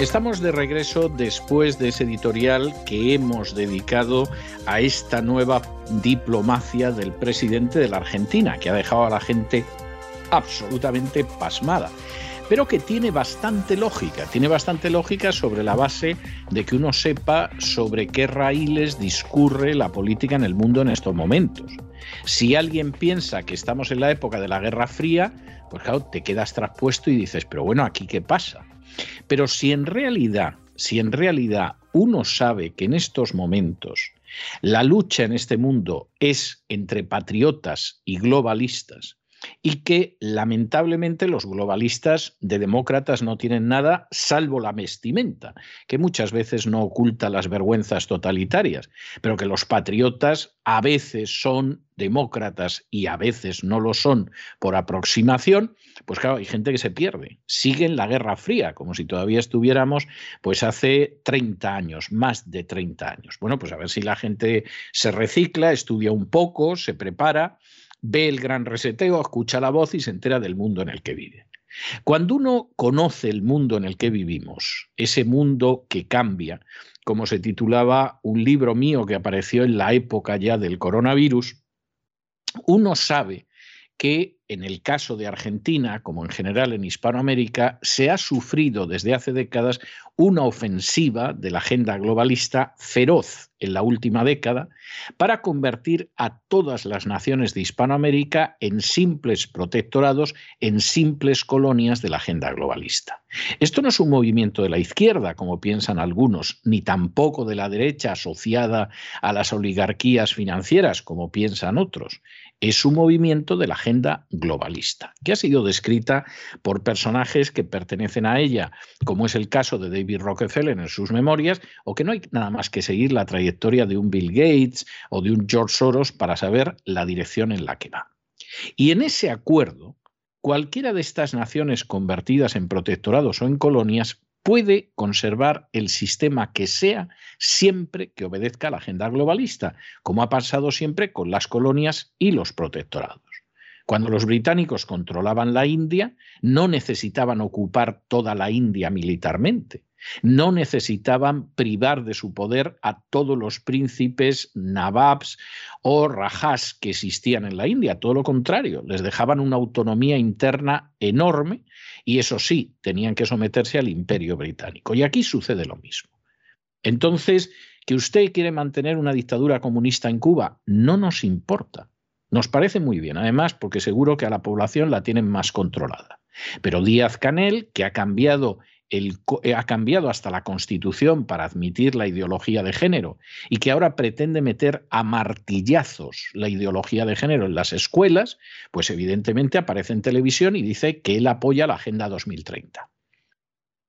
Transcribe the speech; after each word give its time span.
Estamos 0.00 0.40
de 0.40 0.50
regreso 0.50 1.10
después 1.10 1.78
de 1.78 1.88
ese 1.88 2.04
editorial 2.04 2.74
que 2.86 3.12
hemos 3.12 3.54
dedicado 3.54 4.26
a 4.64 4.80
esta 4.80 5.20
nueva 5.20 5.60
diplomacia 6.02 6.90
del 6.90 7.12
presidente 7.12 7.78
de 7.78 7.88
la 7.88 7.98
Argentina, 7.98 8.56
que 8.58 8.70
ha 8.70 8.72
dejado 8.72 9.04
a 9.04 9.10
la 9.10 9.20
gente 9.20 9.62
absolutamente 10.30 11.24
pasmada 11.38 11.90
pero 12.48 12.66
que 12.66 12.80
tiene 12.80 13.12
bastante 13.12 13.76
lógica, 13.76 14.24
tiene 14.24 14.48
bastante 14.48 14.90
lógica 14.90 15.30
sobre 15.30 15.62
la 15.62 15.76
base 15.76 16.16
de 16.50 16.64
que 16.64 16.74
uno 16.74 16.92
sepa 16.92 17.48
sobre 17.58 18.08
qué 18.08 18.26
raíles 18.26 18.98
discurre 18.98 19.72
la 19.76 19.90
política 19.92 20.34
en 20.34 20.42
el 20.42 20.56
mundo 20.56 20.82
en 20.82 20.88
estos 20.88 21.14
momentos. 21.14 21.70
Si 22.24 22.56
alguien 22.56 22.90
piensa 22.90 23.44
que 23.44 23.54
estamos 23.54 23.92
en 23.92 24.00
la 24.00 24.10
época 24.10 24.40
de 24.40 24.48
la 24.48 24.58
Guerra 24.58 24.88
Fría, 24.88 25.32
pues 25.70 25.84
claro, 25.84 26.02
te 26.06 26.22
quedas 26.22 26.52
traspuesto 26.52 27.08
y 27.12 27.16
dices, 27.18 27.44
pero 27.44 27.62
bueno, 27.62 27.84
¿aquí 27.84 28.08
qué 28.08 28.20
pasa? 28.20 28.64
Pero 29.26 29.48
si 29.48 29.72
en 29.72 29.86
realidad, 29.86 30.54
si 30.76 30.98
en 30.98 31.12
realidad 31.12 31.76
uno 31.92 32.24
sabe 32.24 32.74
que 32.74 32.84
en 32.84 32.94
estos 32.94 33.34
momentos 33.34 34.12
la 34.62 34.82
lucha 34.82 35.24
en 35.24 35.32
este 35.32 35.56
mundo 35.56 36.10
es 36.20 36.64
entre 36.68 37.04
patriotas 37.04 38.02
y 38.04 38.18
globalistas, 38.18 39.19
y 39.62 39.82
que 39.82 40.16
lamentablemente 40.20 41.28
los 41.28 41.46
globalistas 41.46 42.36
de 42.40 42.58
demócratas 42.58 43.22
no 43.22 43.36
tienen 43.36 43.68
nada 43.68 44.08
salvo 44.10 44.60
la 44.60 44.72
vestimenta, 44.72 45.54
que 45.86 45.98
muchas 45.98 46.32
veces 46.32 46.66
no 46.66 46.82
oculta 46.82 47.30
las 47.30 47.48
vergüenzas 47.48 48.06
totalitarias, 48.06 48.90
pero 49.20 49.36
que 49.36 49.46
los 49.46 49.64
patriotas 49.64 50.56
a 50.64 50.80
veces 50.80 51.40
son 51.40 51.84
demócratas 51.96 52.86
y 52.90 53.06
a 53.06 53.16
veces 53.16 53.62
no 53.62 53.78
lo 53.78 53.92
son 53.92 54.30
por 54.58 54.74
aproximación, 54.74 55.76
pues 56.06 56.18
claro, 56.18 56.36
hay 56.36 56.46
gente 56.46 56.72
que 56.72 56.78
se 56.78 56.90
pierde. 56.90 57.40
Siguen 57.46 57.96
la 57.96 58.06
Guerra 58.06 58.36
Fría, 58.36 58.74
como 58.74 58.94
si 58.94 59.04
todavía 59.04 59.38
estuviéramos 59.38 60.06
pues 60.40 60.62
hace 60.62 61.20
30 61.24 61.74
años, 61.74 62.10
más 62.10 62.50
de 62.50 62.64
30 62.64 63.10
años. 63.10 63.36
Bueno, 63.40 63.58
pues 63.58 63.72
a 63.72 63.76
ver 63.76 63.90
si 63.90 64.00
la 64.00 64.16
gente 64.16 64.64
se 64.92 65.10
recicla, 65.10 65.72
estudia 65.72 66.10
un 66.10 66.30
poco, 66.30 66.76
se 66.76 66.94
prepara 66.94 67.58
ve 68.02 68.28
el 68.28 68.40
gran 68.40 68.64
reseteo, 68.64 69.20
escucha 69.20 69.60
la 69.60 69.70
voz 69.70 69.94
y 69.94 70.00
se 70.00 70.10
entera 70.10 70.40
del 70.40 70.56
mundo 70.56 70.82
en 70.82 70.88
el 70.88 71.02
que 71.02 71.14
vive. 71.14 71.46
Cuando 72.04 72.34
uno 72.34 72.70
conoce 72.76 73.30
el 73.30 73.42
mundo 73.42 73.76
en 73.76 73.84
el 73.84 73.96
que 73.96 74.10
vivimos, 74.10 74.90
ese 74.96 75.24
mundo 75.24 75.86
que 75.88 76.08
cambia, 76.08 76.60
como 77.04 77.26
se 77.26 77.38
titulaba 77.38 78.18
un 78.22 78.42
libro 78.42 78.74
mío 78.74 79.06
que 79.06 79.14
apareció 79.14 79.64
en 79.64 79.78
la 79.78 79.92
época 79.92 80.36
ya 80.36 80.58
del 80.58 80.78
coronavirus, 80.78 81.62
uno 82.66 82.96
sabe 82.96 83.46
que 83.96 84.39
en 84.50 84.64
el 84.64 84.82
caso 84.82 85.16
de 85.16 85.28
Argentina, 85.28 86.02
como 86.02 86.24
en 86.24 86.30
general 86.30 86.72
en 86.72 86.84
Hispanoamérica, 86.84 87.78
se 87.82 88.10
ha 88.10 88.18
sufrido 88.18 88.88
desde 88.88 89.14
hace 89.14 89.32
décadas 89.32 89.78
una 90.16 90.42
ofensiva 90.42 91.32
de 91.32 91.52
la 91.52 91.58
agenda 91.58 91.96
globalista 91.96 92.74
feroz 92.76 93.52
en 93.60 93.74
la 93.74 93.82
última 93.82 94.24
década 94.24 94.68
para 95.16 95.40
convertir 95.40 96.10
a 96.16 96.40
todas 96.48 96.84
las 96.84 97.06
naciones 97.06 97.54
de 97.54 97.60
Hispanoamérica 97.60 98.56
en 98.58 98.80
simples 98.80 99.46
protectorados, 99.46 100.34
en 100.58 100.80
simples 100.80 101.44
colonias 101.44 102.02
de 102.02 102.08
la 102.08 102.16
agenda 102.16 102.52
globalista. 102.52 103.22
Esto 103.60 103.82
no 103.82 103.88
es 103.88 104.00
un 104.00 104.10
movimiento 104.10 104.64
de 104.64 104.68
la 104.68 104.78
izquierda, 104.78 105.36
como 105.36 105.60
piensan 105.60 106.00
algunos, 106.00 106.60
ni 106.64 106.82
tampoco 106.82 107.44
de 107.44 107.54
la 107.54 107.68
derecha 107.68 108.12
asociada 108.12 108.88
a 109.22 109.32
las 109.32 109.52
oligarquías 109.52 110.34
financieras, 110.34 111.02
como 111.02 111.30
piensan 111.30 111.78
otros 111.78 112.20
es 112.60 112.84
un 112.84 112.94
movimiento 112.94 113.56
de 113.56 113.66
la 113.66 113.74
agenda 113.74 114.26
globalista, 114.30 115.14
que 115.24 115.32
ha 115.32 115.36
sido 115.36 115.64
descrita 115.64 116.26
por 116.62 116.82
personajes 116.82 117.50
que 117.50 117.64
pertenecen 117.64 118.26
a 118.26 118.38
ella, 118.38 118.72
como 119.04 119.26
es 119.26 119.34
el 119.34 119.48
caso 119.48 119.78
de 119.78 119.88
David 119.88 120.20
Rockefeller 120.20 120.78
en 120.78 120.88
sus 120.88 121.10
memorias, 121.10 121.60
o 121.84 121.94
que 121.94 122.04
no 122.04 122.12
hay 122.12 122.22
nada 122.30 122.50
más 122.50 122.68
que 122.68 122.82
seguir 122.82 123.12
la 123.12 123.24
trayectoria 123.24 123.86
de 123.86 123.96
un 123.96 124.10
Bill 124.10 124.32
Gates 124.32 124.86
o 125.08 125.22
de 125.22 125.32
un 125.32 125.46
George 125.48 125.74
Soros 125.74 126.12
para 126.12 126.36
saber 126.36 126.76
la 126.84 127.06
dirección 127.06 127.52
en 127.52 127.64
la 127.64 127.78
que 127.78 127.88
va. 127.88 128.10
Y 128.76 128.90
en 128.90 129.02
ese 129.02 129.30
acuerdo, 129.30 129.96
cualquiera 130.40 130.92
de 130.92 131.00
estas 131.00 131.34
naciones 131.34 131.84
convertidas 131.84 132.56
en 132.56 132.68
protectorados 132.68 133.40
o 133.40 133.46
en 133.46 133.56
colonias 133.56 134.20
puede 134.42 134.90
conservar 134.94 135.68
el 135.72 135.88
sistema 135.88 136.52
que 136.52 136.66
sea 136.66 137.08
siempre 137.38 138.12
que 138.12 138.24
obedezca 138.24 138.68
a 138.68 138.70
la 138.70 138.78
agenda 138.78 139.08
globalista, 139.08 139.76
como 140.02 140.22
ha 140.22 140.28
pasado 140.28 140.70
siempre 140.70 141.12
con 141.12 141.30
las 141.30 141.46
colonias 141.46 142.14
y 142.18 142.32
los 142.32 142.52
protectorados. 142.52 143.22
Cuando 143.86 144.08
los 144.08 144.24
británicos 144.24 144.86
controlaban 144.86 145.52
la 145.52 145.66
India, 145.66 146.14
no 146.42 146.68
necesitaban 146.68 147.40
ocupar 147.40 148.02
toda 148.06 148.34
la 148.34 148.50
India 148.50 148.88
militarmente. 148.88 149.84
No 150.22 150.52
necesitaban 150.52 151.50
privar 151.54 152.04
de 152.04 152.14
su 152.14 152.34
poder 152.34 152.78
a 152.82 153.02
todos 153.10 153.36
los 153.36 153.60
príncipes, 153.60 154.50
nababs 154.54 155.38
o 155.82 156.08
rajas 156.08 156.74
que 156.74 156.90
existían 156.90 157.44
en 157.44 157.56
la 157.56 157.66
India. 157.66 158.00
Todo 158.00 158.14
lo 158.14 158.22
contrario, 158.22 158.82
les 158.86 159.02
dejaban 159.02 159.40
una 159.40 159.56
autonomía 159.56 160.16
interna 160.16 160.92
enorme 161.00 161.64
y 162.04 162.18
eso 162.18 162.38
sí, 162.38 162.74
tenían 162.80 163.14
que 163.14 163.26
someterse 163.26 163.78
al 163.78 163.88
imperio 163.88 164.36
británico. 164.36 164.94
Y 164.94 165.02
aquí 165.02 165.22
sucede 165.22 165.64
lo 165.64 165.76
mismo. 165.76 166.10
Entonces, 166.82 167.50
que 167.86 167.94
usted 167.94 168.32
quiere 168.32 168.52
mantener 168.52 168.96
una 168.96 169.12
dictadura 169.12 169.60
comunista 169.60 170.08
en 170.08 170.18
Cuba, 170.18 170.60
no 170.66 170.96
nos 170.96 171.24
importa. 171.24 171.90
Nos 172.30 172.48
parece 172.48 172.80
muy 172.80 173.00
bien, 173.00 173.16
además, 173.16 173.54
porque 173.54 173.80
seguro 173.80 174.16
que 174.16 174.26
a 174.26 174.30
la 174.30 174.42
población 174.42 174.90
la 174.90 175.02
tienen 175.02 175.28
más 175.28 175.52
controlada. 175.52 176.20
Pero 176.62 176.82
Díaz 176.82 177.18
Canel, 177.18 177.70
que 177.74 177.84
ha 177.84 177.92
cambiado 177.92 178.60
eh, 178.90 179.54
ha 179.54 179.62
cambiado 179.64 180.10
hasta 180.10 180.30
la 180.30 180.42
Constitución 180.42 181.24
para 181.24 181.44
admitir 181.44 181.94
la 181.94 182.08
ideología 182.08 182.62
de 182.62 182.72
género 182.72 183.18
y 183.48 183.58
que 183.58 183.70
ahora 183.70 183.96
pretende 183.96 184.42
meter 184.42 184.86
a 184.90 185.04
martillazos 185.04 186.30
la 186.32 186.48
ideología 186.48 187.06
de 187.06 187.16
género 187.16 187.46
en 187.46 187.54
las 187.54 187.72
escuelas, 187.72 188.38
pues 188.70 188.90
evidentemente 188.90 189.58
aparece 189.58 189.92
en 189.92 190.02
televisión 190.02 190.56
y 190.56 190.62
dice 190.62 191.00
que 191.00 191.16
él 191.16 191.26
apoya 191.26 191.66
la 191.66 191.74
Agenda 191.74 192.08
2030 192.08 192.90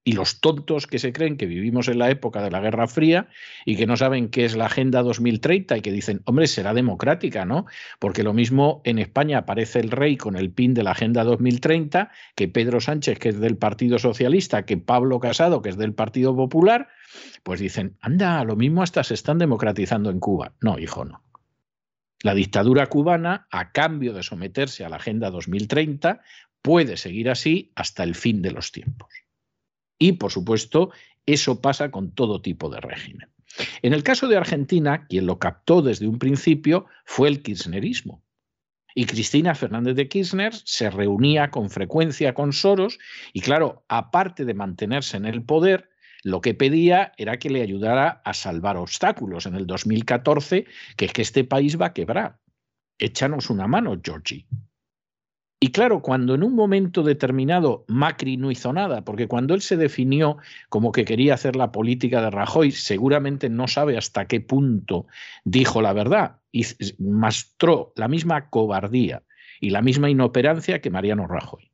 y 0.04 0.14
los 0.14 0.40
tontos 0.42 0.88
que 0.88 0.98
se 0.98 1.14
creen 1.14 1.38
que 1.38 1.46
vivimos 1.46 1.88
en 1.88 2.00
la 2.00 2.10
época 2.10 2.42
de 2.42 2.50
la 2.50 2.60
Guerra 2.60 2.88
Fría 2.88 3.28
y 3.66 3.76
que 3.76 3.86
no 3.86 3.98
saben 3.98 4.30
qué 4.30 4.46
es 4.46 4.56
la 4.56 4.66
Agenda 4.66 5.04
2030 5.04 5.78
y 5.78 5.82
que 5.82 5.92
dicen, 5.92 6.22
hombre, 6.26 6.48
será 6.48 6.74
democrática, 6.74 7.46
¿no? 7.46 7.66
Porque 8.00 8.24
lo 8.24 8.34
mismo 8.34 8.82
en 8.84 8.98
España 8.98 9.40
aparece 9.40 9.80
el 9.80 9.92
rey 9.92 10.18
con 10.18 10.36
el 10.36 10.52
pin 10.52 10.74
de 10.74 10.84
la 10.84 10.92
Agenda 10.92 11.24
2030, 11.24 12.10
que 12.36 12.48
Pedro 12.48 12.82
Sánchez, 12.82 13.20
que 13.20 13.30
es 13.30 13.40
del 13.40 13.58
Partido 13.58 14.00
Socialista, 14.00 14.66
que 14.66 14.78
Pablo 14.78 15.20
Casado, 15.20 15.62
que 15.62 15.70
es 15.70 15.78
del 15.78 15.94
Partido 15.94 16.36
Popular, 16.36 16.88
pues 17.44 17.60
dicen, 17.60 17.98
anda, 18.02 18.44
lo 18.44 18.56
mismo 18.56 18.82
hasta 18.82 19.04
se 19.04 19.14
están 19.14 19.38
democratizando 19.38 20.10
en 20.10 20.20
Cuba. 20.20 20.54
No, 20.62 20.80
hijo, 20.80 21.06
no. 21.06 21.24
La 22.24 22.34
dictadura 22.34 22.88
cubana, 22.88 23.48
a 23.52 23.72
cambio 23.72 24.14
de 24.14 24.24
someterse 24.24 24.86
a 24.86 24.90
la 24.90 24.98
Agenda 24.98 25.32
2030, 25.32 26.22
puede 26.62 26.98
seguir 26.98 27.30
así 27.30 27.72
hasta 27.76 28.04
el 28.04 28.16
fin 28.16 28.42
de 28.42 28.52
los 28.52 28.72
tiempos. 28.72 29.10
Y, 30.02 30.14
por 30.14 30.32
supuesto, 30.32 30.90
eso 31.28 31.62
pasa 31.62 31.92
con 31.92 32.10
todo 32.16 32.42
tipo 32.42 32.72
de 32.72 32.82
régimen. 32.82 33.30
En 33.84 33.94
el 33.94 34.02
caso 34.02 34.28
de 34.28 34.36
Argentina, 34.36 35.06
quien 35.06 35.28
lo 35.28 35.38
captó 35.38 35.84
desde 35.84 36.08
un 36.08 36.18
principio 36.18 36.88
fue 37.06 37.28
el 37.28 37.44
kirchnerismo. 37.44 38.24
Y 38.96 39.06
Cristina 39.06 39.54
Fernández 39.54 39.96
de 39.96 40.08
Kirchner 40.08 40.56
se 40.56 40.90
reunía 40.90 41.52
con 41.52 41.70
frecuencia 41.70 42.34
con 42.34 42.52
Soros 42.52 42.98
y, 43.32 43.42
claro, 43.42 43.86
aparte 43.90 44.44
de 44.44 44.56
mantenerse 44.56 45.18
en 45.18 45.28
el 45.28 45.44
poder, 45.44 45.92
lo 46.24 46.42
que 46.42 46.56
pedía 46.56 47.12
era 47.18 47.38
que 47.38 47.52
le 47.52 47.62
ayudara 47.62 48.24
a 48.26 48.34
salvar 48.34 48.78
obstáculos 48.78 49.46
en 49.46 49.54
el 49.54 49.68
2014, 49.68 50.66
que 50.98 51.06
es 51.06 51.14
que 51.14 51.22
este 51.22 51.44
país 51.44 51.80
va 51.80 51.88
a 51.88 51.94
quebrar. 51.94 52.40
Échanos 52.98 53.52
una 53.52 53.68
mano, 53.68 54.02
Georgie. 54.04 54.48
Y 55.64 55.72
claro, 55.72 56.02
cuando 56.02 56.34
en 56.34 56.42
un 56.42 56.56
momento 56.56 57.04
determinado 57.04 57.86
Macri 57.88 58.36
no 58.36 58.50
hizo 58.50 58.74
nada, 58.74 59.06
porque 59.06 59.28
cuando 59.28 59.54
él 59.54 59.62
se 59.62 59.78
definió 59.78 60.38
como 60.70 60.92
que 60.92 61.06
quería 61.06 61.36
hacer 61.36 61.56
la 61.56 61.72
política 61.72 62.20
de 62.20 62.32
Rajoy, 62.32 62.72
seguramente 62.72 63.48
no 63.48 63.68
sabe 63.68 63.96
hasta 63.96 64.26
qué 64.26 64.42
punto 64.42 65.06
dijo 65.46 65.84
la 65.84 65.94
verdad 65.94 66.38
y 66.52 66.66
mostró 66.98 67.94
la 67.96 68.08
misma 68.08 68.50
cobardía 68.50 69.22
y 69.60 69.70
la 69.70 69.84
misma 69.84 70.10
inoperancia 70.10 70.82
que 70.82 70.90
Mariano 70.90 71.28
Rajoy. 71.28 71.70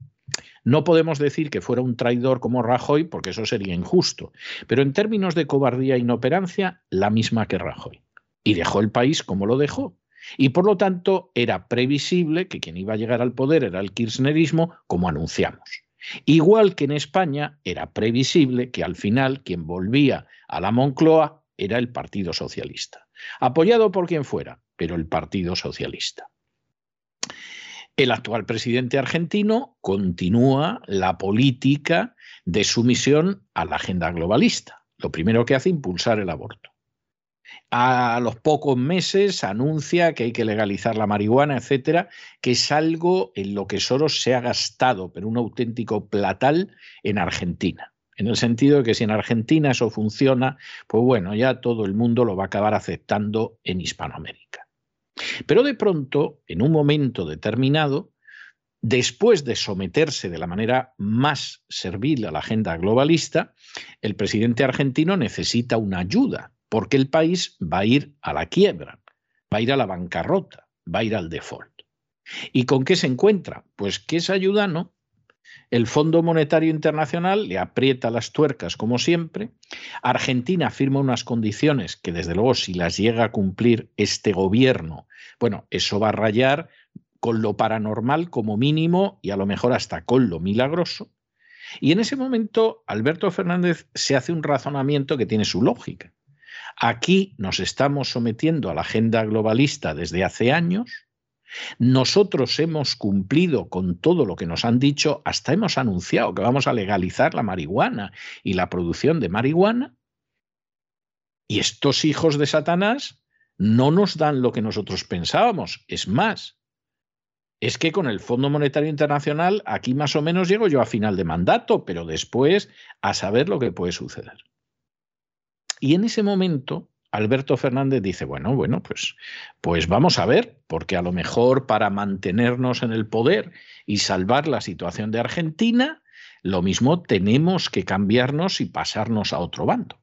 No 0.66 0.84
podemos 0.84 1.18
decir 1.18 1.50
que 1.50 1.62
fuera 1.62 1.82
un 1.82 1.96
traidor 1.96 2.42
como 2.42 2.64
Rajoy, 2.64 3.06
porque 3.06 3.30
eso 3.30 3.46
sería 3.46 3.74
injusto, 3.74 4.34
pero 4.68 4.82
en 4.82 4.92
términos 4.92 5.34
de 5.34 5.48
cobardía 5.48 5.96
e 5.96 6.00
inoperancia, 6.00 6.82
la 6.90 7.10
misma 7.10 7.46
que 7.46 7.58
Rajoy. 7.58 8.02
y 8.44 8.54
dejó 8.54 8.82
el 8.82 8.92
país 8.92 9.24
como 9.24 9.46
lo 9.46 9.58
dejó. 9.58 9.98
Y 10.36 10.50
por 10.50 10.66
lo 10.66 10.78
tanto 10.78 11.32
era 11.36 11.68
previsible 11.68 12.48
que 12.48 12.60
quien 12.60 12.78
iba 12.78 12.94
a 12.94 12.98
llegar 12.98 13.22
al 13.22 13.34
poder 13.34 13.64
era 13.64 13.80
el 13.80 13.94
kirchnerismo, 13.94 14.74
como 14.88 15.08
anunciamos. 15.08 15.84
Igual 16.26 16.76
que 16.76 16.86
en 16.86 16.92
España 16.92 17.60
era 17.64 17.92
previsible 17.92 18.72
que 18.72 18.84
al 18.84 18.96
final 18.96 19.44
quien 19.44 19.66
volvía 19.66 20.28
a 20.48 20.62
la 20.62 20.72
Moncloa 20.72 21.44
era 21.58 21.78
el 21.78 21.90
Partido 21.90 22.34
Socialista, 22.34 23.08
apoyado 23.40 23.92
por 23.92 24.08
quien 24.08 24.24
fuera, 24.24 24.62
pero 24.76 24.96
el 24.96 25.08
Partido 25.08 25.56
Socialista. 25.56 26.30
El 27.96 28.12
actual 28.12 28.46
presidente 28.46 29.00
argentino 29.00 29.78
continúa 29.82 30.82
la 30.86 31.18
política 31.18 32.16
de 32.46 32.64
sumisión 32.64 33.48
a 33.56 33.66
la 33.66 33.78
agenda 33.78 34.12
globalista. 34.12 34.86
Lo 34.98 35.12
primero 35.12 35.46
que 35.46 35.56
hace 35.56 35.70
impulsar 35.70 36.20
el 36.20 36.30
aborto 36.30 36.77
a 37.70 38.20
los 38.22 38.36
pocos 38.38 38.78
meses 38.78 39.44
anuncia 39.44 40.14
que 40.14 40.24
hay 40.24 40.32
que 40.32 40.46
legalizar 40.46 40.98
la 40.98 41.08
marihuana, 41.08 41.58
etcétera, 41.58 42.10
que 42.42 42.52
es 42.52 42.72
algo 42.72 43.32
en 43.36 43.56
lo 43.56 43.68
que 43.68 43.80
Soros 43.80 44.22
se 44.22 44.36
ha 44.36 44.42
gastado, 44.42 45.12
pero 45.12 45.28
un 45.28 45.38
auténtico 45.38 46.08
platal 46.08 46.76
en 47.04 47.18
Argentina. 47.18 47.94
En 48.16 48.28
el 48.28 48.36
sentido 48.36 48.78
de 48.78 48.84
que 48.84 48.96
si 48.96 49.04
en 49.04 49.12
Argentina 49.12 49.72
eso 49.72 49.90
funciona, 49.90 50.58
pues 50.88 51.04
bueno, 51.04 51.36
ya 51.36 51.62
todo 51.62 51.86
el 51.86 51.94
mundo 51.94 52.26
lo 52.26 52.36
va 52.36 52.46
a 52.46 52.48
acabar 52.48 52.74
aceptando 52.74 53.60
en 53.64 53.80
Hispanoamérica. 53.80 54.68
Pero 55.46 55.64
de 55.64 55.76
pronto, 55.76 56.42
en 56.48 56.62
un 56.62 56.72
momento 56.72 57.26
determinado, 57.26 58.12
después 58.82 59.44
de 59.44 59.56
someterse 59.56 60.30
de 60.30 60.38
la 60.38 60.48
manera 60.48 60.94
más 60.98 61.64
servil 61.70 62.26
a 62.26 62.32
la 62.32 62.40
agenda 62.40 62.78
globalista, 62.78 63.54
el 64.02 64.16
presidente 64.16 64.64
argentino 64.64 65.18
necesita 65.18 65.78
una 65.78 66.00
ayuda 66.00 66.54
porque 66.70 66.98
el 66.98 67.10
país 67.10 67.58
va 67.62 67.80
a 67.80 67.86
ir 67.86 68.16
a 68.22 68.34
la 68.34 68.48
quiebra, 68.48 69.00
va 69.54 69.58
a 69.58 69.62
ir 69.62 69.72
a 69.72 69.78
la 69.78 69.86
bancarrota, 69.86 70.68
va 70.94 71.00
a 71.00 71.04
ir 71.04 71.16
al 71.16 71.30
default. 71.30 71.72
¿Y 72.52 72.66
con 72.66 72.84
qué 72.84 72.96
se 72.96 73.08
encuentra? 73.08 73.66
Pues 73.76 74.00
que 74.00 74.20
ayuda 74.32 74.68
no. 74.68 74.94
El 75.72 75.88
Fondo 75.88 76.24
Monetario 76.24 76.70
Internacional 76.70 77.48
le 77.48 77.58
aprieta 77.58 78.10
las 78.10 78.32
tuercas 78.32 78.76
como 78.76 78.98
siempre. 79.00 79.52
Argentina 80.02 80.70
firma 80.70 81.00
unas 81.00 81.24
condiciones 81.24 81.96
que 81.96 82.12
desde 82.12 82.36
luego 82.36 82.54
si 82.54 82.74
las 82.74 82.98
llega 82.98 83.26
a 83.26 83.32
cumplir 83.32 83.92
este 83.98 84.34
gobierno, 84.34 85.08
bueno, 85.40 85.66
eso 85.70 86.00
va 86.00 86.10
a 86.10 86.14
rayar 86.14 86.70
con 87.20 87.42
lo 87.42 87.58
paranormal 87.58 88.30
como 88.30 88.58
mínimo 88.58 89.20
y 89.22 89.32
a 89.32 89.38
lo 89.38 89.46
mejor 89.46 89.74
hasta 89.74 90.04
con 90.04 90.30
lo 90.30 90.40
milagroso. 90.40 91.12
Y 91.82 91.92
en 91.92 92.00
ese 92.00 92.16
momento 92.16 92.84
Alberto 92.88 93.30
Fernández 93.32 93.90
se 93.94 94.16
hace 94.16 94.32
un 94.32 94.44
razonamiento 94.44 95.18
que 95.18 95.26
tiene 95.26 95.46
su 95.46 95.62
lógica. 95.62 96.14
Aquí 96.80 97.34
nos 97.38 97.60
estamos 97.60 98.10
sometiendo 98.10 98.70
a 98.70 98.76
la 98.76 98.82
agenda 98.82 99.26
globalista 99.26 99.96
desde 99.96 100.24
hace 100.24 100.52
años. 100.52 101.08
Nosotros 101.80 102.60
hemos 102.60 102.96
cumplido 102.96 103.68
con 103.68 103.98
todo 103.98 104.26
lo 104.26 104.36
que 104.36 104.46
nos 104.46 104.64
han 104.64 104.78
dicho, 104.78 105.24
hasta 105.26 105.54
hemos 105.54 105.80
anunciado 105.80 106.36
que 106.36 106.44
vamos 106.44 106.68
a 106.68 106.74
legalizar 106.74 107.34
la 107.34 107.42
marihuana 107.42 108.12
y 108.44 108.54
la 108.54 108.70
producción 108.70 109.20
de 109.20 109.30
marihuana. 109.30 109.96
Y 111.48 111.60
estos 111.60 112.06
hijos 112.06 112.38
de 112.38 112.46
Satanás 112.46 113.24
no 113.58 113.90
nos 113.90 114.18
dan 114.18 114.44
lo 114.44 114.52
que 114.52 114.62
nosotros 114.62 115.04
pensábamos. 115.04 115.84
Es 115.88 116.08
más, 116.08 116.60
es 117.60 117.80
que 117.80 117.92
con 117.92 118.06
el 118.06 118.20
Fondo 118.20 118.52
Monetario 118.52 118.90
Internacional 118.90 119.64
aquí 119.66 119.96
más 119.96 120.16
o 120.16 120.22
menos 120.22 120.48
llego 120.48 120.68
yo 120.68 120.80
a 120.80 120.86
final 120.86 121.16
de 121.16 121.24
mandato, 121.24 121.86
pero 121.86 122.06
después 122.06 122.70
a 123.02 123.16
saber 123.16 123.50
lo 123.50 123.58
que 123.58 123.72
puede 123.72 123.94
suceder. 123.94 124.44
Y 125.80 125.96
en 125.96 126.04
ese 126.04 126.24
momento, 126.24 126.90
Alberto 127.12 127.58
Fernández 127.58 128.02
dice, 128.02 128.26
bueno, 128.26 128.56
bueno, 128.56 128.84
pues, 128.84 129.16
pues 129.62 129.88
vamos 129.88 130.20
a 130.20 130.26
ver, 130.26 130.60
porque 130.68 130.98
a 130.98 131.02
lo 131.02 131.12
mejor 131.12 131.66
para 131.66 131.90
mantenernos 131.90 132.84
en 132.84 132.92
el 132.92 133.08
poder 133.08 133.52
y 133.86 133.98
salvar 133.98 134.48
la 134.48 134.62
situación 134.62 135.12
de 135.12 135.20
Argentina, 135.20 136.02
lo 136.44 136.62
mismo 136.62 137.02
tenemos 137.02 137.70
que 137.70 137.86
cambiarnos 137.86 138.62
y 138.62 138.66
pasarnos 138.66 139.34
a 139.34 139.40
otro 139.40 139.66
bando. 139.66 140.00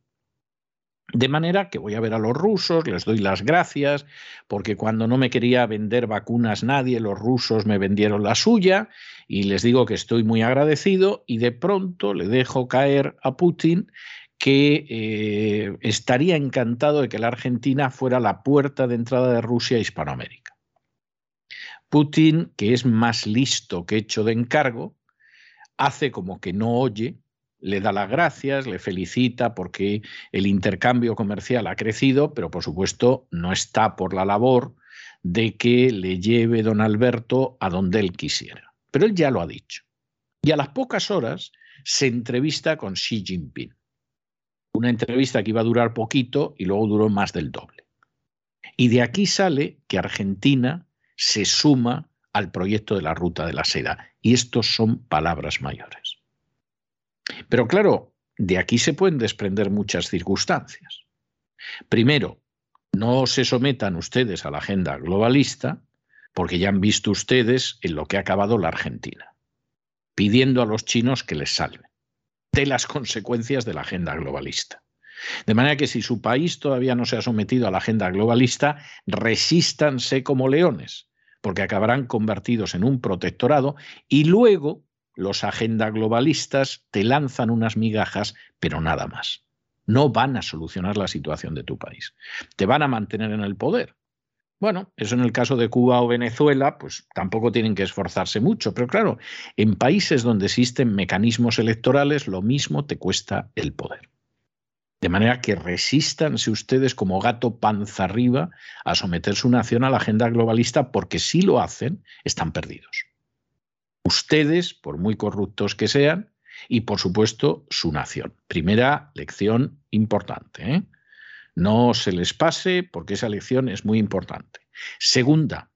De 1.12 1.28
manera 1.28 1.68
que 1.68 1.78
voy 1.78 1.94
a 1.94 2.00
ver 2.00 2.14
a 2.14 2.18
los 2.18 2.32
rusos, 2.32 2.86
les 2.88 3.04
doy 3.04 3.18
las 3.18 3.42
gracias, 3.42 4.06
porque 4.48 4.74
cuando 4.74 5.06
no 5.06 5.16
me 5.16 5.30
quería 5.30 5.66
vender 5.66 6.06
vacunas 6.06 6.64
nadie, 6.64 6.98
los 6.98 7.18
rusos 7.18 7.66
me 7.66 7.78
vendieron 7.78 8.22
la 8.22 8.34
suya, 8.34 8.88
y 9.28 9.44
les 9.44 9.62
digo 9.62 9.86
que 9.86 9.94
estoy 9.94 10.24
muy 10.24 10.42
agradecido, 10.42 11.22
y 11.26 11.38
de 11.38 11.52
pronto 11.52 12.14
le 12.14 12.26
dejo 12.26 12.66
caer 12.68 13.16
a 13.22 13.36
Putin 13.36 13.92
que 14.44 14.84
eh, 14.90 15.78
estaría 15.80 16.36
encantado 16.36 17.00
de 17.00 17.08
que 17.08 17.18
la 17.18 17.28
Argentina 17.28 17.90
fuera 17.90 18.20
la 18.20 18.42
puerta 18.42 18.86
de 18.86 18.94
entrada 18.94 19.32
de 19.32 19.40
Rusia 19.40 19.78
a 19.78 19.80
Hispanoamérica. 19.80 20.54
Putin, 21.88 22.52
que 22.54 22.74
es 22.74 22.84
más 22.84 23.26
listo 23.26 23.86
que 23.86 23.96
hecho 23.96 24.22
de 24.22 24.32
encargo, 24.32 24.98
hace 25.78 26.10
como 26.10 26.42
que 26.42 26.52
no 26.52 26.72
oye, 26.72 27.16
le 27.58 27.80
da 27.80 27.90
las 27.90 28.10
gracias, 28.10 28.66
le 28.66 28.78
felicita 28.78 29.54
porque 29.54 30.02
el 30.30 30.46
intercambio 30.46 31.16
comercial 31.16 31.66
ha 31.66 31.74
crecido, 31.74 32.34
pero 32.34 32.50
por 32.50 32.62
supuesto 32.62 33.26
no 33.30 33.50
está 33.50 33.96
por 33.96 34.12
la 34.12 34.26
labor 34.26 34.74
de 35.22 35.56
que 35.56 35.90
le 35.90 36.20
lleve 36.20 36.62
don 36.62 36.82
Alberto 36.82 37.56
a 37.60 37.70
donde 37.70 37.98
él 37.98 38.12
quisiera. 38.12 38.74
Pero 38.90 39.06
él 39.06 39.14
ya 39.14 39.30
lo 39.30 39.40
ha 39.40 39.46
dicho. 39.46 39.84
Y 40.42 40.50
a 40.50 40.56
las 40.56 40.68
pocas 40.68 41.10
horas 41.10 41.50
se 41.82 42.08
entrevista 42.08 42.76
con 42.76 42.92
Xi 42.92 43.24
Jinping 43.24 43.74
una 44.74 44.90
entrevista 44.90 45.42
que 45.42 45.50
iba 45.50 45.60
a 45.60 45.64
durar 45.64 45.94
poquito 45.94 46.54
y 46.58 46.66
luego 46.66 46.86
duró 46.86 47.08
más 47.08 47.32
del 47.32 47.50
doble. 47.50 47.84
Y 48.76 48.88
de 48.88 49.02
aquí 49.02 49.24
sale 49.24 49.78
que 49.86 49.98
Argentina 49.98 50.86
se 51.16 51.44
suma 51.44 52.10
al 52.32 52.50
proyecto 52.50 52.96
de 52.96 53.02
la 53.02 53.14
ruta 53.14 53.46
de 53.46 53.52
la 53.52 53.64
seda. 53.64 54.10
Y 54.20 54.34
estos 54.34 54.74
son 54.74 54.98
palabras 55.04 55.62
mayores. 55.62 56.18
Pero 57.48 57.68
claro, 57.68 58.12
de 58.36 58.58
aquí 58.58 58.78
se 58.78 58.92
pueden 58.92 59.18
desprender 59.18 59.70
muchas 59.70 60.08
circunstancias. 60.08 61.02
Primero, 61.88 62.42
no 62.92 63.26
se 63.26 63.44
sometan 63.44 63.94
ustedes 63.94 64.44
a 64.44 64.50
la 64.50 64.58
agenda 64.58 64.96
globalista, 64.98 65.82
porque 66.32 66.58
ya 66.58 66.68
han 66.68 66.80
visto 66.80 67.12
ustedes 67.12 67.78
en 67.80 67.94
lo 67.94 68.06
que 68.06 68.16
ha 68.16 68.20
acabado 68.20 68.58
la 68.58 68.68
Argentina, 68.68 69.36
pidiendo 70.16 70.62
a 70.62 70.66
los 70.66 70.84
chinos 70.84 71.22
que 71.22 71.36
les 71.36 71.54
salven 71.54 71.93
de 72.54 72.66
las 72.66 72.86
consecuencias 72.86 73.64
de 73.64 73.74
la 73.74 73.80
agenda 73.80 74.14
globalista. 74.14 74.82
De 75.44 75.54
manera 75.54 75.76
que 75.76 75.88
si 75.88 76.02
su 76.02 76.20
país 76.20 76.60
todavía 76.60 76.94
no 76.94 77.04
se 77.04 77.16
ha 77.16 77.22
sometido 77.22 77.66
a 77.66 77.70
la 77.70 77.78
agenda 77.78 78.10
globalista, 78.10 78.78
resístanse 79.06 80.22
como 80.22 80.48
leones, 80.48 81.08
porque 81.40 81.62
acabarán 81.62 82.06
convertidos 82.06 82.74
en 82.74 82.84
un 82.84 83.00
protectorado 83.00 83.74
y 84.08 84.24
luego 84.24 84.84
los 85.16 85.42
agenda 85.42 85.90
globalistas 85.90 86.86
te 86.90 87.02
lanzan 87.02 87.50
unas 87.50 87.76
migajas, 87.76 88.34
pero 88.60 88.80
nada 88.80 89.06
más. 89.06 89.44
No 89.86 90.10
van 90.10 90.36
a 90.36 90.42
solucionar 90.42 90.96
la 90.96 91.08
situación 91.08 91.54
de 91.54 91.64
tu 91.64 91.76
país. 91.76 92.14
Te 92.56 92.66
van 92.66 92.82
a 92.82 92.88
mantener 92.88 93.32
en 93.32 93.40
el 93.40 93.56
poder, 93.56 93.96
bueno, 94.64 94.90
eso 94.96 95.14
en 95.14 95.20
el 95.20 95.30
caso 95.30 95.56
de 95.56 95.68
Cuba 95.68 96.00
o 96.00 96.08
Venezuela, 96.08 96.78
pues 96.78 97.06
tampoco 97.14 97.52
tienen 97.52 97.74
que 97.74 97.82
esforzarse 97.82 98.40
mucho, 98.40 98.72
pero 98.72 98.86
claro, 98.86 99.18
en 99.58 99.74
países 99.74 100.22
donde 100.22 100.46
existen 100.46 100.94
mecanismos 100.94 101.58
electorales, 101.58 102.26
lo 102.26 102.40
mismo 102.40 102.86
te 102.86 102.96
cuesta 102.96 103.50
el 103.56 103.74
poder. 103.74 104.08
De 105.02 105.10
manera 105.10 105.42
que 105.42 105.54
resístanse 105.54 106.50
ustedes 106.50 106.94
como 106.94 107.20
gato 107.20 107.58
panza 107.58 108.04
arriba 108.04 108.52
a 108.86 108.94
someter 108.94 109.34
su 109.34 109.50
nación 109.50 109.84
a 109.84 109.90
la 109.90 109.98
agenda 109.98 110.30
globalista, 110.30 110.92
porque 110.92 111.18
si 111.18 111.42
lo 111.42 111.60
hacen, 111.60 112.02
están 112.24 112.52
perdidos. 112.52 113.04
Ustedes, 114.02 114.72
por 114.72 114.96
muy 114.96 115.14
corruptos 115.14 115.74
que 115.74 115.88
sean, 115.88 116.30
y 116.70 116.80
por 116.80 117.00
supuesto 117.00 117.66
su 117.68 117.92
nación. 117.92 118.32
Primera 118.46 119.10
lección 119.12 119.78
importante. 119.90 120.76
¿eh? 120.76 120.82
No 121.54 121.94
se 121.94 122.12
les 122.12 122.34
pase 122.34 122.82
porque 122.82 123.14
esa 123.14 123.28
lección 123.28 123.68
es 123.68 123.84
muy 123.84 123.98
importante. 123.98 124.60
Segunda, 124.98 125.70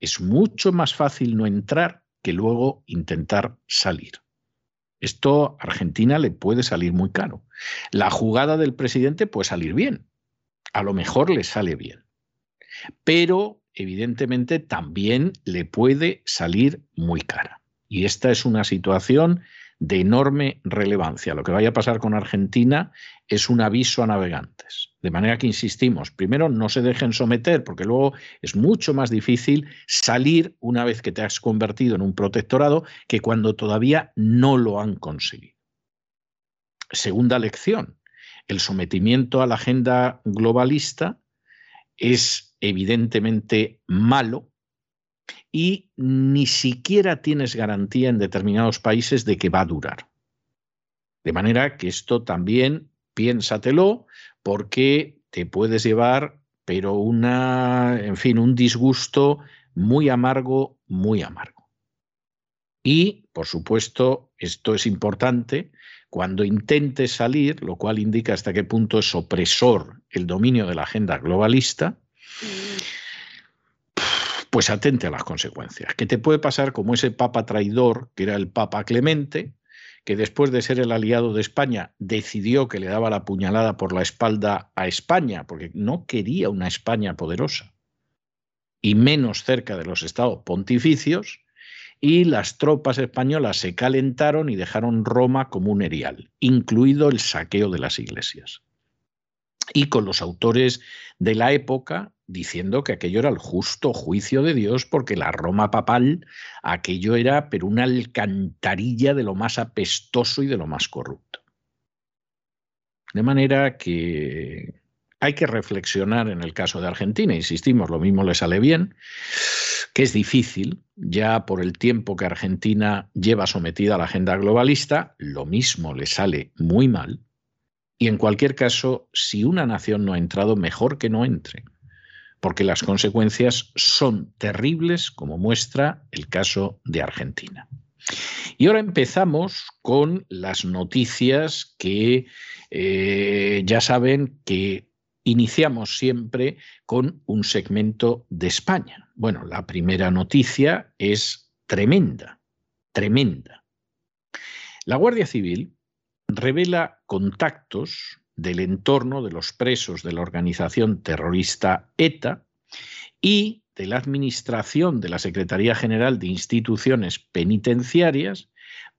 es 0.00 0.20
mucho 0.20 0.72
más 0.72 0.94
fácil 0.94 1.36
no 1.36 1.46
entrar 1.46 2.04
que 2.22 2.32
luego 2.32 2.84
intentar 2.86 3.56
salir. 3.66 4.12
Esto 5.00 5.56
a 5.60 5.64
Argentina 5.64 6.18
le 6.18 6.30
puede 6.30 6.62
salir 6.62 6.92
muy 6.92 7.10
caro. 7.10 7.44
La 7.92 8.10
jugada 8.10 8.56
del 8.56 8.74
presidente 8.74 9.26
puede 9.26 9.44
salir 9.44 9.74
bien. 9.74 10.08
A 10.72 10.82
lo 10.82 10.92
mejor 10.92 11.30
le 11.30 11.44
sale 11.44 11.76
bien. 11.76 12.04
Pero 13.04 13.62
evidentemente 13.74 14.58
también 14.58 15.32
le 15.44 15.64
puede 15.64 16.22
salir 16.26 16.82
muy 16.94 17.20
cara. 17.20 17.60
Y 17.88 18.04
esta 18.04 18.30
es 18.30 18.44
una 18.44 18.64
situación 18.64 19.42
de 19.80 20.00
enorme 20.00 20.60
relevancia. 20.64 21.34
Lo 21.34 21.44
que 21.44 21.52
vaya 21.52 21.68
a 21.68 21.72
pasar 21.72 21.98
con 21.98 22.14
Argentina 22.14 22.92
es 23.28 23.48
un 23.48 23.60
aviso 23.60 24.02
a 24.02 24.06
navegantes. 24.06 24.94
De 25.00 25.10
manera 25.10 25.38
que 25.38 25.46
insistimos, 25.46 26.10
primero 26.10 26.48
no 26.48 26.68
se 26.68 26.82
dejen 26.82 27.12
someter, 27.12 27.62
porque 27.62 27.84
luego 27.84 28.14
es 28.42 28.56
mucho 28.56 28.92
más 28.92 29.10
difícil 29.10 29.68
salir 29.86 30.56
una 30.58 30.84
vez 30.84 31.02
que 31.02 31.12
te 31.12 31.22
has 31.22 31.38
convertido 31.38 31.94
en 31.94 32.02
un 32.02 32.14
protectorado 32.14 32.84
que 33.06 33.20
cuando 33.20 33.54
todavía 33.54 34.12
no 34.16 34.56
lo 34.56 34.80
han 34.80 34.96
conseguido. 34.96 35.56
Segunda 36.90 37.38
lección, 37.38 37.98
el 38.48 38.60
sometimiento 38.60 39.42
a 39.42 39.46
la 39.46 39.56
agenda 39.56 40.20
globalista 40.24 41.20
es 41.96 42.56
evidentemente 42.60 43.80
malo 43.86 44.50
y 45.52 45.90
ni 45.96 46.46
siquiera 46.46 47.22
tienes 47.22 47.54
garantía 47.54 48.08
en 48.08 48.18
determinados 48.18 48.78
países 48.78 49.24
de 49.24 49.36
que 49.36 49.48
va 49.48 49.60
a 49.60 49.66
durar. 49.66 50.08
De 51.24 51.32
manera 51.32 51.76
que 51.76 51.88
esto 51.88 52.22
también 52.22 52.90
piénsatelo 53.14 54.06
porque 54.42 55.20
te 55.30 55.46
puedes 55.46 55.82
llevar, 55.82 56.40
pero 56.64 56.94
una, 56.94 57.98
en 58.00 58.16
fin, 58.16 58.38
un 58.38 58.54
disgusto 58.54 59.40
muy 59.74 60.08
amargo, 60.08 60.78
muy 60.86 61.22
amargo. 61.22 61.68
Y, 62.82 63.26
por 63.32 63.46
supuesto, 63.46 64.32
esto 64.38 64.74
es 64.74 64.86
importante, 64.86 65.70
cuando 66.10 66.44
intentes 66.44 67.12
salir, 67.12 67.62
lo 67.62 67.76
cual 67.76 67.98
indica 67.98 68.32
hasta 68.32 68.52
qué 68.52 68.64
punto 68.64 69.00
es 69.00 69.14
opresor 69.14 70.02
el 70.10 70.26
dominio 70.26 70.66
de 70.66 70.74
la 70.74 70.84
agenda 70.84 71.18
globalista, 71.18 71.98
pues 74.50 74.70
atente 74.70 75.06
a 75.06 75.10
las 75.10 75.24
consecuencias. 75.24 75.94
¿Qué 75.94 76.06
te 76.06 76.18
puede 76.18 76.38
pasar 76.38 76.72
como 76.72 76.94
ese 76.94 77.10
papa 77.10 77.46
traidor, 77.46 78.10
que 78.14 78.24
era 78.24 78.34
el 78.34 78.48
papa 78.48 78.84
Clemente, 78.84 79.52
que 80.04 80.16
después 80.16 80.50
de 80.50 80.62
ser 80.62 80.80
el 80.80 80.92
aliado 80.92 81.34
de 81.34 81.40
España 81.40 81.92
decidió 81.98 82.68
que 82.68 82.80
le 82.80 82.86
daba 82.86 83.10
la 83.10 83.24
puñalada 83.24 83.76
por 83.76 83.92
la 83.92 84.02
espalda 84.02 84.70
a 84.74 84.86
España, 84.86 85.46
porque 85.46 85.70
no 85.74 86.06
quería 86.06 86.48
una 86.48 86.66
España 86.66 87.16
poderosa, 87.16 87.74
y 88.80 88.94
menos 88.94 89.44
cerca 89.44 89.76
de 89.76 89.84
los 89.84 90.02
estados 90.02 90.42
pontificios, 90.44 91.40
y 92.00 92.24
las 92.24 92.58
tropas 92.58 92.98
españolas 92.98 93.58
se 93.58 93.74
calentaron 93.74 94.48
y 94.48 94.56
dejaron 94.56 95.04
Roma 95.04 95.50
como 95.50 95.72
un 95.72 95.82
erial, 95.82 96.30
incluido 96.40 97.08
el 97.08 97.18
saqueo 97.18 97.70
de 97.70 97.78
las 97.80 97.98
iglesias. 97.98 98.62
Y 99.74 99.90
con 99.90 100.04
los 100.04 100.22
autores 100.22 100.80
de 101.18 101.34
la 101.34 101.52
época 101.52 102.12
diciendo 102.28 102.84
que 102.84 102.92
aquello 102.92 103.18
era 103.18 103.30
el 103.30 103.38
justo 103.38 103.92
juicio 103.92 104.42
de 104.42 104.54
Dios 104.54 104.86
porque 104.86 105.16
la 105.16 105.32
Roma 105.32 105.70
papal, 105.70 106.26
aquello 106.62 107.16
era 107.16 107.50
pero 107.50 107.66
una 107.66 107.82
alcantarilla 107.82 109.14
de 109.14 109.24
lo 109.24 109.34
más 109.34 109.58
apestoso 109.58 110.42
y 110.42 110.46
de 110.46 110.58
lo 110.58 110.66
más 110.66 110.88
corrupto. 110.88 111.40
De 113.14 113.22
manera 113.22 113.78
que 113.78 114.82
hay 115.18 115.32
que 115.32 115.46
reflexionar 115.46 116.28
en 116.28 116.42
el 116.42 116.52
caso 116.52 116.80
de 116.80 116.86
Argentina, 116.86 117.34
insistimos, 117.34 117.90
lo 117.90 117.98
mismo 117.98 118.22
le 118.22 118.34
sale 118.34 118.60
bien, 118.60 118.94
que 119.94 120.02
es 120.02 120.12
difícil, 120.12 120.84
ya 120.94 121.46
por 121.46 121.62
el 121.62 121.72
tiempo 121.72 122.14
que 122.14 122.26
Argentina 122.26 123.10
lleva 123.14 123.46
sometida 123.46 123.94
a 123.94 123.98
la 123.98 124.04
agenda 124.04 124.36
globalista, 124.36 125.16
lo 125.16 125.46
mismo 125.46 125.94
le 125.94 126.06
sale 126.06 126.52
muy 126.56 126.86
mal, 126.86 127.24
y 127.98 128.06
en 128.06 128.18
cualquier 128.18 128.54
caso, 128.54 129.08
si 129.12 129.42
una 129.42 129.66
nación 129.66 130.04
no 130.04 130.12
ha 130.12 130.18
entrado, 130.18 130.54
mejor 130.54 130.98
que 130.98 131.10
no 131.10 131.24
entre 131.24 131.64
porque 132.40 132.64
las 132.64 132.82
consecuencias 132.82 133.72
son 133.74 134.32
terribles, 134.38 135.10
como 135.10 135.38
muestra 135.38 136.04
el 136.10 136.28
caso 136.28 136.80
de 136.84 137.02
Argentina. 137.02 137.68
Y 138.56 138.66
ahora 138.66 138.80
empezamos 138.80 139.66
con 139.82 140.24
las 140.28 140.64
noticias 140.64 141.74
que 141.78 142.26
eh, 142.70 143.62
ya 143.64 143.80
saben 143.80 144.40
que 144.44 144.88
iniciamos 145.24 145.98
siempre 145.98 146.56
con 146.86 147.22
un 147.26 147.44
segmento 147.44 148.26
de 148.30 148.46
España. 148.46 149.10
Bueno, 149.14 149.44
la 149.44 149.66
primera 149.66 150.10
noticia 150.10 150.94
es 150.98 151.52
tremenda, 151.66 152.40
tremenda. 152.92 153.64
La 154.86 154.96
Guardia 154.96 155.26
Civil 155.26 155.76
revela 156.28 157.02
contactos 157.06 158.20
del 158.38 158.60
entorno 158.60 159.20
de 159.20 159.32
los 159.32 159.52
presos 159.52 160.04
de 160.04 160.12
la 160.12 160.22
organización 160.22 161.02
terrorista 161.02 161.90
ETA 161.98 162.46
y 163.20 163.64
de 163.74 163.86
la 163.86 163.96
administración 163.96 165.00
de 165.00 165.08
la 165.08 165.18
Secretaría 165.18 165.74
General 165.74 166.20
de 166.20 166.28
Instituciones 166.28 167.18
Penitenciarias 167.18 168.48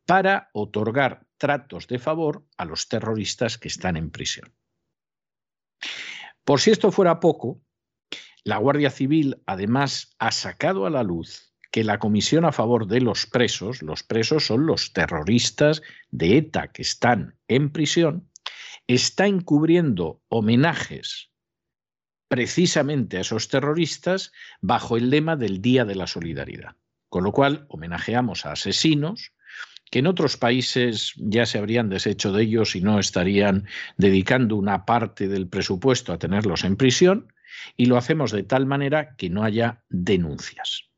para 0.06 0.50
otorgar 0.52 1.26
tratos 1.38 1.88
de 1.88 2.00
favor 2.00 2.46
a 2.58 2.66
los 2.66 2.90
terroristas 2.90 3.58
que 3.58 3.70
están 3.70 3.96
en 3.96 4.12
prisión. 4.12 4.54
Por 6.44 6.60
si 6.60 6.72
esto 6.72 6.92
fuera 6.92 7.22
poco, 7.22 7.62
la 8.44 8.58
Guardia 8.58 8.90
Civil 8.90 9.42
además 9.46 10.16
ha 10.20 10.32
sacado 10.32 10.86
a 10.86 10.90
la 10.90 11.04
luz 11.04 11.54
que 11.72 11.86
la 11.86 12.00
comisión 12.00 12.44
a 12.44 12.52
favor 12.52 12.88
de 12.88 13.00
los 13.00 13.26
presos, 13.26 13.82
los 13.84 14.04
presos 14.04 14.48
son 14.48 14.66
los 14.66 14.92
terroristas 14.92 15.82
de 16.12 16.38
ETA 16.38 16.74
que 16.74 16.82
están 16.82 17.38
en 17.48 17.72
prisión, 17.72 18.30
está 18.96 19.28
encubriendo 19.28 20.20
homenajes 20.30 21.30
precisamente 22.28 23.18
a 23.18 23.22
esos 23.22 23.48
terroristas 23.48 24.32
bajo 24.62 24.98
el 24.98 25.12
lema 25.12 25.36
del 25.36 25.62
Día 25.62 25.86
de 25.86 25.94
la 25.94 26.08
Solidaridad. 26.08 26.76
Con 27.08 27.24
lo 27.24 27.32
cual, 27.32 27.66
homenajeamos 27.70 28.46
a 28.46 28.54
asesinos 28.54 29.34
que 29.92 30.00
en 30.00 30.08
otros 30.08 30.38
países 30.38 31.14
ya 31.18 31.46
se 31.46 31.60
habrían 31.60 31.90
deshecho 31.90 32.32
de 32.32 32.44
ellos 32.44 32.76
y 32.76 32.82
no 32.82 33.00
estarían 33.00 33.68
dedicando 33.98 34.56
una 34.56 34.86
parte 34.86 35.28
del 35.28 35.48
presupuesto 35.48 36.12
a 36.12 36.20
tenerlos 36.20 36.64
en 36.64 36.76
prisión, 36.76 37.34
y 37.78 37.86
lo 37.86 37.98
hacemos 37.98 38.32
de 38.32 38.44
tal 38.44 38.66
manera 38.66 39.16
que 39.18 39.30
no 39.30 39.44
haya 39.44 39.84
denuncias. 39.90 40.89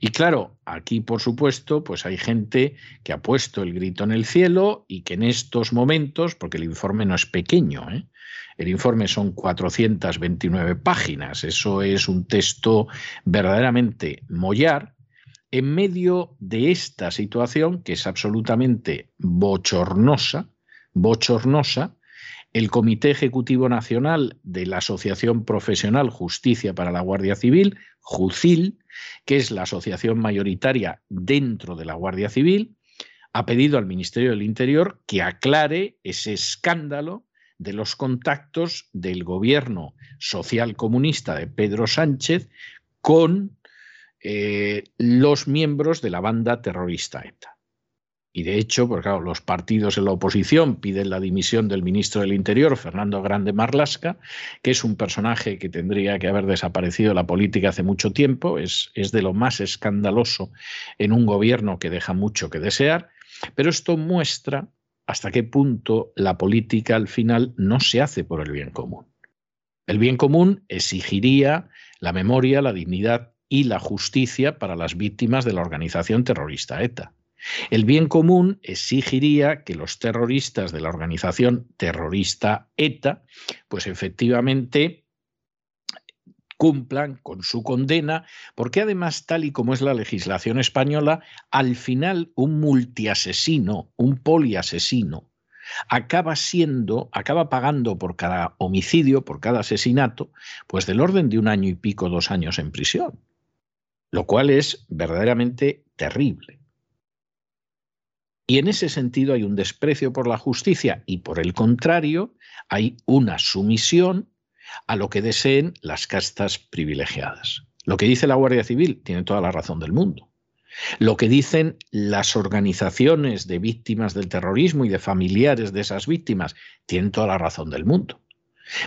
Y 0.00 0.08
claro, 0.08 0.58
aquí 0.64 1.00
por 1.00 1.20
supuesto, 1.20 1.82
pues 1.82 2.06
hay 2.06 2.16
gente 2.16 2.76
que 3.02 3.12
ha 3.12 3.22
puesto 3.22 3.62
el 3.62 3.72
grito 3.72 4.04
en 4.04 4.12
el 4.12 4.24
cielo 4.24 4.84
y 4.88 5.02
que 5.02 5.14
en 5.14 5.22
estos 5.22 5.72
momentos, 5.72 6.34
porque 6.34 6.58
el 6.58 6.64
informe 6.64 7.06
no 7.06 7.14
es 7.14 7.26
pequeño, 7.26 7.90
¿eh? 7.90 8.06
el 8.58 8.68
informe 8.68 9.08
son 9.08 9.32
429 9.32 10.76
páginas, 10.76 11.44
eso 11.44 11.82
es 11.82 12.08
un 12.08 12.26
texto 12.26 12.88
verdaderamente 13.24 14.24
mollar, 14.28 14.94
en 15.50 15.74
medio 15.74 16.36
de 16.40 16.70
esta 16.70 17.10
situación 17.10 17.82
que 17.82 17.94
es 17.94 18.06
absolutamente 18.06 19.12
bochornosa, 19.16 20.50
bochornosa, 20.92 21.96
el 22.52 22.70
Comité 22.70 23.10
Ejecutivo 23.10 23.68
Nacional 23.68 24.38
de 24.42 24.66
la 24.66 24.78
Asociación 24.78 25.44
Profesional 25.44 26.10
Justicia 26.10 26.74
para 26.74 26.90
la 26.90 27.00
Guardia 27.00 27.34
Civil, 27.34 27.76
JUCIL, 28.00 28.78
que 29.24 29.36
es 29.36 29.50
la 29.50 29.62
asociación 29.62 30.18
mayoritaria 30.18 31.02
dentro 31.08 31.76
de 31.76 31.84
la 31.84 31.94
Guardia 31.94 32.30
Civil, 32.30 32.76
ha 33.32 33.44
pedido 33.44 33.78
al 33.78 33.86
Ministerio 33.86 34.30
del 34.30 34.42
Interior 34.42 35.00
que 35.06 35.22
aclare 35.22 35.98
ese 36.02 36.32
escándalo 36.32 37.26
de 37.58 37.72
los 37.72 37.96
contactos 37.96 38.88
del 38.92 39.24
gobierno 39.24 39.94
social 40.18 40.76
comunista 40.76 41.34
de 41.34 41.46
Pedro 41.46 41.86
Sánchez 41.86 42.48
con 43.00 43.58
eh, 44.22 44.84
los 44.96 45.46
miembros 45.46 46.00
de 46.00 46.10
la 46.10 46.20
banda 46.20 46.62
terrorista 46.62 47.20
ETA. 47.20 47.57
Y 48.32 48.42
de 48.42 48.58
hecho, 48.58 48.88
porque 48.88 49.04
claro, 49.04 49.20
los 49.20 49.40
partidos 49.40 49.98
en 49.98 50.04
la 50.04 50.12
oposición 50.12 50.76
piden 50.76 51.10
la 51.10 51.18
dimisión 51.18 51.66
del 51.68 51.82
ministro 51.82 52.20
del 52.20 52.32
Interior, 52.32 52.76
Fernando 52.76 53.22
Grande 53.22 53.52
Marlasca, 53.52 54.18
que 54.62 54.70
es 54.70 54.84
un 54.84 54.96
personaje 54.96 55.58
que 55.58 55.68
tendría 55.68 56.18
que 56.18 56.28
haber 56.28 56.46
desaparecido 56.46 57.10
de 57.10 57.14
la 57.14 57.26
política 57.26 57.70
hace 57.70 57.82
mucho 57.82 58.12
tiempo, 58.12 58.58
es 58.58 58.92
de 58.94 59.22
lo 59.22 59.32
más 59.32 59.60
escandaloso 59.60 60.52
en 60.98 61.12
un 61.12 61.26
gobierno 61.26 61.78
que 61.78 61.90
deja 61.90 62.12
mucho 62.12 62.50
que 62.50 62.60
desear, 62.60 63.08
pero 63.54 63.70
esto 63.70 63.96
muestra 63.96 64.68
hasta 65.06 65.30
qué 65.30 65.42
punto 65.42 66.12
la 66.16 66.36
política 66.36 66.94
al 66.94 67.08
final 67.08 67.54
no 67.56 67.80
se 67.80 68.02
hace 68.02 68.24
por 68.24 68.42
el 68.42 68.52
bien 68.52 68.70
común. 68.70 69.06
El 69.86 69.98
bien 69.98 70.18
común 70.18 70.64
exigiría 70.68 71.70
la 71.98 72.12
memoria, 72.12 72.60
la 72.60 72.74
dignidad 72.74 73.32
y 73.48 73.64
la 73.64 73.78
justicia 73.78 74.58
para 74.58 74.76
las 74.76 74.98
víctimas 74.98 75.46
de 75.46 75.54
la 75.54 75.62
organización 75.62 76.24
terrorista 76.24 76.82
ETA. 76.82 77.14
El 77.70 77.84
bien 77.84 78.08
común 78.08 78.58
exigiría 78.62 79.62
que 79.64 79.74
los 79.74 79.98
terroristas 79.98 80.72
de 80.72 80.80
la 80.80 80.88
organización 80.88 81.68
terrorista 81.76 82.68
ETA, 82.76 83.24
pues 83.68 83.86
efectivamente 83.86 85.04
cumplan 86.56 87.20
con 87.22 87.42
su 87.44 87.62
condena, 87.62 88.26
porque 88.56 88.82
además, 88.82 89.26
tal 89.26 89.44
y 89.44 89.52
como 89.52 89.72
es 89.72 89.80
la 89.80 89.94
legislación 89.94 90.58
española, 90.58 91.20
al 91.50 91.76
final 91.76 92.32
un 92.34 92.58
multiasesino, 92.60 93.92
un 93.96 94.16
poliasesino, 94.16 95.30
acaba 95.88 96.34
siendo, 96.34 97.08
acaba 97.12 97.48
pagando 97.48 97.96
por 97.96 98.16
cada 98.16 98.56
homicidio, 98.58 99.24
por 99.24 99.38
cada 99.38 99.60
asesinato, 99.60 100.32
pues 100.66 100.84
del 100.86 101.00
orden 101.00 101.28
de 101.28 101.38
un 101.38 101.46
año 101.46 101.68
y 101.68 101.74
pico, 101.74 102.08
dos 102.08 102.32
años 102.32 102.58
en 102.58 102.72
prisión, 102.72 103.20
lo 104.10 104.26
cual 104.26 104.50
es 104.50 104.84
verdaderamente 104.88 105.84
terrible. 105.94 106.57
Y 108.50 108.56
en 108.56 108.66
ese 108.66 108.88
sentido 108.88 109.34
hay 109.34 109.42
un 109.42 109.56
desprecio 109.56 110.10
por 110.14 110.26
la 110.26 110.38
justicia 110.38 111.02
y 111.04 111.18
por 111.18 111.38
el 111.38 111.52
contrario 111.52 112.34
hay 112.70 112.96
una 113.04 113.38
sumisión 113.38 114.30
a 114.86 114.96
lo 114.96 115.10
que 115.10 115.20
deseen 115.20 115.74
las 115.82 116.06
castas 116.06 116.58
privilegiadas. 116.58 117.64
Lo 117.84 117.98
que 117.98 118.06
dice 118.06 118.26
la 118.26 118.36
Guardia 118.36 118.64
Civil 118.64 119.02
tiene 119.04 119.22
toda 119.22 119.42
la 119.42 119.52
razón 119.52 119.80
del 119.80 119.92
mundo. 119.92 120.30
Lo 120.98 121.18
que 121.18 121.28
dicen 121.28 121.76
las 121.90 122.36
organizaciones 122.36 123.46
de 123.46 123.58
víctimas 123.58 124.14
del 124.14 124.28
terrorismo 124.28 124.86
y 124.86 124.88
de 124.88 124.98
familiares 124.98 125.74
de 125.74 125.82
esas 125.82 126.06
víctimas 126.06 126.56
tienen 126.86 127.10
toda 127.10 127.26
la 127.26 127.36
razón 127.36 127.68
del 127.68 127.84
mundo. 127.84 128.22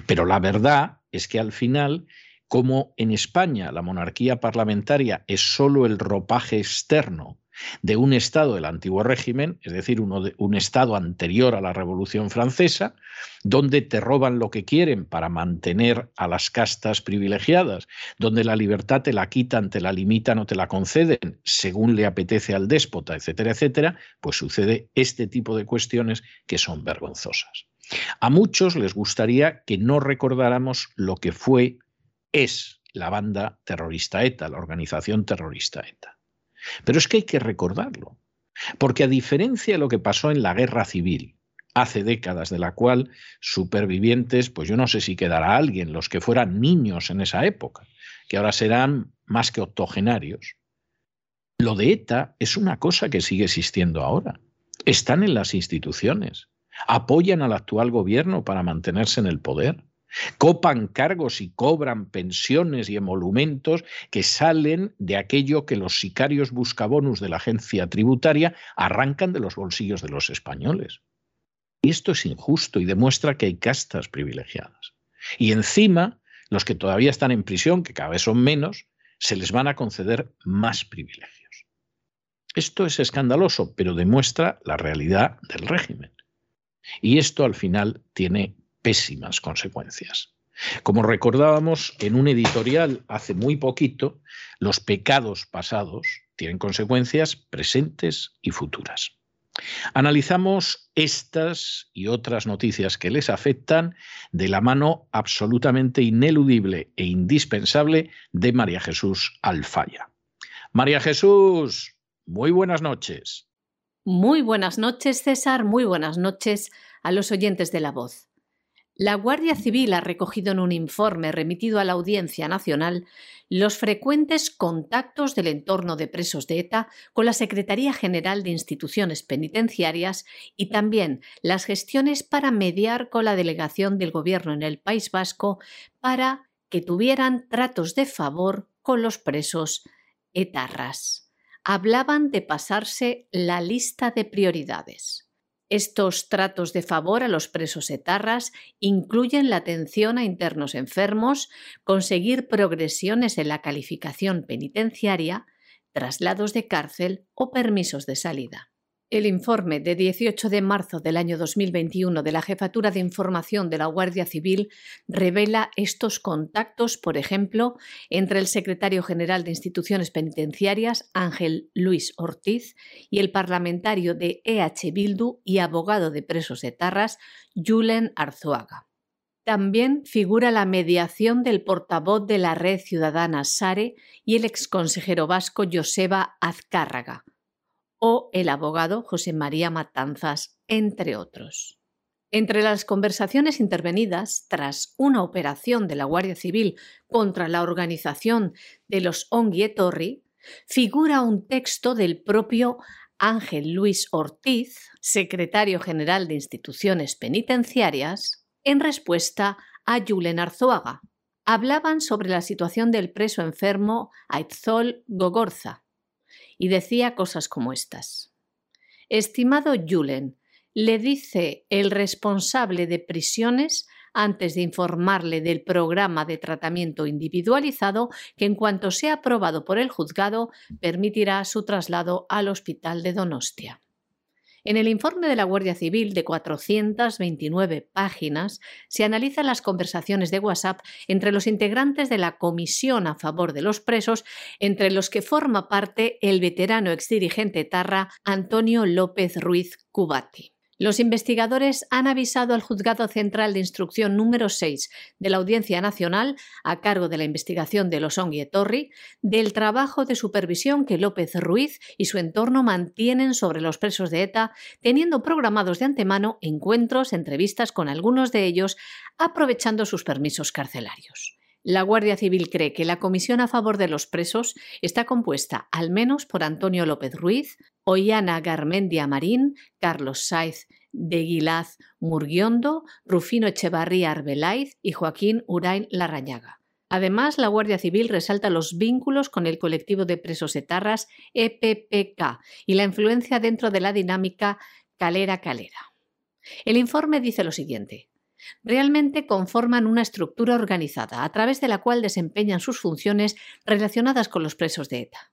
Pero 0.07 0.25
la 0.25 0.39
verdad 0.39 0.97
es 1.11 1.27
que 1.27 1.39
al 1.39 1.51
final 1.51 2.07
como 2.47 2.95
en 2.97 3.11
España 3.11 3.71
la 3.71 3.83
monarquía 3.83 4.39
parlamentaria 4.39 5.23
es 5.27 5.53
solo 5.53 5.85
el 5.85 5.99
ropaje 5.99 6.57
externo 6.57 7.37
de 7.81 7.97
un 7.97 8.13
Estado 8.13 8.55
del 8.55 8.65
antiguo 8.65 9.03
régimen, 9.03 9.59
es 9.61 9.73
decir, 9.73 10.01
un 10.01 10.55
Estado 10.55 10.95
anterior 10.95 11.55
a 11.55 11.61
la 11.61 11.73
Revolución 11.73 12.29
Francesa, 12.29 12.95
donde 13.43 13.81
te 13.81 13.99
roban 13.99 14.39
lo 14.39 14.49
que 14.49 14.65
quieren 14.65 15.05
para 15.05 15.29
mantener 15.29 16.11
a 16.15 16.27
las 16.27 16.49
castas 16.49 17.01
privilegiadas, 17.01 17.87
donde 18.17 18.43
la 18.43 18.55
libertad 18.55 19.01
te 19.01 19.13
la 19.13 19.29
quitan, 19.29 19.69
te 19.69 19.81
la 19.81 19.93
limitan 19.93 20.39
o 20.39 20.45
te 20.45 20.55
la 20.55 20.67
conceden 20.67 21.39
según 21.43 21.95
le 21.95 22.05
apetece 22.05 22.55
al 22.55 22.67
déspota, 22.67 23.15
etcétera, 23.15 23.51
etcétera, 23.51 23.97
pues 24.19 24.37
sucede 24.37 24.89
este 24.95 25.27
tipo 25.27 25.55
de 25.55 25.65
cuestiones 25.65 26.23
que 26.45 26.57
son 26.57 26.83
vergonzosas. 26.83 27.67
A 28.19 28.29
muchos 28.29 28.75
les 28.75 28.93
gustaría 28.93 29.63
que 29.63 29.77
no 29.77 29.99
recordáramos 29.99 30.89
lo 30.95 31.17
que 31.17 31.31
fue, 31.31 31.79
es 32.31 32.81
la 32.93 33.09
banda 33.09 33.59
terrorista 33.63 34.23
ETA, 34.23 34.49
la 34.49 34.57
organización 34.57 35.25
terrorista 35.25 35.81
ETA. 35.81 36.17
Pero 36.83 36.97
es 36.97 37.07
que 37.07 37.17
hay 37.17 37.23
que 37.23 37.39
recordarlo, 37.39 38.17
porque 38.77 39.03
a 39.03 39.07
diferencia 39.07 39.73
de 39.73 39.77
lo 39.79 39.87
que 39.87 39.99
pasó 39.99 40.31
en 40.31 40.41
la 40.41 40.53
guerra 40.53 40.85
civil, 40.85 41.37
hace 41.73 42.03
décadas, 42.03 42.49
de 42.49 42.59
la 42.59 42.73
cual 42.73 43.09
supervivientes, 43.39 44.49
pues 44.49 44.67
yo 44.67 44.77
no 44.77 44.87
sé 44.87 45.01
si 45.01 45.15
quedará 45.15 45.55
alguien, 45.55 45.93
los 45.93 46.09
que 46.09 46.21
fueran 46.21 46.59
niños 46.59 47.09
en 47.09 47.21
esa 47.21 47.45
época, 47.45 47.87
que 48.27 48.37
ahora 48.37 48.51
serán 48.51 49.13
más 49.25 49.51
que 49.51 49.61
octogenarios. 49.61 50.55
Lo 51.59 51.75
de 51.75 51.93
ETA 51.93 52.35
es 52.39 52.57
una 52.57 52.79
cosa 52.79 53.09
que 53.09 53.21
sigue 53.21 53.45
existiendo 53.45 54.01
ahora. 54.01 54.39
Están 54.85 55.23
en 55.23 55.33
las 55.33 55.53
instituciones, 55.53 56.49
apoyan 56.87 57.41
al 57.41 57.53
actual 57.53 57.91
gobierno 57.91 58.43
para 58.43 58.63
mantenerse 58.63 59.19
en 59.19 59.27
el 59.27 59.39
poder 59.39 59.83
copan 60.37 60.87
cargos 60.87 61.41
y 61.41 61.51
cobran 61.51 62.05
pensiones 62.05 62.89
y 62.89 62.95
emolumentos 62.95 63.83
que 64.09 64.23
salen 64.23 64.93
de 64.99 65.17
aquello 65.17 65.65
que 65.65 65.75
los 65.75 65.99
sicarios 65.99 66.51
buscabonus 66.51 67.19
de 67.19 67.29
la 67.29 67.37
agencia 67.37 67.87
tributaria 67.87 68.55
arrancan 68.75 69.33
de 69.33 69.39
los 69.39 69.55
bolsillos 69.55 70.01
de 70.01 70.09
los 70.09 70.29
españoles. 70.29 71.01
Y 71.81 71.89
esto 71.89 72.11
es 72.11 72.25
injusto 72.25 72.79
y 72.79 72.85
demuestra 72.85 73.37
que 73.37 73.47
hay 73.47 73.55
castas 73.55 74.07
privilegiadas. 74.07 74.93
Y 75.37 75.51
encima, 75.51 76.19
los 76.49 76.65
que 76.65 76.75
todavía 76.75 77.09
están 77.09 77.31
en 77.31 77.43
prisión, 77.43 77.83
que 77.83 77.93
cada 77.93 78.09
vez 78.09 78.23
son 78.23 78.41
menos, 78.43 78.87
se 79.17 79.35
les 79.35 79.51
van 79.51 79.67
a 79.67 79.75
conceder 79.75 80.33
más 80.43 80.85
privilegios. 80.85 81.65
Esto 82.53 82.85
es 82.85 82.99
escandaloso, 82.99 83.73
pero 83.75 83.93
demuestra 83.93 84.59
la 84.65 84.77
realidad 84.77 85.39
del 85.47 85.67
régimen. 85.67 86.11
Y 87.01 87.17
esto 87.17 87.45
al 87.45 87.55
final 87.55 88.03
tiene 88.13 88.55
pésimas 88.81 89.41
consecuencias. 89.41 90.33
Como 90.83 91.03
recordábamos 91.03 91.95
en 91.99 92.15
un 92.15 92.27
editorial 92.27 93.03
hace 93.07 93.33
muy 93.33 93.55
poquito, 93.55 94.21
los 94.59 94.79
pecados 94.79 95.45
pasados 95.45 96.07
tienen 96.35 96.57
consecuencias 96.57 97.35
presentes 97.35 98.33
y 98.41 98.51
futuras. 98.51 99.17
Analizamos 99.93 100.91
estas 100.95 101.89
y 101.93 102.07
otras 102.07 102.47
noticias 102.47 102.97
que 102.97 103.11
les 103.11 103.29
afectan 103.29 103.95
de 104.31 104.47
la 104.47 104.61
mano 104.61 105.09
absolutamente 105.11 106.01
ineludible 106.01 106.91
e 106.95 107.05
indispensable 107.05 108.09
de 108.31 108.53
María 108.53 108.79
Jesús 108.79 109.37
Alfaya. 109.41 110.09
María 110.71 111.01
Jesús, 111.01 111.95
muy 112.25 112.51
buenas 112.51 112.81
noches. 112.81 113.49
Muy 114.05 114.41
buenas 114.41 114.77
noches, 114.77 115.21
César, 115.21 115.65
muy 115.65 115.83
buenas 115.83 116.17
noches 116.17 116.71
a 117.03 117.11
los 117.11 117.31
oyentes 117.31 117.71
de 117.71 117.81
la 117.81 117.91
voz. 117.91 118.30
La 119.01 119.15
Guardia 119.15 119.55
Civil 119.55 119.93
ha 119.93 120.01
recogido 120.01 120.51
en 120.51 120.59
un 120.59 120.71
informe 120.71 121.31
remitido 121.31 121.79
a 121.79 121.83
la 121.83 121.93
Audiencia 121.93 122.47
Nacional 122.47 123.07
los 123.49 123.75
frecuentes 123.79 124.51
contactos 124.51 125.33
del 125.33 125.47
entorno 125.47 125.95
de 125.95 126.07
presos 126.07 126.45
de 126.45 126.59
ETA 126.59 126.87
con 127.11 127.25
la 127.25 127.33
Secretaría 127.33 127.93
General 127.93 128.43
de 128.43 128.51
Instituciones 128.51 129.23
Penitenciarias 129.23 130.25
y 130.55 130.67
también 130.69 131.21
las 131.41 131.65
gestiones 131.65 132.21
para 132.21 132.51
mediar 132.51 133.09
con 133.09 133.25
la 133.25 133.35
delegación 133.35 133.97
del 133.97 134.11
Gobierno 134.11 134.53
en 134.53 134.61
el 134.61 134.77
País 134.77 135.09
Vasco 135.09 135.57
para 135.99 136.51
que 136.69 136.81
tuvieran 136.81 137.49
tratos 137.49 137.95
de 137.95 138.05
favor 138.05 138.69
con 138.83 139.01
los 139.01 139.17
presos 139.17 139.81
etarras. 140.31 141.31
Hablaban 141.63 142.29
de 142.29 142.43
pasarse 142.43 143.27
la 143.31 143.61
lista 143.61 144.11
de 144.11 144.25
prioridades. 144.25 145.30
Estos 145.71 146.27
tratos 146.27 146.73
de 146.73 146.81
favor 146.81 147.23
a 147.23 147.29
los 147.29 147.47
presos 147.47 147.89
etarras 147.91 148.51
incluyen 148.81 149.49
la 149.49 149.55
atención 149.55 150.17
a 150.17 150.25
internos 150.25 150.75
enfermos, 150.75 151.49
conseguir 151.85 152.49
progresiones 152.49 153.37
en 153.37 153.47
la 153.47 153.61
calificación 153.61 154.43
penitenciaria, 154.45 155.45
traslados 155.93 156.51
de 156.51 156.67
cárcel 156.67 157.25
o 157.35 157.51
permisos 157.51 158.05
de 158.05 158.17
salida. 158.17 158.70
El 159.11 159.25
informe 159.25 159.81
de 159.81 159.95
18 159.95 160.47
de 160.47 160.61
marzo 160.61 161.01
del 161.01 161.17
año 161.17 161.37
2021 161.37 162.23
de 162.23 162.31
la 162.31 162.41
Jefatura 162.41 162.91
de 162.91 163.01
Información 163.01 163.69
de 163.69 163.77
la 163.77 163.87
Guardia 163.87 164.25
Civil 164.25 164.69
revela 165.05 165.69
estos 165.75 166.21
contactos, 166.21 166.95
por 166.95 167.17
ejemplo, 167.17 167.75
entre 168.09 168.39
el 168.39 168.47
secretario 168.47 169.03
general 169.03 169.43
de 169.43 169.49
Instituciones 169.49 170.11
Penitenciarias, 170.11 171.11
Ángel 171.13 171.69
Luis 171.73 172.13
Ortiz, 172.15 172.77
y 173.09 173.19
el 173.19 173.31
parlamentario 173.31 174.15
de 174.15 174.41
EH 174.45 174.93
Bildu 174.93 175.41
y 175.43 175.57
abogado 175.57 176.09
de 176.09 176.23
presos 176.23 176.61
de 176.61 176.71
Tarras, 176.71 177.17
Julen 177.53 178.13
Arzuaga. 178.15 178.87
También 179.43 180.03
figura 180.05 180.51
la 180.51 180.65
mediación 180.65 181.43
del 181.43 181.65
portavoz 181.65 182.27
de 182.27 182.37
la 182.37 182.55
Red 182.55 182.79
Ciudadana 182.79 183.43
Sare 183.43 183.95
y 184.23 184.37
el 184.37 184.45
exconsejero 184.45 185.27
vasco 185.27 185.65
Joseba 185.69 186.37
Azcárraga 186.39 187.25
o 188.03 188.31
el 188.33 188.49
abogado 188.49 189.03
José 189.03 189.31
María 189.31 189.69
Matanzas, 189.69 190.57
entre 190.67 191.15
otros. 191.15 191.79
Entre 192.31 192.63
las 192.63 192.83
conversaciones 192.83 193.59
intervenidas 193.59 194.47
tras 194.49 194.95
una 194.97 195.21
operación 195.21 195.87
de 195.87 195.95
la 195.95 196.05
Guardia 196.05 196.35
Civil 196.35 196.79
contra 197.05 197.47
la 197.47 197.61
organización 197.61 198.53
de 198.87 199.01
los 199.01 199.27
Onguietorri, 199.29 200.23
figura 200.65 201.21
un 201.21 201.47
texto 201.47 201.93
del 201.93 202.23
propio 202.23 202.79
Ángel 203.19 203.73
Luis 203.73 204.07
Ortiz, 204.11 204.89
secretario 204.99 205.79
general 205.79 206.27
de 206.27 206.33
instituciones 206.33 207.15
penitenciarias, 207.15 208.47
en 208.63 208.79
respuesta 208.79 209.57
a 209.85 209.99
Julen 210.03 210.39
Arzuaga. 210.39 211.01
Hablaban 211.45 212.01
sobre 212.01 212.29
la 212.29 212.41
situación 212.41 212.89
del 212.89 213.11
preso 213.11 213.43
enfermo 213.43 214.09
Aitzol 214.27 215.03
Gogorza, 215.05 215.83
y 216.61 216.67
decía 216.67 217.15
cosas 217.15 217.49
como 217.49 217.73
estas. 217.73 218.35
Estimado 219.09 219.73
Julen, 219.89 220.37
le 220.75 220.99
dice 220.99 221.65
el 221.71 221.89
responsable 221.89 222.85
de 222.85 222.99
prisiones 222.99 223.87
antes 224.13 224.53
de 224.53 224.61
informarle 224.61 225.41
del 225.41 225.63
programa 225.63 226.23
de 226.23 226.37
tratamiento 226.37 227.07
individualizado 227.07 228.09
que 228.37 228.45
en 228.45 228.53
cuanto 228.53 228.91
sea 228.91 229.13
aprobado 229.13 229.65
por 229.65 229.79
el 229.79 229.89
juzgado 229.89 230.51
permitirá 230.79 231.43
su 231.45 231.65
traslado 231.65 232.27
al 232.29 232.47
hospital 232.47 233.01
de 233.01 233.13
Donostia. 233.13 233.81
En 234.63 234.77
el 234.77 234.87
informe 234.87 235.27
de 235.27 235.35
la 235.35 235.43
Guardia 235.43 235.73
Civil 235.73 236.13
de 236.13 236.23
429 236.23 237.89
páginas 237.93 238.59
se 238.87 239.03
analizan 239.03 239.47
las 239.47 239.61
conversaciones 239.61 240.29
de 240.29 240.37
WhatsApp 240.37 240.81
entre 241.07 241.31
los 241.31 241.47
integrantes 241.47 242.09
de 242.09 242.19
la 242.19 242.37
Comisión 242.37 243.07
a 243.07 243.15
favor 243.15 243.53
de 243.53 243.63
los 243.63 243.79
presos, 243.79 244.23
entre 244.59 244.91
los 244.91 245.09
que 245.09 245.23
forma 245.23 245.67
parte 245.67 246.19
el 246.21 246.39
veterano 246.39 246.91
exdirigente 246.91 247.65
Tarra 247.65 248.09
Antonio 248.23 248.85
López 248.85 249.41
Ruiz 249.41 249.77
Cubati. 249.91 250.50
Los 250.81 250.99
investigadores 250.99 251.85
han 251.91 252.07
avisado 252.07 252.55
al 252.55 252.61
Juzgado 252.63 253.07
Central 253.07 253.53
de 253.53 253.59
Instrucción 253.59 254.17
número 254.17 254.49
6 254.49 254.89
de 255.19 255.29
la 255.29 255.37
Audiencia 255.37 255.79
Nacional, 255.79 256.37
a 256.63 256.81
cargo 256.81 257.07
de 257.07 257.17
la 257.17 257.23
investigación 257.23 257.91
de 257.91 257.99
los 257.99 258.19
Torri, 258.51 258.89
del 259.21 259.53
trabajo 259.53 260.05
de 260.05 260.15
supervisión 260.15 260.87
que 260.87 260.97
López 260.97 261.35
Ruiz 261.35 261.79
y 261.99 262.05
su 262.05 262.17
entorno 262.17 262.63
mantienen 262.63 263.35
sobre 263.35 263.61
los 263.61 263.77
presos 263.77 264.09
de 264.09 264.23
ETA, 264.23 264.53
teniendo 264.81 265.21
programados 265.21 265.77
de 265.77 265.85
antemano 265.85 266.39
encuentros, 266.41 267.13
entrevistas 267.13 267.71
con 267.71 267.87
algunos 267.87 268.31
de 268.31 268.45
ellos, 268.45 268.75
aprovechando 269.19 269.85
sus 269.85 270.03
permisos 270.03 270.51
carcelarios. 270.51 271.37
La 271.63 271.83
Guardia 271.83 272.17
Civil 272.17 272.49
cree 272.49 272.73
que 272.73 272.85
la 272.85 272.97
comisión 272.97 273.39
a 273.39 273.47
favor 273.47 273.77
de 273.77 273.87
los 273.87 274.07
presos 274.07 274.55
está 274.81 275.05
compuesta 275.05 275.67
al 275.71 275.91
menos 275.91 276.25
por 276.25 276.43
Antonio 276.43 276.87
López 276.87 277.13
Ruiz, 277.13 277.59
Ollana 277.83 278.39
Garmendia 278.41 279.07
Marín, 279.07 279.55
Carlos 279.79 280.27
Saiz 280.27 280.67
de 280.91 281.19
Guilaz 281.19 281.77
Murguiondo, 281.99 282.83
Rufino 283.05 283.47
Echevarría 283.47 284.11
Arbelaiz 284.11 284.77
y 284.81 284.91
Joaquín 284.91 285.43
Urain 285.47 285.87
Larrañaga. 285.89 286.59
Además, 286.89 287.37
la 287.37 287.47
Guardia 287.47 287.77
Civil 287.77 288.09
resalta 288.09 288.49
los 288.49 288.77
vínculos 288.77 289.29
con 289.29 289.47
el 289.47 289.57
colectivo 289.57 290.03
de 290.03 290.17
presos 290.17 290.57
etarras 290.57 291.07
EPPK 291.33 292.39
y 292.65 292.73
la 292.73 292.83
influencia 292.83 293.39
dentro 293.39 293.71
de 293.71 293.79
la 293.79 293.93
dinámica 293.93 294.59
calera-calera. 294.97 295.93
El 296.65 296.75
informe 296.75 297.21
dice 297.21 297.43
lo 297.43 297.51
siguiente. 297.51 298.09
realmente 298.63 299.27
conforman 299.27 299.85
una 299.85 300.01
estructura 300.01 300.55
organizada 300.55 301.23
a 301.23 301.31
través 301.31 301.61
de 301.61 301.67
la 301.67 301.77
cual 301.77 302.01
desempeñan 302.01 302.59
sus 302.59 302.79
funciones 302.79 303.35
relacionadas 303.65 304.27
con 304.27 304.41
los 304.43 304.55
presos 304.55 304.89
de 304.89 305.01
ETA. 305.01 305.31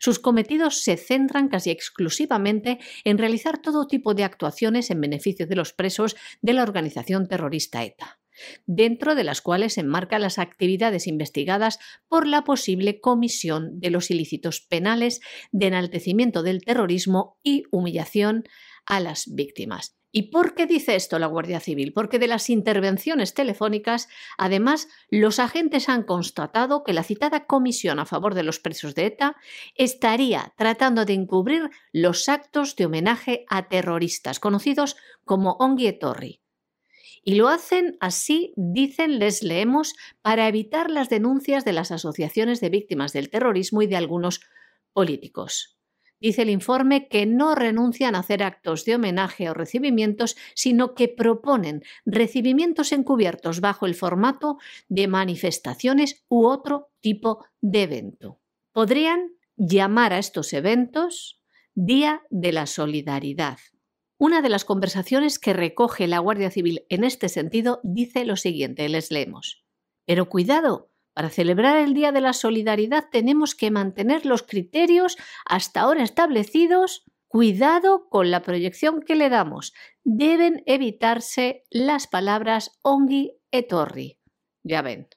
Sus 0.00 0.18
cometidos 0.18 0.82
se 0.82 0.96
centran 0.96 1.48
casi 1.48 1.70
exclusivamente 1.70 2.78
en 3.04 3.18
realizar 3.18 3.58
todo 3.58 3.86
tipo 3.86 4.14
de 4.14 4.24
actuaciones 4.24 4.90
en 4.90 5.00
beneficio 5.00 5.46
de 5.46 5.56
los 5.56 5.72
presos 5.72 6.16
de 6.42 6.52
la 6.52 6.62
organización 6.62 7.28
terrorista 7.28 7.84
ETA, 7.84 8.20
dentro 8.66 9.14
de 9.14 9.24
las 9.24 9.40
cuales 9.40 9.74
se 9.74 9.80
enmarcan 9.80 10.22
las 10.22 10.38
actividades 10.38 11.06
investigadas 11.06 11.78
por 12.08 12.26
la 12.26 12.44
posible 12.44 13.00
comisión 13.00 13.80
de 13.80 13.90
los 13.90 14.10
ilícitos 14.10 14.60
penales 14.60 15.20
de 15.52 15.66
enaltecimiento 15.66 16.42
del 16.42 16.62
terrorismo 16.62 17.38
y 17.42 17.64
humillación 17.70 18.44
a 18.86 19.00
las 19.00 19.24
víctimas. 19.34 19.96
¿Y 20.18 20.30
por 20.30 20.54
qué 20.54 20.64
dice 20.64 20.96
esto 20.96 21.18
la 21.18 21.26
Guardia 21.26 21.60
Civil? 21.60 21.92
Porque 21.92 22.18
de 22.18 22.26
las 22.26 22.48
intervenciones 22.48 23.34
telefónicas, 23.34 24.08
además, 24.38 24.88
los 25.10 25.38
agentes 25.38 25.90
han 25.90 26.04
constatado 26.04 26.84
que 26.84 26.94
la 26.94 27.02
citada 27.02 27.44
comisión 27.44 27.98
a 27.98 28.06
favor 28.06 28.32
de 28.32 28.42
los 28.42 28.58
presos 28.58 28.94
de 28.94 29.04
ETA 29.04 29.36
estaría 29.74 30.54
tratando 30.56 31.04
de 31.04 31.12
encubrir 31.12 31.68
los 31.92 32.30
actos 32.30 32.76
de 32.76 32.86
homenaje 32.86 33.44
a 33.50 33.68
terroristas, 33.68 34.40
conocidos 34.40 34.96
como 35.26 35.58
Torri. 36.00 36.40
Y 37.22 37.34
lo 37.34 37.48
hacen 37.48 37.98
así, 38.00 38.54
dicen, 38.56 39.18
les 39.18 39.42
leemos, 39.42 39.96
para 40.22 40.48
evitar 40.48 40.90
las 40.90 41.10
denuncias 41.10 41.66
de 41.66 41.74
las 41.74 41.90
asociaciones 41.90 42.62
de 42.62 42.70
víctimas 42.70 43.12
del 43.12 43.28
terrorismo 43.28 43.82
y 43.82 43.86
de 43.86 43.96
algunos 43.96 44.40
políticos. 44.94 45.75
Dice 46.20 46.42
el 46.42 46.50
informe 46.50 47.08
que 47.08 47.26
no 47.26 47.54
renuncian 47.54 48.14
a 48.14 48.20
hacer 48.20 48.42
actos 48.42 48.84
de 48.84 48.94
homenaje 48.94 49.50
o 49.50 49.54
recibimientos, 49.54 50.36
sino 50.54 50.94
que 50.94 51.08
proponen 51.08 51.82
recibimientos 52.06 52.92
encubiertos 52.92 53.60
bajo 53.60 53.86
el 53.86 53.94
formato 53.94 54.58
de 54.88 55.08
manifestaciones 55.08 56.24
u 56.28 56.46
otro 56.46 56.90
tipo 57.00 57.44
de 57.60 57.82
evento. 57.82 58.40
Podrían 58.72 59.32
llamar 59.56 60.12
a 60.12 60.18
estos 60.18 60.52
eventos 60.52 61.42
Día 61.74 62.22
de 62.30 62.52
la 62.52 62.66
Solidaridad. 62.66 63.58
Una 64.18 64.40
de 64.40 64.48
las 64.48 64.64
conversaciones 64.64 65.38
que 65.38 65.52
recoge 65.52 66.06
la 66.06 66.20
Guardia 66.20 66.50
Civil 66.50 66.86
en 66.88 67.04
este 67.04 67.28
sentido 67.28 67.80
dice 67.82 68.24
lo 68.24 68.36
siguiente, 68.36 68.88
les 68.88 69.10
leemos. 69.10 69.66
Pero 70.06 70.30
cuidado, 70.30 70.90
para 71.16 71.30
celebrar 71.30 71.78
el 71.78 71.94
Día 71.94 72.12
de 72.12 72.20
la 72.20 72.34
Solidaridad 72.34 73.08
tenemos 73.10 73.54
que 73.54 73.70
mantener 73.70 74.26
los 74.26 74.42
criterios 74.42 75.16
hasta 75.46 75.80
ahora 75.80 76.02
establecidos. 76.02 77.04
Cuidado 77.26 78.06
con 78.10 78.30
la 78.30 78.42
proyección 78.42 79.00
que 79.00 79.14
le 79.14 79.30
damos. 79.30 79.72
Deben 80.04 80.62
evitarse 80.66 81.64
las 81.70 82.06
palabras 82.06 82.78
ongi 82.82 83.32
etorri. 83.50 84.18
Ya 84.62 84.82
ven. 84.82 85.08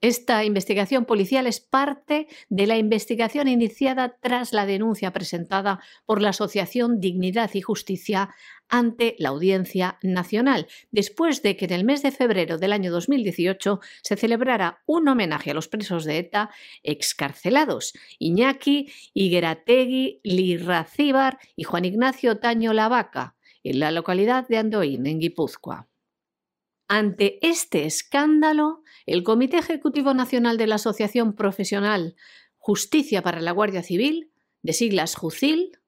Esta 0.00 0.44
investigación 0.44 1.06
policial 1.06 1.48
es 1.48 1.58
parte 1.58 2.28
de 2.48 2.68
la 2.68 2.76
investigación 2.76 3.48
iniciada 3.48 4.18
tras 4.20 4.52
la 4.52 4.64
denuncia 4.64 5.12
presentada 5.12 5.80
por 6.04 6.22
la 6.22 6.28
Asociación 6.28 7.00
Dignidad 7.00 7.50
y 7.54 7.62
Justicia 7.62 8.32
ante 8.68 9.16
la 9.18 9.30
Audiencia 9.30 9.98
Nacional, 10.02 10.66
después 10.90 11.42
de 11.42 11.56
que 11.56 11.66
en 11.66 11.72
el 11.72 11.84
mes 11.84 12.02
de 12.02 12.10
febrero 12.10 12.58
del 12.58 12.72
año 12.72 12.90
2018 12.90 13.80
se 14.02 14.16
celebrara 14.16 14.82
un 14.86 15.08
homenaje 15.08 15.50
a 15.50 15.54
los 15.54 15.68
presos 15.68 16.04
de 16.04 16.18
ETA 16.18 16.50
excarcelados, 16.82 17.94
Iñaki, 18.18 18.92
Iguerategui, 19.14 20.20
Lirracíbar 20.22 21.38
y 21.54 21.64
Juan 21.64 21.84
Ignacio 21.84 22.38
Taño 22.38 22.72
Lavaca, 22.72 23.36
en 23.62 23.80
la 23.80 23.90
localidad 23.90 24.46
de 24.48 24.58
Andoín, 24.58 25.06
en 25.06 25.20
Guipúzcoa. 25.20 25.88
Ante 26.88 27.44
este 27.44 27.84
escándalo, 27.84 28.82
el 29.06 29.24
Comité 29.24 29.58
Ejecutivo 29.58 30.14
Nacional 30.14 30.56
de 30.56 30.68
la 30.68 30.76
Asociación 30.76 31.34
Profesional 31.34 32.14
Justicia 32.58 33.22
para 33.22 33.40
la 33.40 33.52
Guardia 33.52 33.82
Civil, 33.82 34.30
de 34.62 34.72
siglas 34.72 35.14
JUCIL, 35.14 35.78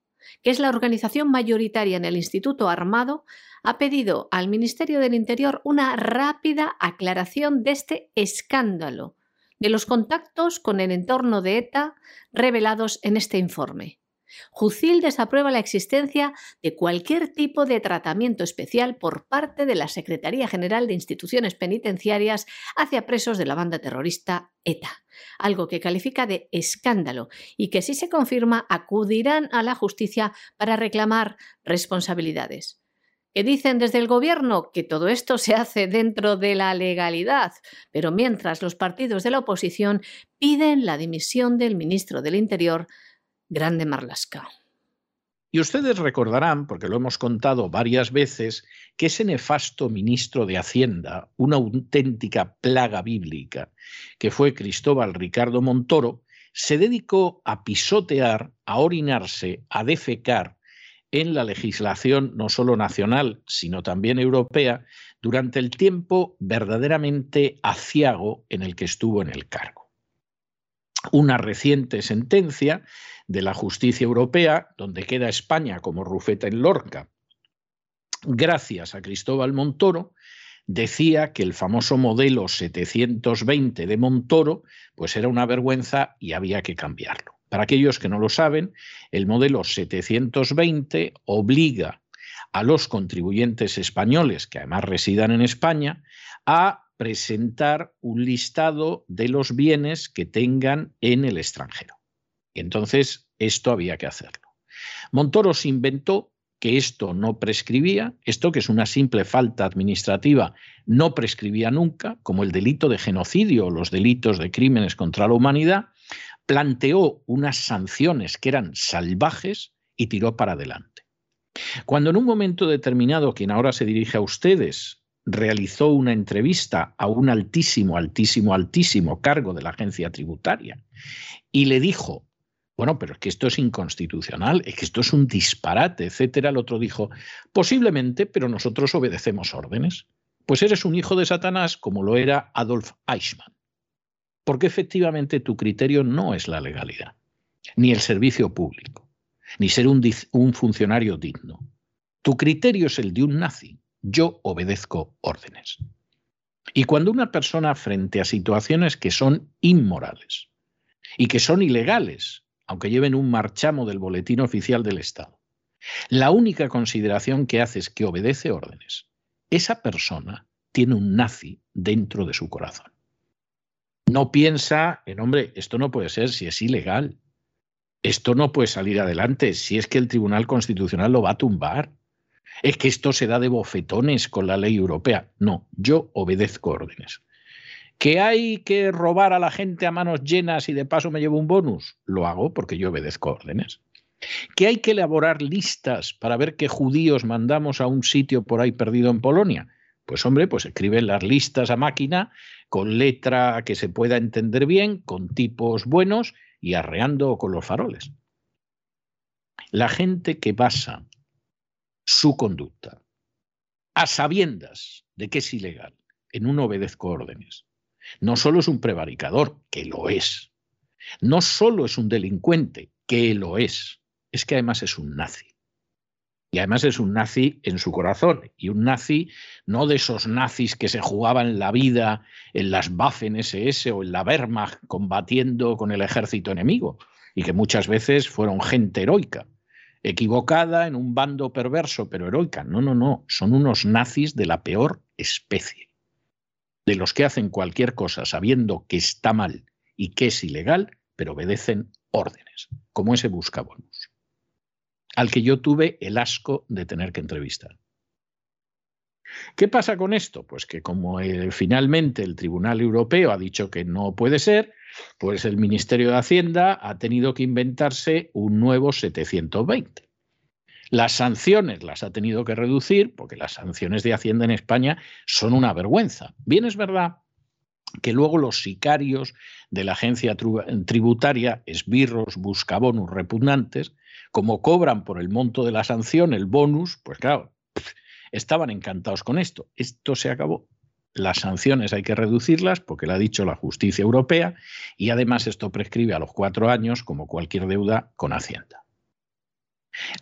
que 0.42 0.50
es 0.50 0.58
la 0.58 0.68
organización 0.68 1.30
mayoritaria 1.30 1.96
en 1.96 2.04
el 2.04 2.16
Instituto 2.16 2.68
Armado, 2.68 3.24
ha 3.62 3.78
pedido 3.78 4.28
al 4.30 4.48
Ministerio 4.48 5.00
del 5.00 5.14
Interior 5.14 5.60
una 5.64 5.96
rápida 5.96 6.76
aclaración 6.80 7.62
de 7.62 7.70
este 7.72 8.10
escándalo, 8.14 9.16
de 9.58 9.68
los 9.68 9.86
contactos 9.86 10.60
con 10.60 10.80
el 10.80 10.92
entorno 10.92 11.42
de 11.42 11.58
ETA 11.58 11.94
revelados 12.32 13.00
en 13.02 13.16
este 13.16 13.38
informe. 13.38 13.97
Jucil 14.50 15.00
desaprueba 15.00 15.50
la 15.50 15.58
existencia 15.58 16.32
de 16.62 16.74
cualquier 16.74 17.28
tipo 17.32 17.64
de 17.64 17.80
tratamiento 17.80 18.44
especial 18.44 18.96
por 18.96 19.26
parte 19.26 19.66
de 19.66 19.74
la 19.74 19.88
Secretaría 19.88 20.48
General 20.48 20.86
de 20.86 20.94
Instituciones 20.94 21.54
Penitenciarias 21.54 22.46
hacia 22.76 23.06
presos 23.06 23.38
de 23.38 23.46
la 23.46 23.54
banda 23.54 23.78
terrorista 23.78 24.52
ETA, 24.64 25.04
algo 25.38 25.68
que 25.68 25.80
califica 25.80 26.26
de 26.26 26.48
escándalo 26.52 27.28
y 27.56 27.70
que 27.70 27.82
si 27.82 27.94
se 27.94 28.08
confirma 28.08 28.66
acudirán 28.68 29.48
a 29.52 29.62
la 29.62 29.74
justicia 29.74 30.32
para 30.56 30.76
reclamar 30.76 31.36
responsabilidades. 31.64 32.80
Que 33.34 33.44
dicen 33.44 33.78
desde 33.78 33.98
el 33.98 34.08
gobierno 34.08 34.70
que 34.72 34.82
todo 34.82 35.08
esto 35.08 35.38
se 35.38 35.54
hace 35.54 35.86
dentro 35.86 36.36
de 36.36 36.54
la 36.54 36.74
legalidad, 36.74 37.52
pero 37.92 38.10
mientras 38.10 38.62
los 38.62 38.74
partidos 38.74 39.22
de 39.22 39.30
la 39.30 39.38
oposición 39.38 40.02
piden 40.38 40.86
la 40.86 40.96
dimisión 40.96 41.58
del 41.58 41.76
ministro 41.76 42.22
del 42.22 42.34
Interior 42.34 42.88
Grande 43.48 43.86
Marlasca. 43.86 44.48
Y 45.50 45.60
ustedes 45.60 45.98
recordarán, 45.98 46.66
porque 46.66 46.88
lo 46.88 46.96
hemos 46.96 47.16
contado 47.16 47.70
varias 47.70 48.12
veces, 48.12 48.64
que 48.96 49.06
ese 49.06 49.24
nefasto 49.24 49.88
ministro 49.88 50.44
de 50.44 50.58
Hacienda, 50.58 51.30
una 51.36 51.56
auténtica 51.56 52.56
plaga 52.60 53.00
bíblica, 53.00 53.70
que 54.18 54.30
fue 54.30 54.52
Cristóbal 54.52 55.14
Ricardo 55.14 55.62
Montoro, 55.62 56.22
se 56.52 56.76
dedicó 56.76 57.40
a 57.46 57.64
pisotear, 57.64 58.52
a 58.66 58.78
orinarse, 58.78 59.64
a 59.70 59.84
defecar 59.84 60.58
en 61.10 61.32
la 61.32 61.44
legislación 61.44 62.32
no 62.36 62.50
solo 62.50 62.76
nacional, 62.76 63.42
sino 63.46 63.82
también 63.82 64.18
europea, 64.18 64.84
durante 65.22 65.58
el 65.58 65.70
tiempo 65.70 66.36
verdaderamente 66.38 67.58
aciago 67.62 68.44
en 68.50 68.62
el 68.62 68.76
que 68.76 68.84
estuvo 68.84 69.22
en 69.22 69.30
el 69.30 69.48
cargo. 69.48 69.87
Una 71.12 71.38
reciente 71.38 72.02
sentencia 72.02 72.82
de 73.26 73.42
la 73.42 73.54
justicia 73.54 74.04
europea, 74.04 74.68
donde 74.76 75.04
queda 75.04 75.28
España 75.28 75.80
como 75.80 76.04
rufeta 76.04 76.48
en 76.48 76.60
Lorca, 76.60 77.08
gracias 78.22 78.94
a 78.94 79.02
Cristóbal 79.02 79.52
Montoro, 79.52 80.14
decía 80.66 81.32
que 81.32 81.42
el 81.42 81.54
famoso 81.54 81.96
modelo 81.96 82.48
720 82.48 83.86
de 83.86 83.96
Montoro 83.96 84.64
pues 84.94 85.16
era 85.16 85.28
una 85.28 85.46
vergüenza 85.46 86.16
y 86.18 86.32
había 86.32 86.62
que 86.62 86.74
cambiarlo. 86.74 87.38
Para 87.48 87.62
aquellos 87.62 87.98
que 87.98 88.08
no 88.08 88.18
lo 88.18 88.28
saben, 88.28 88.74
el 89.10 89.26
modelo 89.26 89.64
720 89.64 91.14
obliga 91.24 92.02
a 92.52 92.62
los 92.62 92.88
contribuyentes 92.88 93.78
españoles, 93.78 94.46
que 94.46 94.58
además 94.58 94.84
residan 94.84 95.30
en 95.30 95.42
España, 95.42 96.02
a 96.44 96.87
presentar 96.98 97.94
un 98.02 98.22
listado 98.22 99.06
de 99.08 99.28
los 99.28 99.56
bienes 99.56 100.10
que 100.10 100.26
tengan 100.26 100.94
en 101.00 101.24
el 101.24 101.38
extranjero 101.38 101.98
entonces 102.60 103.28
esto 103.38 103.70
había 103.70 103.96
que 103.96 104.06
hacerlo. 104.06 104.48
Montoro 105.12 105.52
inventó 105.64 106.32
que 106.60 106.76
esto 106.76 107.14
no 107.14 107.38
prescribía, 107.38 108.14
esto 108.24 108.50
que 108.50 108.58
es 108.58 108.68
una 108.68 108.84
simple 108.86 109.24
falta 109.24 109.64
administrativa, 109.64 110.54
no 110.86 111.14
prescribía 111.14 111.70
nunca, 111.70 112.18
como 112.22 112.42
el 112.42 112.50
delito 112.50 112.88
de 112.88 112.98
genocidio 112.98 113.66
o 113.66 113.70
los 113.70 113.90
delitos 113.90 114.38
de 114.38 114.50
crímenes 114.50 114.96
contra 114.96 115.28
la 115.28 115.34
humanidad, 115.34 115.86
planteó 116.46 117.22
unas 117.26 117.58
sanciones 117.58 118.38
que 118.38 118.48
eran 118.48 118.72
salvajes 118.74 119.72
y 119.96 120.08
tiró 120.08 120.36
para 120.36 120.52
adelante. 120.52 121.02
Cuando 121.86 122.10
en 122.10 122.16
un 122.16 122.24
momento 122.24 122.66
determinado, 122.66 123.34
quien 123.34 123.50
ahora 123.50 123.72
se 123.72 123.84
dirige 123.84 124.16
a 124.16 124.20
ustedes, 124.20 125.02
realizó 125.30 125.88
una 125.88 126.12
entrevista 126.12 126.94
a 126.96 127.06
un 127.06 127.28
altísimo, 127.28 127.96
altísimo, 127.96 128.54
altísimo 128.54 129.20
cargo 129.20 129.52
de 129.52 129.62
la 129.62 129.70
agencia 129.70 130.10
tributaria 130.10 130.82
y 131.52 131.66
le 131.66 131.80
dijo, 131.80 132.26
bueno, 132.76 132.98
pero 132.98 133.12
es 133.12 133.18
que 133.18 133.28
esto 133.28 133.46
es 133.48 133.58
inconstitucional, 133.58 134.62
es 134.64 134.76
que 134.76 134.84
esto 134.84 135.00
es 135.00 135.12
un 135.12 135.26
disparate, 135.26 136.06
etcétera. 136.06 136.50
El 136.50 136.56
otro 136.56 136.78
dijo, 136.78 137.10
posiblemente, 137.52 138.24
pero 138.24 138.48
nosotros 138.48 138.94
obedecemos 138.94 139.52
órdenes. 139.52 140.06
Pues 140.46 140.62
eres 140.62 140.84
un 140.84 140.94
hijo 140.94 141.14
de 141.14 141.26
Satanás 141.26 141.76
como 141.76 142.02
lo 142.02 142.16
era 142.16 142.50
Adolf 142.54 142.92
Eichmann. 143.06 143.52
Porque 144.44 144.66
efectivamente 144.66 145.40
tu 145.40 145.56
criterio 145.56 146.04
no 146.04 146.32
es 146.32 146.48
la 146.48 146.60
legalidad, 146.60 147.16
ni 147.76 147.92
el 147.92 148.00
servicio 148.00 148.54
público, 148.54 149.10
ni 149.58 149.68
ser 149.68 149.88
un, 149.88 150.00
un 150.30 150.54
funcionario 150.54 151.18
digno. 151.18 151.58
Tu 152.22 152.36
criterio 152.36 152.86
es 152.86 152.98
el 152.98 153.12
de 153.12 153.24
un 153.24 153.40
nazi. 153.40 153.78
Yo 154.02 154.40
obedezco 154.42 155.16
órdenes. 155.20 155.78
Y 156.74 156.84
cuando 156.84 157.10
una 157.10 157.32
persona 157.32 157.74
frente 157.74 158.20
a 158.20 158.24
situaciones 158.24 158.96
que 158.96 159.10
son 159.10 159.52
inmorales 159.60 160.48
y 161.16 161.26
que 161.26 161.40
son 161.40 161.62
ilegales, 161.62 162.44
aunque 162.66 162.90
lleven 162.90 163.14
un 163.14 163.30
marchamo 163.30 163.86
del 163.86 163.98
boletín 163.98 164.40
oficial 164.40 164.82
del 164.82 164.98
Estado. 164.98 165.40
La 166.08 166.30
única 166.30 166.68
consideración 166.68 167.46
que 167.46 167.60
hace 167.62 167.78
es 167.78 167.90
que 167.90 168.04
obedece 168.04 168.50
órdenes. 168.50 169.08
Esa 169.50 169.80
persona 169.82 170.46
tiene 170.72 170.94
un 170.94 171.16
nazi 171.16 171.62
dentro 171.72 172.26
de 172.26 172.34
su 172.34 172.50
corazón. 172.50 172.92
No 174.10 174.30
piensa 174.30 175.02
en, 175.06 175.20
hombre, 175.20 175.52
esto 175.54 175.78
no 175.78 175.90
puede 175.90 176.08
ser 176.08 176.30
si 176.30 176.46
es 176.46 176.60
ilegal. 176.62 177.18
Esto 178.02 178.34
no 178.34 178.52
puede 178.52 178.68
salir 178.68 179.00
adelante 179.00 179.54
si 179.54 179.78
es 179.78 179.86
que 179.86 179.98
el 179.98 180.08
Tribunal 180.08 180.46
Constitucional 180.46 181.12
lo 181.12 181.22
va 181.22 181.30
a 181.30 181.38
tumbar. 181.38 181.92
Es 182.62 182.76
que 182.76 182.88
esto 182.88 183.12
se 183.12 183.26
da 183.26 183.38
de 183.38 183.48
bofetones 183.48 184.28
con 184.28 184.46
la 184.46 184.56
ley 184.56 184.76
europea. 184.76 185.30
No, 185.38 185.68
yo 185.72 186.10
obedezco 186.14 186.70
órdenes. 186.70 187.22
¿Que 187.98 188.20
hay 188.20 188.58
que 188.58 188.92
robar 188.92 189.32
a 189.32 189.38
la 189.38 189.50
gente 189.50 189.86
a 189.86 189.90
manos 189.90 190.22
llenas 190.22 190.68
y 190.68 190.72
de 190.72 190.84
paso 190.84 191.10
me 191.10 191.20
llevo 191.20 191.38
un 191.38 191.48
bonus? 191.48 191.98
Lo 192.04 192.26
hago 192.26 192.54
porque 192.54 192.78
yo 192.78 192.90
obedezco 192.90 193.30
órdenes. 193.30 193.80
¿Que 194.56 194.66
hay 194.66 194.78
que 194.78 194.92
elaborar 194.92 195.42
listas 195.42 196.12
para 196.14 196.36
ver 196.36 196.56
qué 196.56 196.68
judíos 196.68 197.24
mandamos 197.24 197.80
a 197.80 197.86
un 197.86 198.02
sitio 198.02 198.42
por 198.42 198.60
ahí 198.60 198.72
perdido 198.72 199.10
en 199.10 199.20
Polonia? 199.20 199.68
Pues 200.06 200.24
hombre, 200.24 200.48
pues 200.48 200.64
escriben 200.64 201.06
las 201.06 201.22
listas 201.22 201.70
a 201.70 201.76
máquina 201.76 202.32
con 202.68 202.98
letra 202.98 203.62
que 203.64 203.74
se 203.74 203.88
pueda 203.88 204.16
entender 204.16 204.66
bien, 204.66 204.98
con 204.98 205.28
tipos 205.28 205.84
buenos 205.84 206.34
y 206.60 206.74
arreando 206.74 207.36
con 207.36 207.52
los 207.52 207.64
faroles. 207.64 208.12
La 209.70 209.88
gente 209.88 210.38
que 210.38 210.52
basa 210.52 211.04
su 212.20 212.36
conducta 212.36 213.00
a 213.94 214.08
sabiendas 214.08 215.04
de 215.14 215.28
que 215.28 215.38
es 215.38 215.54
ilegal 215.54 215.94
en 216.32 216.46
un 216.46 216.58
obedezco 216.58 217.10
órdenes, 217.10 217.64
no 218.20 218.34
solo 218.34 218.58
es 218.58 218.66
un 218.66 218.80
prevaricador, 218.80 219.60
que 219.70 219.84
lo 219.84 220.08
es, 220.08 220.50
no 221.20 221.40
solo 221.40 221.84
es 221.84 221.96
un 221.96 222.08
delincuente, 222.08 222.90
que 223.06 223.34
lo 223.34 223.56
es, 223.56 224.00
es 224.32 224.44
que 224.44 224.56
además 224.56 224.82
es 224.82 224.98
un 224.98 225.14
nazi. 225.14 225.54
Y 226.50 226.58
además 226.58 226.82
es 226.82 226.98
un 226.98 227.12
nazi 227.12 227.60
en 227.62 227.78
su 227.78 227.92
corazón. 227.92 228.50
Y 228.56 228.70
un 228.70 228.82
nazi 228.82 229.30
no 229.66 229.86
de 229.86 229.94
esos 229.94 230.26
nazis 230.26 230.74
que 230.74 230.88
se 230.88 231.00
jugaban 231.00 231.60
la 231.60 231.70
vida 231.70 232.24
en 232.52 232.72
las 232.72 232.90
Waffen 232.90 233.36
SS 233.36 233.92
o 233.92 234.02
en 234.02 234.10
la 234.10 234.22
Wehrmacht 234.22 234.80
combatiendo 234.88 235.76
con 235.76 235.92
el 235.92 236.00
ejército 236.00 236.50
enemigo. 236.50 236.98
Y 237.36 237.44
que 237.44 237.52
muchas 237.52 237.86
veces 237.86 238.28
fueron 238.28 238.60
gente 238.60 239.02
heroica, 239.02 239.46
equivocada 240.02 240.86
en 240.86 240.94
un 240.94 241.14
bando 241.14 241.52
perverso, 241.52 242.08
pero 242.08 242.28
heroica. 242.28 242.64
No, 242.64 242.80
no, 242.80 242.94
no. 242.94 243.24
Son 243.28 243.52
unos 243.52 243.84
nazis 243.84 244.34
de 244.34 244.46
la 244.46 244.62
peor 244.62 245.02
especie. 245.16 245.88
De 246.86 246.94
los 246.94 247.12
que 247.12 247.24
hacen 247.24 247.50
cualquier 247.50 247.94
cosa 247.94 248.24
sabiendo 248.24 248.86
que 248.88 248.96
está 248.96 249.32
mal 249.32 249.66
y 249.96 250.10
que 250.10 250.28
es 250.28 250.42
ilegal, 250.44 250.96
pero 251.16 251.32
obedecen 251.32 251.90
órdenes, 252.10 252.68
como 252.92 253.14
ese 253.14 253.28
buscabonus 253.28 254.10
al 255.18 255.32
que 255.32 255.42
yo 255.42 255.60
tuve 255.60 255.98
el 256.00 256.16
asco 256.16 256.64
de 256.68 256.86
tener 256.86 257.12
que 257.12 257.18
entrevistar. 257.18 257.76
¿Qué 259.56 259.66
pasa 259.66 259.96
con 259.96 260.14
esto? 260.14 260.46
Pues 260.46 260.64
que 260.64 260.80
como 260.80 261.18
eh, 261.18 261.50
finalmente 261.50 262.22
el 262.22 262.36
Tribunal 262.36 262.80
Europeo 262.80 263.32
ha 263.32 263.36
dicho 263.36 263.68
que 263.68 263.84
no 263.84 264.14
puede 264.14 264.38
ser, 264.38 264.72
pues 265.18 265.44
el 265.44 265.56
Ministerio 265.56 266.10
de 266.10 266.16
Hacienda 266.16 266.78
ha 266.80 266.98
tenido 266.98 267.34
que 267.34 267.42
inventarse 267.42 268.30
un 268.32 268.60
nuevo 268.60 268.92
720. 268.92 270.08
Las 270.90 271.12
sanciones 271.12 271.82
las 271.82 272.02
ha 272.02 272.10
tenido 272.10 272.44
que 272.44 272.54
reducir 272.54 273.14
porque 273.14 273.36
las 273.36 273.52
sanciones 273.52 274.02
de 274.02 274.14
Hacienda 274.14 274.44
en 274.44 274.50
España 274.50 274.98
son 275.26 275.52
una 275.52 275.72
vergüenza. 275.72 276.34
Bien 276.44 276.64
es 276.64 276.76
verdad 276.76 277.18
que 278.02 278.12
luego 278.12 278.38
los 278.38 278.62
sicarios 278.62 279.34
de 279.70 279.84
la 279.84 279.92
agencia 279.92 280.36
tributaria, 280.86 281.62
esbirros, 281.66 282.36
buscabonus 282.36 283.10
repugnantes, 283.10 283.94
como 284.30 284.62
cobran 284.62 285.04
por 285.04 285.20
el 285.20 285.28
monto 285.28 285.64
de 285.64 285.72
la 285.72 285.84
sanción 285.84 286.34
el 286.34 286.46
bonus, 286.46 286.98
pues 287.02 287.18
claro, 287.18 287.52
estaban 288.32 288.70
encantados 288.70 289.24
con 289.24 289.38
esto. 289.38 289.68
Esto 289.76 290.14
se 290.16 290.30
acabó. 290.30 290.68
Las 291.14 291.38
sanciones 291.38 291.92
hay 291.92 292.02
que 292.02 292.14
reducirlas 292.14 292.80
porque 292.80 293.06
lo 293.06 293.14
ha 293.14 293.18
dicho 293.18 293.44
la 293.44 293.56
justicia 293.56 294.02
europea 294.02 294.54
y 294.96 295.10
además 295.10 295.46
esto 295.46 295.70
prescribe 295.70 296.14
a 296.14 296.18
los 296.18 296.32
cuatro 296.32 296.70
años 296.70 297.02
como 297.02 297.26
cualquier 297.26 297.66
deuda 297.66 298.12
con 298.16 298.32
Hacienda. 298.32 298.84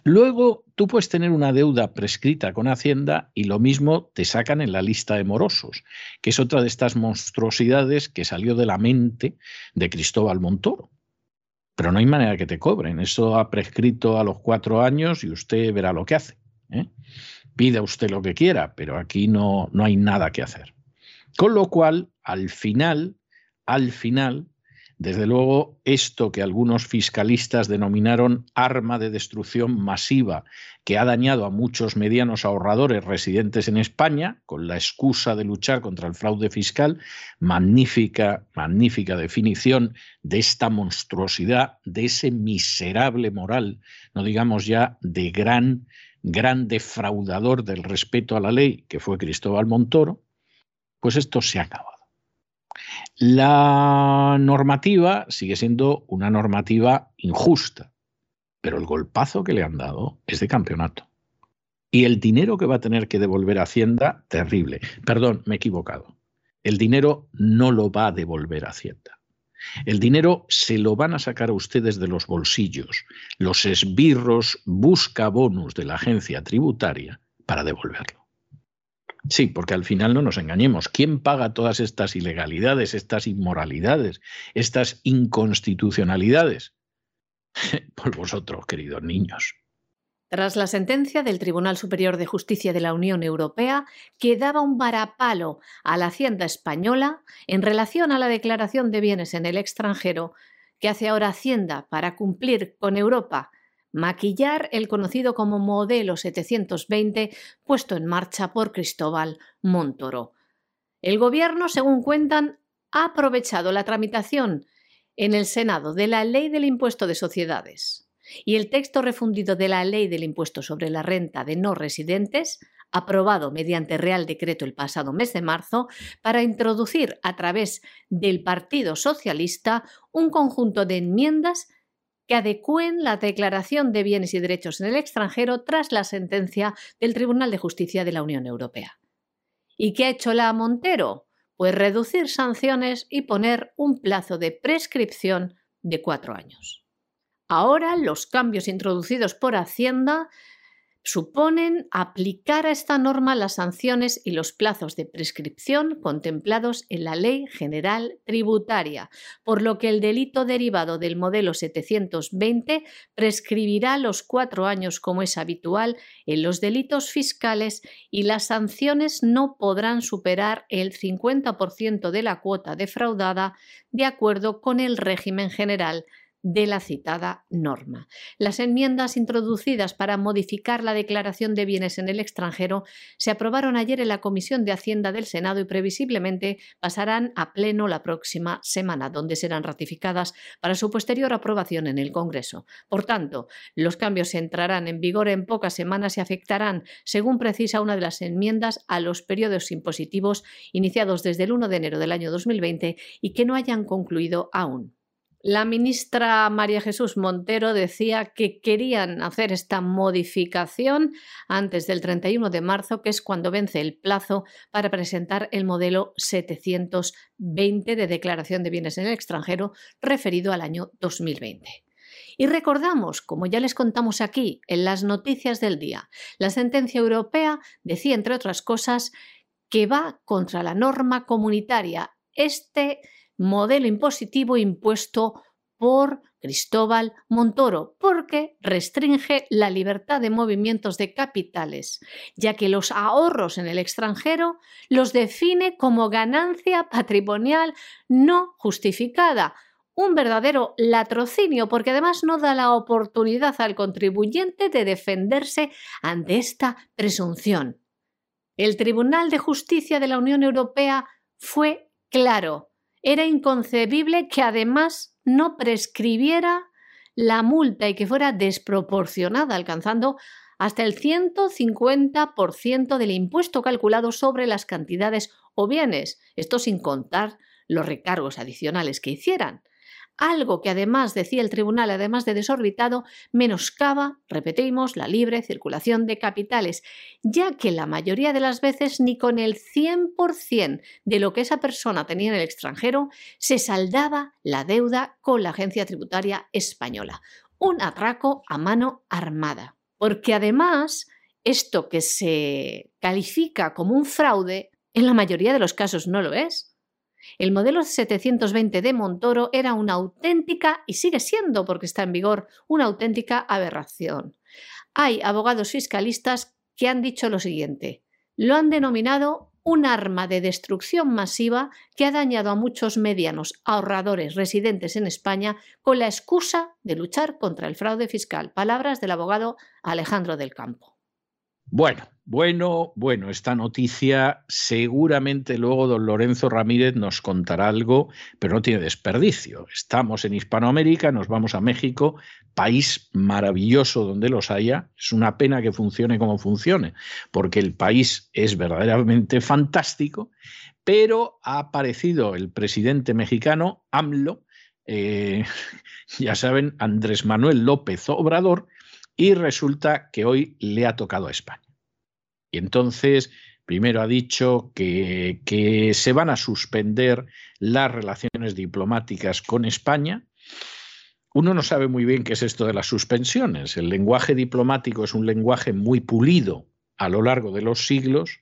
Luego 0.04 0.64
tú 0.74 0.86
puedes 0.86 1.08
tener 1.08 1.30
una 1.30 1.52
deuda 1.52 1.92
prescrita 1.92 2.52
con 2.52 2.68
Hacienda 2.68 3.30
y 3.34 3.44
lo 3.44 3.58
mismo 3.58 4.10
te 4.14 4.24
sacan 4.24 4.60
en 4.60 4.72
la 4.72 4.82
lista 4.82 5.16
de 5.16 5.24
morosos, 5.24 5.84
que 6.22 6.30
es 6.30 6.40
otra 6.40 6.62
de 6.62 6.68
estas 6.68 6.96
monstruosidades 6.96 8.08
que 8.08 8.24
salió 8.24 8.54
de 8.54 8.66
la 8.66 8.78
mente 8.78 9.36
de 9.74 9.90
Cristóbal 9.90 10.40
Montoro. 10.40 10.90
Pero 11.74 11.92
no 11.92 11.98
hay 11.98 12.06
manera 12.06 12.38
que 12.38 12.46
te 12.46 12.58
cobren. 12.58 13.00
Eso 13.00 13.38
ha 13.38 13.50
prescrito 13.50 14.18
a 14.18 14.24
los 14.24 14.38
cuatro 14.40 14.80
años 14.80 15.24
y 15.24 15.30
usted 15.30 15.74
verá 15.74 15.92
lo 15.92 16.06
que 16.06 16.14
hace. 16.14 16.38
¿eh? 16.70 16.86
Pida 17.54 17.82
usted 17.82 18.10
lo 18.10 18.22
que 18.22 18.34
quiera, 18.34 18.74
pero 18.74 18.96
aquí 18.98 19.28
no, 19.28 19.68
no 19.72 19.84
hay 19.84 19.96
nada 19.96 20.30
que 20.30 20.42
hacer. 20.42 20.75
Con 21.36 21.54
lo 21.54 21.68
cual, 21.68 22.10
al 22.22 22.48
final, 22.48 23.16
al 23.66 23.92
final, 23.92 24.46
desde 24.98 25.26
luego, 25.26 25.78
esto 25.84 26.32
que 26.32 26.40
algunos 26.40 26.86
fiscalistas 26.86 27.68
denominaron 27.68 28.46
arma 28.54 28.98
de 28.98 29.10
destrucción 29.10 29.78
masiva, 29.78 30.44
que 30.84 30.96
ha 30.96 31.04
dañado 31.04 31.44
a 31.44 31.50
muchos 31.50 31.96
medianos 31.96 32.46
ahorradores 32.46 33.04
residentes 33.04 33.68
en 33.68 33.76
España, 33.76 34.40
con 34.46 34.66
la 34.66 34.76
excusa 34.76 35.36
de 35.36 35.44
luchar 35.44 35.82
contra 35.82 36.08
el 36.08 36.14
fraude 36.14 36.48
fiscal, 36.48 36.98
magnífica, 37.38 38.46
magnífica 38.54 39.16
definición 39.16 39.94
de 40.22 40.38
esta 40.38 40.70
monstruosidad, 40.70 41.76
de 41.84 42.06
ese 42.06 42.30
miserable 42.30 43.30
moral, 43.30 43.80
no 44.14 44.24
digamos 44.24 44.64
ya 44.64 44.96
de 45.02 45.30
gran, 45.30 45.86
gran 46.22 46.68
defraudador 46.68 47.64
del 47.64 47.82
respeto 47.82 48.34
a 48.34 48.40
la 48.40 48.52
ley, 48.52 48.86
que 48.88 49.00
fue 49.00 49.18
Cristóbal 49.18 49.66
Montoro, 49.66 50.22
pues 51.06 51.14
esto 51.14 51.40
se 51.40 51.60
acaba. 51.60 51.92
La 53.14 54.38
normativa 54.40 55.24
sigue 55.28 55.54
siendo 55.54 56.04
una 56.08 56.30
normativa 56.30 57.12
injusta, 57.16 57.92
pero 58.60 58.76
el 58.76 58.86
golpazo 58.86 59.44
que 59.44 59.52
le 59.52 59.62
han 59.62 59.76
dado 59.76 60.18
es 60.26 60.40
de 60.40 60.48
campeonato. 60.48 61.08
Y 61.92 62.06
el 62.06 62.18
dinero 62.18 62.56
que 62.56 62.66
va 62.66 62.74
a 62.74 62.80
tener 62.80 63.06
que 63.06 63.20
devolver 63.20 63.60
Hacienda, 63.60 64.24
terrible. 64.26 64.80
Perdón, 65.04 65.44
me 65.46 65.54
he 65.54 65.58
equivocado. 65.58 66.16
El 66.64 66.76
dinero 66.76 67.28
no 67.32 67.70
lo 67.70 67.88
va 67.92 68.08
a 68.08 68.12
devolver 68.12 68.66
Hacienda. 68.66 69.20
El 69.84 70.00
dinero 70.00 70.44
se 70.48 70.78
lo 70.78 70.96
van 70.96 71.14
a 71.14 71.20
sacar 71.20 71.50
a 71.50 71.52
ustedes 71.52 72.00
de 72.00 72.08
los 72.08 72.26
bolsillos, 72.26 73.04
los 73.38 73.64
esbirros 73.64 74.60
busca 74.64 75.28
bonus 75.28 75.72
de 75.74 75.84
la 75.84 75.94
agencia 75.94 76.42
tributaria 76.42 77.20
para 77.46 77.62
devolverlo. 77.62 78.25
Sí, 79.28 79.46
porque 79.46 79.74
al 79.74 79.84
final 79.84 80.14
no 80.14 80.22
nos 80.22 80.38
engañemos. 80.38 80.88
¿Quién 80.88 81.20
paga 81.20 81.54
todas 81.54 81.80
estas 81.80 82.16
ilegalidades, 82.16 82.94
estas 82.94 83.26
inmoralidades, 83.26 84.20
estas 84.54 85.00
inconstitucionalidades? 85.04 86.74
Por 87.94 88.16
vosotros, 88.16 88.66
queridos 88.66 89.02
niños. 89.02 89.54
Tras 90.28 90.56
la 90.56 90.66
sentencia 90.66 91.22
del 91.22 91.38
Tribunal 91.38 91.76
Superior 91.76 92.16
de 92.16 92.26
Justicia 92.26 92.72
de 92.72 92.80
la 92.80 92.94
Unión 92.94 93.22
Europea, 93.22 93.84
que 94.18 94.36
daba 94.36 94.60
un 94.60 94.76
varapalo 94.76 95.60
a 95.84 95.96
la 95.96 96.06
Hacienda 96.06 96.44
española 96.44 97.22
en 97.46 97.62
relación 97.62 98.10
a 98.10 98.18
la 98.18 98.26
declaración 98.26 98.90
de 98.90 99.00
bienes 99.00 99.34
en 99.34 99.46
el 99.46 99.56
extranjero 99.56 100.34
que 100.80 100.88
hace 100.88 101.08
ahora 101.08 101.28
Hacienda 101.28 101.86
para 101.88 102.16
cumplir 102.16 102.76
con 102.78 102.96
Europa 102.96 103.50
maquillar 103.96 104.68
el 104.72 104.88
conocido 104.88 105.34
como 105.34 105.58
modelo 105.58 106.18
720 106.18 107.34
puesto 107.64 107.96
en 107.96 108.04
marcha 108.04 108.52
por 108.52 108.70
Cristóbal 108.70 109.38
Montoro. 109.62 110.32
El 111.00 111.18
Gobierno, 111.18 111.70
según 111.70 112.02
cuentan, 112.02 112.58
ha 112.92 113.06
aprovechado 113.06 113.72
la 113.72 113.84
tramitación 113.84 114.66
en 115.16 115.32
el 115.32 115.46
Senado 115.46 115.94
de 115.94 116.08
la 116.08 116.24
Ley 116.24 116.50
del 116.50 116.66
Impuesto 116.66 117.06
de 117.06 117.14
Sociedades 117.14 118.10
y 118.44 118.56
el 118.56 118.68
texto 118.68 119.00
refundido 119.00 119.56
de 119.56 119.68
la 119.68 119.82
Ley 119.84 120.08
del 120.08 120.24
Impuesto 120.24 120.60
sobre 120.60 120.90
la 120.90 121.02
Renta 121.02 121.44
de 121.44 121.56
No 121.56 121.74
Residentes, 121.74 122.58
aprobado 122.92 123.50
mediante 123.50 123.96
Real 123.96 124.26
Decreto 124.26 124.66
el 124.66 124.74
pasado 124.74 125.14
mes 125.14 125.32
de 125.32 125.40
marzo, 125.40 125.88
para 126.20 126.42
introducir 126.42 127.18
a 127.22 127.34
través 127.34 127.80
del 128.10 128.42
Partido 128.42 128.94
Socialista 128.94 129.84
un 130.12 130.28
conjunto 130.28 130.84
de 130.84 130.98
enmiendas 130.98 131.68
que 132.26 132.34
adecúen 132.34 133.02
la 133.02 133.16
declaración 133.16 133.92
de 133.92 134.02
bienes 134.02 134.34
y 134.34 134.40
derechos 134.40 134.80
en 134.80 134.88
el 134.88 134.96
extranjero 134.96 135.62
tras 135.62 135.92
la 135.92 136.04
sentencia 136.04 136.74
del 137.00 137.14
Tribunal 137.14 137.50
de 137.50 137.58
Justicia 137.58 138.04
de 138.04 138.12
la 138.12 138.22
Unión 138.22 138.46
Europea. 138.46 138.98
¿Y 139.76 139.92
qué 139.92 140.06
ha 140.06 140.10
hecho 140.10 140.34
la 140.34 140.52
Montero? 140.52 141.26
Pues 141.56 141.74
reducir 141.74 142.28
sanciones 142.28 143.06
y 143.08 143.22
poner 143.22 143.72
un 143.76 144.00
plazo 144.00 144.38
de 144.38 144.52
prescripción 144.52 145.54
de 145.82 146.02
cuatro 146.02 146.34
años. 146.34 146.84
Ahora 147.48 147.96
los 147.96 148.26
cambios 148.26 148.66
introducidos 148.66 149.34
por 149.34 149.54
Hacienda 149.54 150.28
suponen 151.06 151.86
aplicar 151.92 152.66
a 152.66 152.72
esta 152.72 152.98
norma 152.98 153.36
las 153.36 153.54
sanciones 153.54 154.20
y 154.24 154.32
los 154.32 154.52
plazos 154.52 154.96
de 154.96 155.04
prescripción 155.04 156.00
contemplados 156.02 156.84
en 156.88 157.04
la 157.04 157.14
Ley 157.14 157.46
General 157.46 158.18
Tributaria, 158.24 159.08
por 159.44 159.62
lo 159.62 159.78
que 159.78 159.88
el 159.88 160.00
delito 160.00 160.44
derivado 160.44 160.98
del 160.98 161.14
modelo 161.14 161.54
720 161.54 162.82
prescribirá 163.14 163.98
los 163.98 164.24
cuatro 164.24 164.66
años 164.66 164.98
como 164.98 165.22
es 165.22 165.38
habitual 165.38 165.96
en 166.26 166.42
los 166.42 166.60
delitos 166.60 167.10
fiscales 167.10 167.82
y 168.10 168.24
las 168.24 168.48
sanciones 168.48 169.22
no 169.22 169.56
podrán 169.60 170.02
superar 170.02 170.66
el 170.70 170.92
50% 170.92 172.10
de 172.10 172.22
la 172.24 172.40
cuota 172.40 172.74
defraudada 172.74 173.54
de 173.92 174.06
acuerdo 174.06 174.60
con 174.60 174.80
el 174.80 174.96
régimen 174.96 175.50
general 175.50 176.04
de 176.48 176.68
la 176.68 176.78
citada 176.78 177.44
norma. 177.50 178.06
Las 178.38 178.60
enmiendas 178.60 179.16
introducidas 179.16 179.94
para 179.94 180.16
modificar 180.16 180.84
la 180.84 180.94
declaración 180.94 181.56
de 181.56 181.64
bienes 181.64 181.98
en 181.98 182.08
el 182.08 182.20
extranjero 182.20 182.84
se 183.18 183.32
aprobaron 183.32 183.76
ayer 183.76 184.00
en 184.00 184.06
la 184.06 184.20
Comisión 184.20 184.64
de 184.64 184.70
Hacienda 184.70 185.10
del 185.10 185.24
Senado 185.24 185.58
y 185.58 185.64
previsiblemente 185.64 186.58
pasarán 186.78 187.32
a 187.34 187.52
pleno 187.52 187.88
la 187.88 188.04
próxima 188.04 188.60
semana, 188.62 189.10
donde 189.10 189.34
serán 189.34 189.64
ratificadas 189.64 190.34
para 190.60 190.76
su 190.76 190.88
posterior 190.88 191.32
aprobación 191.32 191.88
en 191.88 191.98
el 191.98 192.12
Congreso. 192.12 192.64
Por 192.88 193.04
tanto, 193.04 193.48
los 193.74 193.96
cambios 193.96 194.32
entrarán 194.36 194.86
en 194.86 195.00
vigor 195.00 195.28
en 195.28 195.46
pocas 195.46 195.74
semanas 195.74 196.16
y 196.16 196.20
afectarán, 196.20 196.84
según 197.04 197.38
precisa 197.38 197.80
una 197.80 197.96
de 197.96 198.02
las 198.02 198.22
enmiendas, 198.22 198.84
a 198.86 199.00
los 199.00 199.22
periodos 199.22 199.72
impositivos 199.72 200.44
iniciados 200.70 201.24
desde 201.24 201.42
el 201.42 201.50
1 201.50 201.66
de 201.66 201.76
enero 201.76 201.98
del 201.98 202.12
año 202.12 202.30
2020 202.30 202.96
y 203.20 203.32
que 203.32 203.44
no 203.44 203.56
hayan 203.56 203.84
concluido 203.84 204.48
aún. 204.52 204.95
La 205.48 205.64
ministra 205.64 206.50
María 206.50 206.80
Jesús 206.80 207.16
Montero 207.16 207.72
decía 207.72 208.32
que 208.34 208.58
querían 208.60 209.22
hacer 209.22 209.52
esta 209.52 209.80
modificación 209.80 211.12
antes 211.46 211.86
del 211.86 212.00
31 212.00 212.50
de 212.50 212.60
marzo, 212.60 213.00
que 213.00 213.10
es 213.10 213.22
cuando 213.22 213.52
vence 213.52 213.80
el 213.80 213.96
plazo 213.96 214.42
para 214.72 214.90
presentar 214.90 215.48
el 215.52 215.64
modelo 215.64 216.14
720 216.16 217.94
de 217.94 218.06
declaración 218.08 218.64
de 218.64 218.70
bienes 218.70 218.98
en 218.98 219.06
el 219.06 219.12
extranjero 219.12 219.70
referido 220.02 220.52
al 220.52 220.62
año 220.62 220.90
2020. 220.98 221.84
Y 222.36 222.46
recordamos, 222.48 223.22
como 223.22 223.46
ya 223.46 223.60
les 223.60 223.74
contamos 223.74 224.20
aquí 224.20 224.60
en 224.66 224.84
las 224.84 225.04
noticias 225.04 225.60
del 225.60 225.78
día, 225.78 226.10
la 226.38 226.50
sentencia 226.50 226.98
europea 226.98 227.60
decía, 227.84 228.16
entre 228.16 228.34
otras 228.34 228.62
cosas, 228.62 229.12
que 229.68 229.86
va 229.86 230.20
contra 230.24 230.64
la 230.64 230.74
norma 230.74 231.24
comunitaria. 231.24 232.10
Este 232.34 232.98
modelo 233.36 233.86
impositivo 233.86 234.56
impuesto 234.56 235.42
por 235.78 236.22
Cristóbal 236.40 237.12
Montoro, 237.28 237.96
porque 237.98 238.56
restringe 238.60 239.46
la 239.50 239.70
libertad 239.70 240.20
de 240.20 240.30
movimientos 240.30 240.96
de 240.96 241.12
capitales, 241.12 242.00
ya 242.36 242.54
que 242.54 242.68
los 242.68 242.92
ahorros 242.92 243.58
en 243.58 243.66
el 243.66 243.78
extranjero 243.78 244.58
los 244.88 245.12
define 245.12 245.76
como 245.76 246.08
ganancia 246.08 246.88
patrimonial 246.90 247.74
no 248.08 248.54
justificada, 248.58 249.54
un 249.94 250.14
verdadero 250.14 250.74
latrocinio, 250.76 251.68
porque 251.68 251.90
además 251.90 252.22
no 252.22 252.38
da 252.38 252.54
la 252.54 252.74
oportunidad 252.74 253.54
al 253.58 253.74
contribuyente 253.74 254.68
de 254.68 254.84
defenderse 254.84 255.72
ante 256.02 256.36
esta 256.36 256.76
presunción. 256.94 257.80
El 258.58 258.76
Tribunal 258.76 259.30
de 259.30 259.38
Justicia 259.38 259.98
de 259.98 260.06
la 260.06 260.18
Unión 260.18 260.42
Europea 260.42 261.06
fue 261.38 261.90
claro 262.10 262.70
era 263.06 263.24
inconcebible 263.24 264.26
que 264.26 264.42
además 264.42 265.14
no 265.24 265.56
prescribiera 265.56 266.64
la 267.14 267.44
multa 267.44 267.88
y 267.88 267.94
que 267.94 268.04
fuera 268.04 268.32
desproporcionada, 268.32 269.54
alcanzando 269.54 270.16
hasta 270.58 270.82
el 270.82 270.98
150% 270.98 272.98
del 272.98 273.12
impuesto 273.12 273.62
calculado 273.62 274.10
sobre 274.10 274.48
las 274.48 274.66
cantidades 274.66 275.30
o 275.54 275.68
bienes, 275.68 276.18
esto 276.34 276.58
sin 276.58 276.80
contar 276.80 277.38
los 277.68 277.86
recargos 277.86 278.40
adicionales 278.40 279.00
que 279.00 279.10
hicieran 279.10 279.62
algo 280.18 280.60
que 280.60 280.70
además, 280.70 281.14
decía 281.14 281.42
el 281.42 281.50
tribunal, 281.50 281.90
además 281.90 282.24
de 282.24 282.34
desorbitado, 282.34 283.04
menoscaba, 283.32 284.18
repetimos, 284.28 284.96
la 284.96 285.08
libre 285.08 285.42
circulación 285.42 286.06
de 286.06 286.18
capitales, 286.18 286.82
ya 287.22 287.52
que 287.52 287.70
la 287.70 287.86
mayoría 287.86 288.32
de 288.32 288.40
las 288.40 288.60
veces 288.60 289.00
ni 289.00 289.18
con 289.18 289.38
el 289.38 289.56
100% 289.56 290.82
de 291.04 291.20
lo 291.20 291.32
que 291.32 291.40
esa 291.40 291.58
persona 291.58 292.06
tenía 292.06 292.30
en 292.30 292.36
el 292.36 292.42
extranjero 292.42 293.08
se 293.38 293.58
saldaba 293.58 294.34
la 294.42 294.64
deuda 294.64 295.16
con 295.20 295.42
la 295.42 295.50
agencia 295.50 295.86
tributaria 295.86 296.48
española. 296.52 297.22
Un 297.58 297.82
atraco 297.82 298.42
a 298.48 298.58
mano 298.58 299.04
armada. 299.08 299.76
Porque 299.98 300.34
además, 300.34 301.08
esto 301.42 301.88
que 301.88 302.02
se 302.02 302.90
califica 303.00 303.72
como 303.72 303.94
un 303.94 304.04
fraude, 304.04 304.70
en 304.92 305.06
la 305.06 305.14
mayoría 305.14 305.52
de 305.52 305.58
los 305.58 305.74
casos 305.74 306.06
no 306.06 306.22
lo 306.22 306.32
es 306.32 306.75
el 307.38 307.52
modelo 307.52 307.82
720 307.82 308.82
de 308.82 308.92
Montoro 308.92 309.50
era 309.52 309.74
una 309.74 309.94
auténtica, 309.94 310.82
y 310.86 310.94
sigue 310.94 311.20
siendo 311.20 311.64
porque 311.64 311.86
está 311.86 312.02
en 312.02 312.12
vigor, 312.12 312.48
una 312.68 312.84
auténtica 312.84 313.38
aberración. 313.38 314.36
Hay 314.94 315.20
abogados 315.22 315.70
fiscalistas 315.70 316.56
que 316.76 316.88
han 316.88 317.02
dicho 317.02 317.28
lo 317.28 317.38
siguiente. 317.38 318.02
Lo 318.36 318.54
han 318.54 318.70
denominado 318.70 319.52
un 319.66 319.84
arma 319.84 320.28
de 320.28 320.40
destrucción 320.40 321.12
masiva 321.12 321.70
que 321.96 322.04
ha 322.04 322.12
dañado 322.12 322.50
a 322.50 322.54
muchos 322.54 322.98
medianos 322.98 323.54
ahorradores 323.64 324.36
residentes 324.36 324.94
en 324.94 325.08
España 325.08 325.56
con 325.82 325.98
la 325.98 326.06
excusa 326.06 326.76
de 326.84 326.94
luchar 326.94 327.38
contra 327.38 327.66
el 327.66 327.74
fraude 327.74 328.06
fiscal. 328.06 328.52
Palabras 328.52 329.00
del 329.00 329.10
abogado 329.10 329.56
Alejandro 329.82 330.36
del 330.36 330.54
Campo. 330.54 330.96
Bueno, 331.64 332.08
bueno, 332.28 332.92
bueno, 332.96 333.30
esta 333.30 333.54
noticia 333.54 334.44
seguramente 334.48 335.58
luego 335.58 335.86
don 335.86 336.06
Lorenzo 336.06 336.48
Ramírez 336.48 336.96
nos 336.96 337.22
contará 337.22 337.68
algo, 337.68 338.08
pero 338.40 338.54
no 338.54 338.62
tiene 338.62 338.82
desperdicio. 338.82 339.68
Estamos 339.72 340.24
en 340.24 340.34
Hispanoamérica, 340.34 341.12
nos 341.12 341.28
vamos 341.28 341.54
a 341.54 341.60
México, 341.60 342.16
país 342.52 343.10
maravilloso 343.12 344.04
donde 344.04 344.28
los 344.28 344.50
haya. 344.50 344.90
Es 344.98 345.12
una 345.12 345.38
pena 345.38 345.62
que 345.62 345.70
funcione 345.70 346.18
como 346.18 346.36
funcione, 346.36 346.94
porque 347.30 347.60
el 347.60 347.74
país 347.74 348.28
es 348.32 348.56
verdaderamente 348.56 349.40
fantástico, 349.40 350.32
pero 350.82 351.38
ha 351.44 351.60
aparecido 351.60 352.34
el 352.34 352.50
presidente 352.50 353.14
mexicano, 353.14 353.86
AMLO, 353.92 354.42
eh, 354.84 355.44
ya 356.18 356.34
saben, 356.34 356.74
Andrés 356.80 357.24
Manuel 357.24 357.64
López 357.64 358.08
Obrador, 358.08 358.66
y 359.14 359.34
resulta 359.34 360.10
que 360.10 360.24
hoy 360.24 360.56
le 360.58 360.86
ha 360.86 360.96
tocado 360.96 361.28
a 361.28 361.30
España. 361.30 361.65
Y 362.56 362.58
entonces, 362.58 363.30
primero 363.66 364.00
ha 364.00 364.06
dicho 364.06 364.72
que, 364.74 365.90
se 365.92 366.12
van 366.14 366.30
a 366.30 366.36
suspender 366.36 367.26
las 367.58 367.92
relaciones 367.92 368.54
diplomáticas 368.54 369.42
con 369.42 369.66
España. 369.66 370.24
Uno 371.34 371.52
no 371.52 371.62
sabe 371.62 371.86
muy 371.86 372.06
bien 372.06 372.24
qué 372.24 372.32
es 372.32 372.42
esto 372.42 372.64
de 372.64 372.72
las 372.72 372.86
suspensiones. 372.86 373.76
El 373.76 373.90
lenguaje 373.90 374.34
diplomático 374.34 375.04
es 375.04 375.12
un 375.12 375.26
lenguaje 375.26 375.74
muy 375.74 376.00
pulido 376.00 376.66
a 376.96 377.10
lo 377.10 377.20
largo 377.20 377.52
de 377.52 377.60
los 377.60 377.86
siglos. 377.86 378.40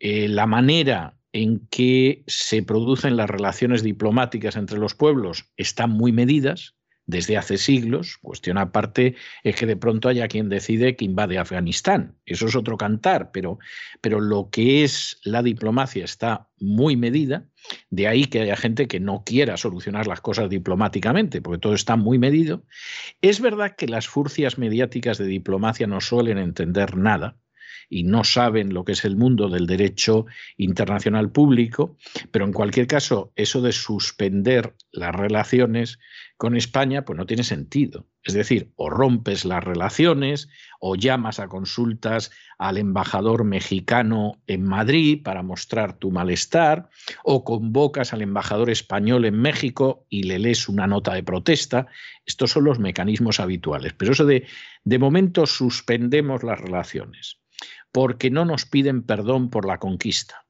Eh, 0.00 0.26
la 0.26 0.46
manera 0.46 1.16
en 1.30 1.68
que 1.68 2.24
se 2.26 2.64
producen 2.64 3.16
las 3.16 3.30
relaciones 3.30 3.84
diplomáticas 3.84 4.56
entre 4.56 4.80
los 4.80 4.96
pueblos 4.96 5.52
están 5.56 5.90
muy 5.90 6.10
medidas 6.10 6.74
desde 7.06 7.36
hace 7.36 7.58
siglos. 7.58 8.18
Cuestión 8.18 8.58
aparte 8.58 9.16
es 9.42 9.56
que 9.56 9.66
de 9.66 9.76
pronto 9.76 10.08
haya 10.08 10.28
quien 10.28 10.48
decide 10.48 10.96
que 10.96 11.04
invade 11.04 11.38
Afganistán. 11.38 12.16
Eso 12.26 12.46
es 12.46 12.56
otro 12.56 12.76
cantar, 12.76 13.30
pero, 13.32 13.58
pero 14.00 14.20
lo 14.20 14.50
que 14.50 14.84
es 14.84 15.18
la 15.24 15.42
diplomacia 15.42 16.04
está 16.04 16.48
muy 16.58 16.96
medida. 16.96 17.46
De 17.90 18.08
ahí 18.08 18.26
que 18.26 18.40
haya 18.40 18.56
gente 18.56 18.88
que 18.88 19.00
no 19.00 19.22
quiera 19.24 19.56
solucionar 19.56 20.06
las 20.06 20.20
cosas 20.20 20.50
diplomáticamente, 20.50 21.40
porque 21.40 21.58
todo 21.58 21.74
está 21.74 21.96
muy 21.96 22.18
medido. 22.18 22.64
Es 23.22 23.40
verdad 23.40 23.74
que 23.76 23.88
las 23.88 24.06
furcias 24.06 24.58
mediáticas 24.58 25.18
de 25.18 25.26
diplomacia 25.26 25.86
no 25.86 26.00
suelen 26.00 26.38
entender 26.38 26.96
nada 26.96 27.36
y 27.88 28.04
no 28.04 28.24
saben 28.24 28.74
lo 28.74 28.84
que 28.84 28.92
es 28.92 29.04
el 29.04 29.16
mundo 29.16 29.48
del 29.48 29.66
derecho 29.66 30.26
internacional 30.56 31.30
público, 31.30 31.96
pero 32.30 32.44
en 32.44 32.52
cualquier 32.52 32.86
caso, 32.86 33.32
eso 33.36 33.60
de 33.60 33.72
suspender 33.72 34.74
las 34.92 35.14
relaciones 35.14 35.98
con 36.36 36.56
España, 36.56 37.04
pues 37.04 37.16
no 37.16 37.26
tiene 37.26 37.44
sentido. 37.44 38.06
Es 38.22 38.34
decir, 38.34 38.72
o 38.76 38.90
rompes 38.90 39.44
las 39.44 39.62
relaciones 39.62 40.48
o 40.80 40.96
llamas 40.96 41.38
a 41.38 41.48
consultas 41.48 42.32
al 42.58 42.78
embajador 42.78 43.44
mexicano 43.44 44.42
en 44.46 44.64
Madrid 44.64 45.22
para 45.22 45.42
mostrar 45.42 45.98
tu 45.98 46.10
malestar, 46.10 46.88
o 47.22 47.44
convocas 47.44 48.12
al 48.12 48.22
embajador 48.22 48.70
español 48.70 49.24
en 49.26 49.36
México 49.36 50.06
y 50.08 50.24
le 50.24 50.38
lees 50.38 50.68
una 50.68 50.86
nota 50.86 51.14
de 51.14 51.22
protesta. 51.22 51.86
Estos 52.26 52.50
son 52.50 52.64
los 52.64 52.78
mecanismos 52.78 53.40
habituales. 53.40 53.92
Pero 53.92 54.12
eso 54.12 54.24
de, 54.24 54.46
de 54.84 54.98
momento 54.98 55.46
suspendemos 55.46 56.42
las 56.42 56.60
relaciones 56.60 57.43
porque 57.94 58.28
no 58.28 58.44
nos 58.44 58.66
piden 58.66 59.04
perdón 59.04 59.50
por 59.50 59.66
la 59.66 59.78
conquista. 59.78 60.46